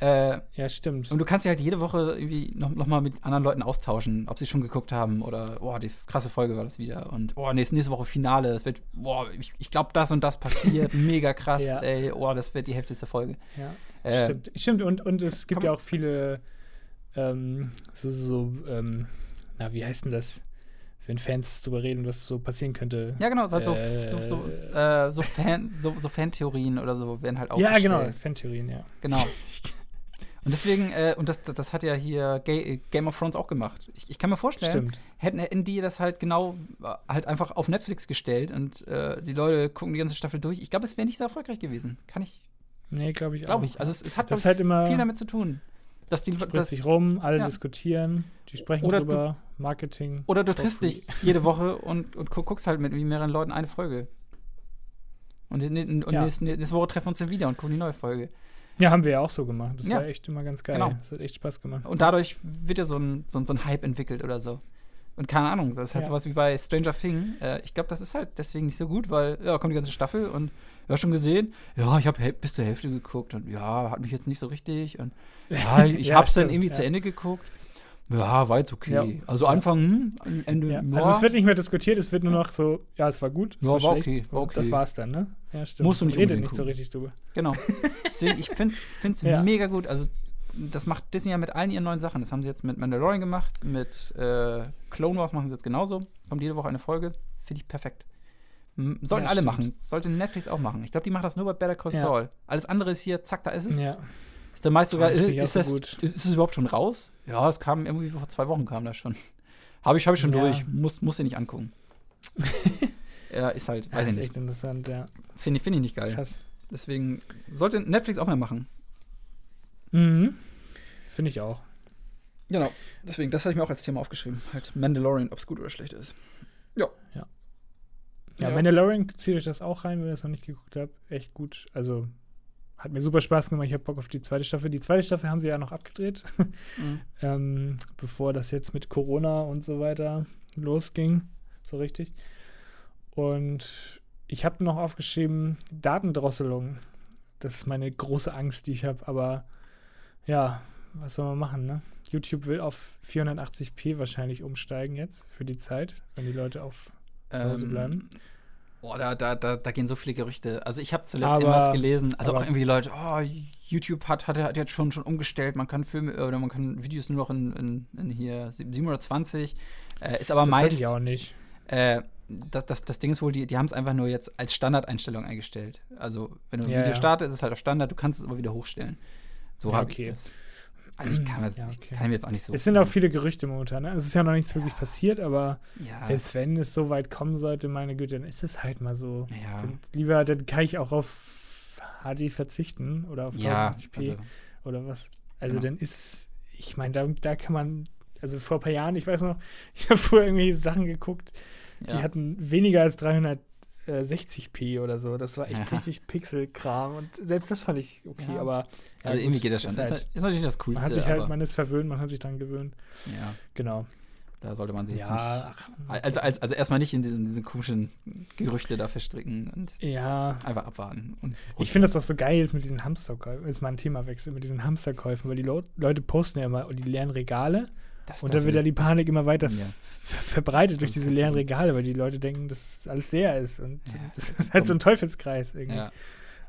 [0.01, 1.11] Äh, Ja, stimmt.
[1.11, 4.27] und du kannst dich halt jede Woche irgendwie noch, noch mal mit anderen Leuten austauschen,
[4.29, 7.13] ob sie schon geguckt haben oder, boah, die krasse Folge war das wieder.
[7.13, 10.39] Und, boah, nächste, nächste Woche Finale, es wird, boah, ich, ich glaube, das und das
[10.39, 11.81] passiert, mega krass, Ja.
[11.81, 13.35] ey, boah, das wird die heftigste Folge.
[13.57, 13.73] Ja,
[14.09, 14.53] Äh, stimmt.
[14.55, 16.39] Stimmt, und, und es gibt ja auch viele,
[17.17, 19.07] ähm, so, so ähm,
[19.59, 20.41] na, wie heißt denn das?
[21.07, 23.17] Wenn Fans darüber reden, was so passieren könnte.
[23.19, 27.23] Ja, genau, halt so, Äh, so, so, äh, so, Fan, so, so Fantheorien oder so
[27.23, 28.85] werden halt auch Ja, genau, Fantheorien, ja.
[29.01, 29.17] Genau.
[30.45, 33.91] Und deswegen, äh, und das, das hat ja hier Ga Game of Thrones auch gemacht.
[33.95, 35.01] Ich, ich kann mir vorstellen, Stimmt.
[35.19, 39.35] hätten, hätten die das halt genau äh, halt einfach auf Netflix gestellt und äh, die
[39.35, 40.61] Leute gucken die ganze Staffel durch.
[40.61, 41.99] Ich glaube, es wäre nicht so erfolgreich gewesen.
[42.07, 42.41] Kann ich,
[42.89, 43.49] Nee, glaube ich auch.
[43.49, 43.79] glaube ich.
[43.79, 45.61] Also es, es hat das glaub halt immer, viel damit zu tun.
[46.11, 47.45] Dass die, spricht dass, sich rum, alle Ja.
[47.47, 50.25] diskutieren, die sprechen Oder du- drüber, Marketing.
[50.27, 53.67] oder du triffst dich jede Woche und, und gu- guckst halt mit mehreren Leuten eine
[53.67, 54.09] Folge.
[55.51, 56.25] Und, und Ja.
[56.25, 58.29] nächste, nächste Woche treffen wir uns dann wieder und gucken die neue Folge.
[58.79, 59.75] Ja, haben wir ja auch so gemacht.
[59.79, 59.97] Das Ja.
[59.97, 60.77] war echt immer ganz geil.
[60.77, 60.91] Genau.
[60.91, 61.85] Das hat echt Spaß gemacht.
[61.87, 64.61] Und dadurch wird ja so ein, so, ein- so ein Hype entwickelt oder so.
[65.17, 66.11] Und keine Ahnung, das ist halt Ja.
[66.11, 67.35] sowas wie bei Stranger Thing.
[67.41, 69.91] Äh, ich glaube, das ist halt deswegen nicht so gut, weil, ja, kommt die ganze
[69.91, 70.53] Staffel und
[70.89, 71.55] ja, schon gesehen.
[71.77, 74.99] Ja, ich habe bis zur Hälfte geguckt und ja, hat mich jetzt nicht so richtig.
[74.99, 75.13] Und
[75.51, 76.75] ja, ich Ja, hab's dann stimmt, irgendwie ja.
[76.75, 77.47] zu Ende geguckt.
[78.11, 78.93] Ja, war jetzt okay.
[78.95, 79.05] Ja.
[79.27, 80.83] Also Anfang, hm, Ende, Ja.
[80.93, 83.59] Also es wird nicht mehr diskutiert, es wird nur noch so, ja, es war gut,
[83.61, 84.09] es war, war schlecht.
[84.09, 84.73] okay, war und Das okay.
[84.73, 85.27] war's dann, ne?
[85.53, 85.87] Ja, stimmt.
[85.87, 87.13] Musst du nicht redet unbedingt nicht so richtig drüber.
[87.35, 87.53] Genau.
[88.07, 88.75] Deswegen, ich finde
[89.13, 89.43] es Ja.
[89.43, 89.87] mega gut.
[89.87, 90.07] Also,
[90.55, 92.23] das macht Disney ja mit allen ihren neuen Sachen.
[92.23, 96.01] Das haben sie jetzt mit Mandalorian gemacht, mit äh, Clone Wars machen sie jetzt genauso.
[96.31, 97.13] Kommt jede Woche eine Folge.
[97.45, 98.07] Finde ich perfekt.
[99.03, 99.45] Sollten Ja, alle stimmt.
[99.47, 99.75] machen.
[99.79, 100.85] Sollte Netflix auch machen.
[100.85, 102.01] Ich glaube, die machen das nur bei Better Call Ja.
[102.01, 102.29] Saul.
[102.47, 103.81] Alles andere ist hier, zack, da ist es.
[103.81, 103.99] Ja.
[104.55, 106.67] Ist dann meist sogar, Ah, das ich ist, so das, ist, ist es überhaupt schon
[106.67, 107.11] raus?
[107.27, 109.17] Ja, es kam irgendwie vor zwei Wochen kam das schon.
[109.85, 110.67] Habe ich, hab ich schon durch.
[110.69, 111.73] Muss, muss ich nicht angucken.
[113.33, 114.25] ja, ist halt, Das weiß ich ist nicht.
[114.27, 115.07] echt interessant, ja.
[115.37, 116.15] Finde ich, find ich nicht geil.
[116.15, 116.41] Krass.
[116.71, 117.19] Deswegen
[117.53, 118.67] sollte Netflix auch mehr machen.
[119.93, 120.35] Mhm.
[121.09, 121.63] Finde ich auch.
[122.49, 122.71] Genau,
[123.03, 124.41] deswegen, das hatte ich mir auch als Thema aufgeschrieben.
[124.53, 126.15] Halt Mandalorian, ob es gut oder schlecht ist.
[126.77, 126.87] Ja,
[128.41, 128.51] Ja.
[128.51, 130.93] Mandalorian zieht euch das auch rein, wenn ihr das noch nicht geguckt habt.
[131.11, 131.67] Echt gut.
[131.73, 132.09] Also
[132.77, 133.67] hat mir super Spaß gemacht.
[133.67, 134.71] Ich habe Bock auf die zweite Staffel.
[134.71, 136.25] Die zweite Staffel haben sie ja noch abgedreht,
[136.77, 137.01] Mhm.
[137.23, 141.25] ähm, bevor das jetzt mit Corona und so weiter losging.
[141.63, 142.13] So richtig.
[143.11, 146.79] Und ich habe noch aufgeschrieben, Datendrosselung.
[147.41, 149.07] Das ist meine große Angst, die ich habe.
[149.09, 149.45] Aber
[150.27, 150.61] ja,
[150.95, 151.83] was soll man machen, ne?
[152.11, 156.93] YouTube will auf 480p wahrscheinlich umsteigen jetzt für die Zeit, wenn die Leute auf
[157.31, 158.09] zu Hause bleiben.
[158.81, 160.65] Boah, da, da, da, da gehen so viele Gerüchte.
[160.65, 163.21] Also ich habe zuletzt Aber- irgendwas gelesen, also auch irgendwie Leute, oh,
[163.67, 167.09] YouTube hat, hat, hat jetzt schon, schon umgestellt, man kann Filme oder man kann Videos
[167.09, 169.57] nur noch in, in, in hier 720.
[170.01, 170.81] Äh, ist aber das meist.
[170.81, 171.35] ich auch nicht.
[171.67, 174.55] Äh, das, das, das Ding ist wohl, die, die haben es einfach nur jetzt als
[174.55, 175.81] Standardeinstellung eingestellt.
[175.99, 176.95] Also, wenn du ein Ja, Video ja.
[176.95, 178.97] startest, ist es halt auf Standard, du kannst es aber wieder hochstellen.
[179.57, 180.03] So Ja, habe okay.
[180.05, 180.31] ich das.
[180.99, 181.95] Also, ich kann, mir- Ja, ich okay.
[181.95, 182.53] kann mir jetzt auch nicht so.
[182.53, 183.85] Es sind auch viele Gerüchte momentan.
[183.85, 183.93] Ne?
[183.93, 187.37] Es ist ja noch nichts wirklich passiert, aber ja, selbst wenn es so weit kommen
[187.37, 189.27] sollte, meine Güte, dann ist es halt mal so.
[189.31, 194.17] ja, Dann lieber, dann kann ich auch auf HD verzichten oder auf ja 1080p also,
[194.65, 195.09] oder was.
[195.41, 195.69] Also Genau.
[195.71, 196.29] dann ist,
[196.59, 197.85] ich meine, da, da kann man,
[198.21, 199.37] also vor ein paar Jahren, ich weiß noch,
[199.75, 201.33] ich habe vorher irgendwelche Sachen geguckt,
[201.81, 202.03] die ja.
[202.03, 202.97] hatten weniger als
[203.89, 205.17] 360p oder so.
[205.17, 205.77] Das war echt Ja.
[205.77, 208.41] richtig Pixelkram und selbst das fand ich okay, Ja.
[208.41, 208.65] aber ja,
[209.11, 209.71] Also gut, irgendwie geht das schon.
[209.73, 210.81] Ist Ist, halt, ist natürlich das Coolste.
[210.81, 212.75] man hat sich halt, man ist verwöhnt, man hat sich dran gewöhnt.
[213.07, 213.87] ja, Genau.
[214.41, 216.05] da sollte man sich jetzt Ja, ach, nicht.
[216.05, 217.91] Also, als, also erstmal nicht in diesen, diesen komischen
[218.37, 220.39] Gerüchte da verstricken und ja.
[220.45, 221.17] einfach abwarten.
[221.23, 223.47] Und Ich finde das doch so geil jetzt mit diesen Hamsterkäufen.
[223.49, 227.11] Ist mal ein Themawechsel mit diesen Hamsterkäufen, weil die Leute posten ja immer die leeren
[227.11, 227.69] Regale
[228.09, 229.67] das, und dann wird ja die Panik immer weiter Ja.
[230.03, 231.35] verbreitet durch diese leeren.
[231.35, 233.61] Regale, weil die Leute denken, dass alles leer ist.
[233.61, 235.77] Und Ja, das das ist halt so ein Teufelskreis irgendwie.
[235.77, 235.87] Ja.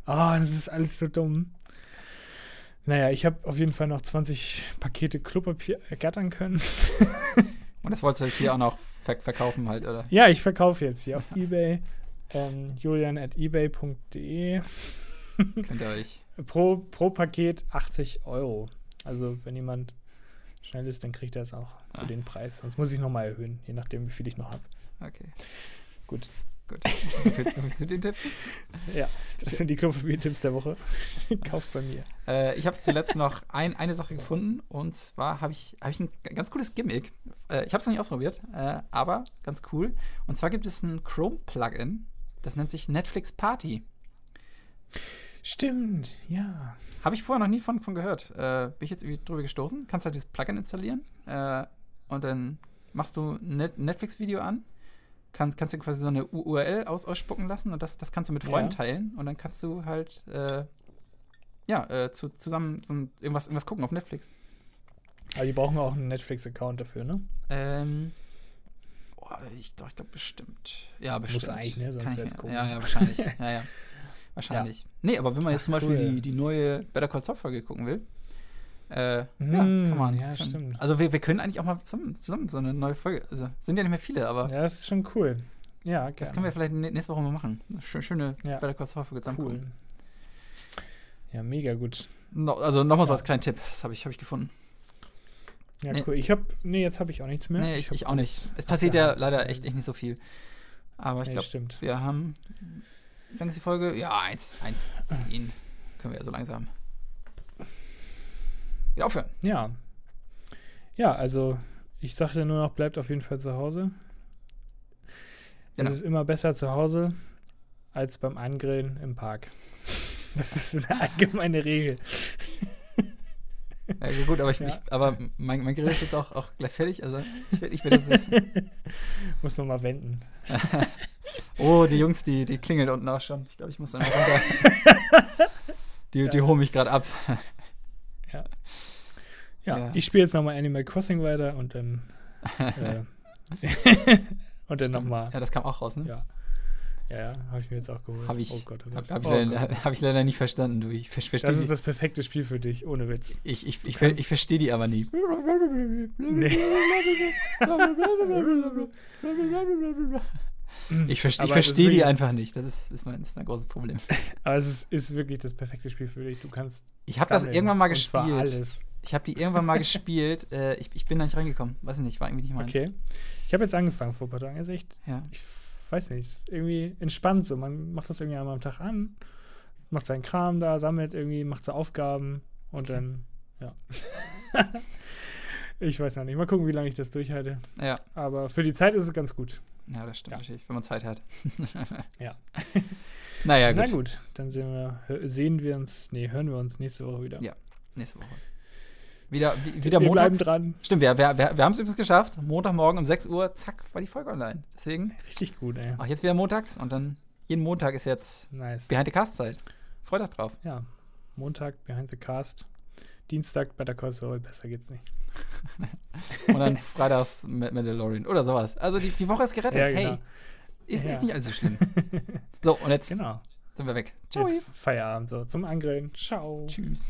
[0.07, 1.51] Oh, das ist alles so dumm.
[2.85, 6.59] Naja, ich habe auf jeden Fall noch 20 Pakete Klopapier ergattern können.
[7.83, 10.05] Und das wolltest du jetzt hier auch noch ver verkaufen halt, oder?
[10.09, 11.81] Ja, ich verkaufe jetzt hier auf Ebay.
[12.31, 14.61] Ähm, julian at ebay.de.
[15.37, 16.23] Könnt ihr euch.
[16.47, 18.69] Pro, pro Paket 80 Euro.
[19.03, 19.93] Also, wenn jemand
[20.61, 22.05] schnell ist, dann kriegt er es auch für Ah.
[22.05, 22.59] den Preis.
[22.59, 24.61] Sonst muss ich es nochmal erhöhen, je nachdem, wie viel ich noch habe.
[25.01, 25.25] Okay.
[26.07, 26.29] Gut.
[26.67, 26.81] Gut.
[27.77, 28.27] Zu den Tipps.
[28.93, 29.09] Ja,
[29.43, 30.77] das sind die Klopapier-Tipps der Woche.
[31.49, 32.03] Kauft bei mir.
[32.27, 35.99] Äh, ich habe zuletzt noch ein, eine Sache gefunden und zwar habe ich, hab ich
[35.99, 37.11] ein ganz cooles Gimmick.
[37.49, 39.95] Äh, ich habe es noch nicht ausprobiert, äh, aber ganz cool.
[40.27, 42.05] Und zwar gibt es ein Chrome-Plugin,
[42.43, 43.83] das nennt sich Netflix Party.
[45.43, 46.75] Stimmt, ja.
[47.03, 48.31] Habe ich vorher noch nie von, von gehört.
[48.31, 49.87] Äh, bin ich jetzt irgendwie drüber gestoßen.
[49.87, 51.65] Kannst halt dieses Plugin installieren äh,
[52.09, 52.57] und dann
[52.93, 54.63] machst du ein Net Netflix-Video an.
[55.31, 58.33] Kann, kannst du quasi so eine URL aus, ausspucken lassen und das, das kannst du
[58.33, 58.77] mit Freunden Ja.
[58.77, 60.65] teilen und dann kannst du halt äh,
[61.67, 64.27] ja, äh, zu, zusammen so irgendwas, irgendwas gucken auf Netflix.
[65.35, 67.21] Aber die brauchen auch einen Netflix-Account dafür, ne?
[67.51, 68.11] Ähm,
[69.17, 69.27] oh,
[69.59, 70.89] ich doch, ich glaube bestimmt.
[70.99, 71.49] Ja, bestimmt.
[71.49, 71.91] eigentlich, ne?
[71.91, 72.55] Sonst ich- wär's komisch.
[72.55, 73.17] Ja, ja, wahrscheinlich.
[73.39, 73.63] ja, ja.
[74.35, 74.85] Wahrscheinlich.
[75.01, 76.11] Nee, aber wenn man jetzt Ach, zum Beispiel cool.
[76.15, 78.01] die, die neue Better Call Saul Folge gucken will,
[78.89, 79.57] äh, Mm, ja,
[79.89, 80.15] kann man.
[80.15, 80.37] ja, kann.
[80.37, 80.81] stimmt.
[80.81, 83.23] Also wir, wir können eigentlich auch mal zusammen, zusammen so eine neue Folge.
[83.29, 85.37] Also sind ja nicht mehr viele, aber Ja, das ist schon cool.
[85.83, 86.15] Ja, gerne.
[86.17, 87.61] das können wir vielleicht nä- nächste Woche mal machen.
[87.69, 88.57] Eine schö- schöne Ja.
[88.59, 89.53] Better Call Saul Folge zusammen cool.
[89.53, 89.71] gucken.
[91.33, 92.09] Ja, mega gut.
[92.31, 93.15] No, also nochmal so Ja.
[93.17, 94.49] als kleinen Tipp, das habe ich, hab ich gefunden.
[95.83, 96.03] Ja, Nee.
[96.07, 96.15] cool.
[96.15, 97.61] Ich habe, nee, jetzt habe ich auch nichts mehr.
[97.61, 98.51] nee, ich, ich auch nicht.
[98.57, 100.17] Es passiert ja leider echt, echt nicht so viel.
[100.97, 102.33] Aber ich Nee, glaube, wir haben.
[103.31, 103.95] Wie lange ist die Folge?
[103.95, 104.91] Ja, 1, 1,
[105.29, 105.51] 10.
[105.99, 106.67] Können wir ja so langsam.
[108.95, 109.29] Wieder aufhören.
[109.41, 109.69] Ja.
[110.95, 111.57] Ja, also
[111.99, 113.91] ich sagte nur noch, bleibt auf jeden Fall zu Hause.
[115.77, 115.89] Genau.
[115.89, 117.09] Es ist immer besser zu Hause
[117.93, 119.47] als beim Angrillen im Park.
[120.35, 121.97] Das ist eine allgemeine Regel.
[123.87, 124.67] Ja, gut, aber, ich, Ja.
[124.67, 127.03] ich, aber mein, mein Grill ist jetzt auch, auch gleich fertig.
[127.03, 128.23] Also ich, ich will das nicht.
[129.41, 130.19] Muss noch mal wenden.
[131.57, 133.45] Oh, die Jungs, die, die klingeln unten auch schon.
[133.49, 135.49] Ich glaube, ich muss mal runter.
[136.15, 136.43] Die, die Ja.
[136.43, 137.05] holen mich gerade ab.
[139.65, 139.91] Ja, Ja.
[139.93, 142.01] ich spiele jetzt noch mal Animal Crossing weiter und dann
[142.59, 143.01] äh,
[144.67, 145.29] und dann noch mal.
[145.33, 146.05] Ja, das kam auch raus, ne?
[146.07, 146.25] Ja,
[147.09, 148.27] ja, ja habe ich mir jetzt auch geholt.
[148.27, 149.11] Habe ich, oh Gott, oh hab, Gott.
[149.11, 149.83] hab ich, Oh leider, Gott.
[149.85, 150.81] hab ich leider nicht verstanden.
[150.81, 153.39] Du, ich ver- verstehe Das ist die, das perfekte Spiel für dich, ohne Witz.
[153.43, 155.07] ich, ich, ich, ich verstehe die aber nie.
[156.17, 156.57] Nee.
[161.07, 162.55] Ich, ich Aber das ist verstehe die einfach nicht.
[162.55, 163.97] Das ist, ist, mein, ist ein großes Problem.
[164.43, 166.39] Aber es ist, ist wirklich das perfekte Spiel für dich.
[166.41, 166.85] Du kannst.
[167.05, 168.61] Ich habe das irgendwann mal gespielt.
[169.01, 170.51] Ich habe die irgendwann mal gespielt.
[170.51, 171.75] Äh, ich, ich bin da nicht reingekommen.
[171.81, 172.69] Weiß ich nicht, war irgendwie nicht meins.
[172.69, 172.91] Okay.
[173.47, 174.57] Ich habe jetzt angefangen vor ein paar Tagen.
[174.57, 175.23] Ist echt, Ja.
[175.31, 175.41] ich
[175.89, 177.57] weiß nicht, ist irgendwie entspannt so.
[177.57, 179.15] Man macht das irgendwie einmal am Tag an,
[179.89, 182.41] macht seinen Kram da, sammelt irgendwie, macht so Aufgaben
[182.71, 183.25] und dann,
[183.59, 183.75] ja.
[185.79, 186.35] ich weiß noch nicht.
[186.35, 187.59] Mal gucken, wie lange ich das durchhalte.
[187.81, 187.99] Ja.
[188.13, 189.61] Aber für die Zeit ist es ganz gut.
[189.95, 190.37] Ja, das stimmt Ja.
[190.37, 191.21] natürlich, wenn man Zeit hat.
[192.19, 192.35] Ja.
[193.43, 193.81] naja, gut.
[193.85, 194.99] Na gut, dann sehen wir,
[195.29, 197.41] sehen wir uns, nee, hören wir uns nächste Woche wieder.
[197.41, 197.53] Ja.
[197.95, 198.27] Nächste Woche.
[199.29, 200.37] Wieder, wie- wieder wir bleiben montags.
[200.39, 200.73] dran.
[200.81, 202.41] Stimmt, wir, wir, wir, wir haben es übrigens geschafft.
[202.41, 204.63] Montagmorgen um 6 Uhr, zack, war die Folge online.
[204.75, 205.93] Deswegen, Richtig gut, ey.
[205.99, 207.15] auch jetzt wieder montags und dann
[207.47, 208.87] jeden Montag ist jetzt Nice.
[208.87, 209.63] Behind the Cast Zeit.
[210.03, 210.57] Freut euch drauf.
[210.63, 210.83] Ja,
[211.35, 212.65] Montag Behind the Cast.
[213.31, 215.03] Dienstag Better Call Saul, besser geht's nicht.
[216.47, 218.77] Und dann freitags mit Mandalorian oder sowas.
[218.77, 219.79] Also die, die Woche ist gerettet.
[219.79, 220.17] Ja, Hey, genau.
[220.87, 221.11] ist, Ja.
[221.11, 221.77] ist nicht allzu schlimm.
[222.63, 223.39] So, und jetzt Genau.
[223.75, 224.13] sind wir weg.
[224.29, 224.47] Ciao.
[224.47, 226.11] Jetzt Feierabend so zum Angrillen.
[226.13, 226.65] Ciao.
[226.67, 227.05] Tschüss.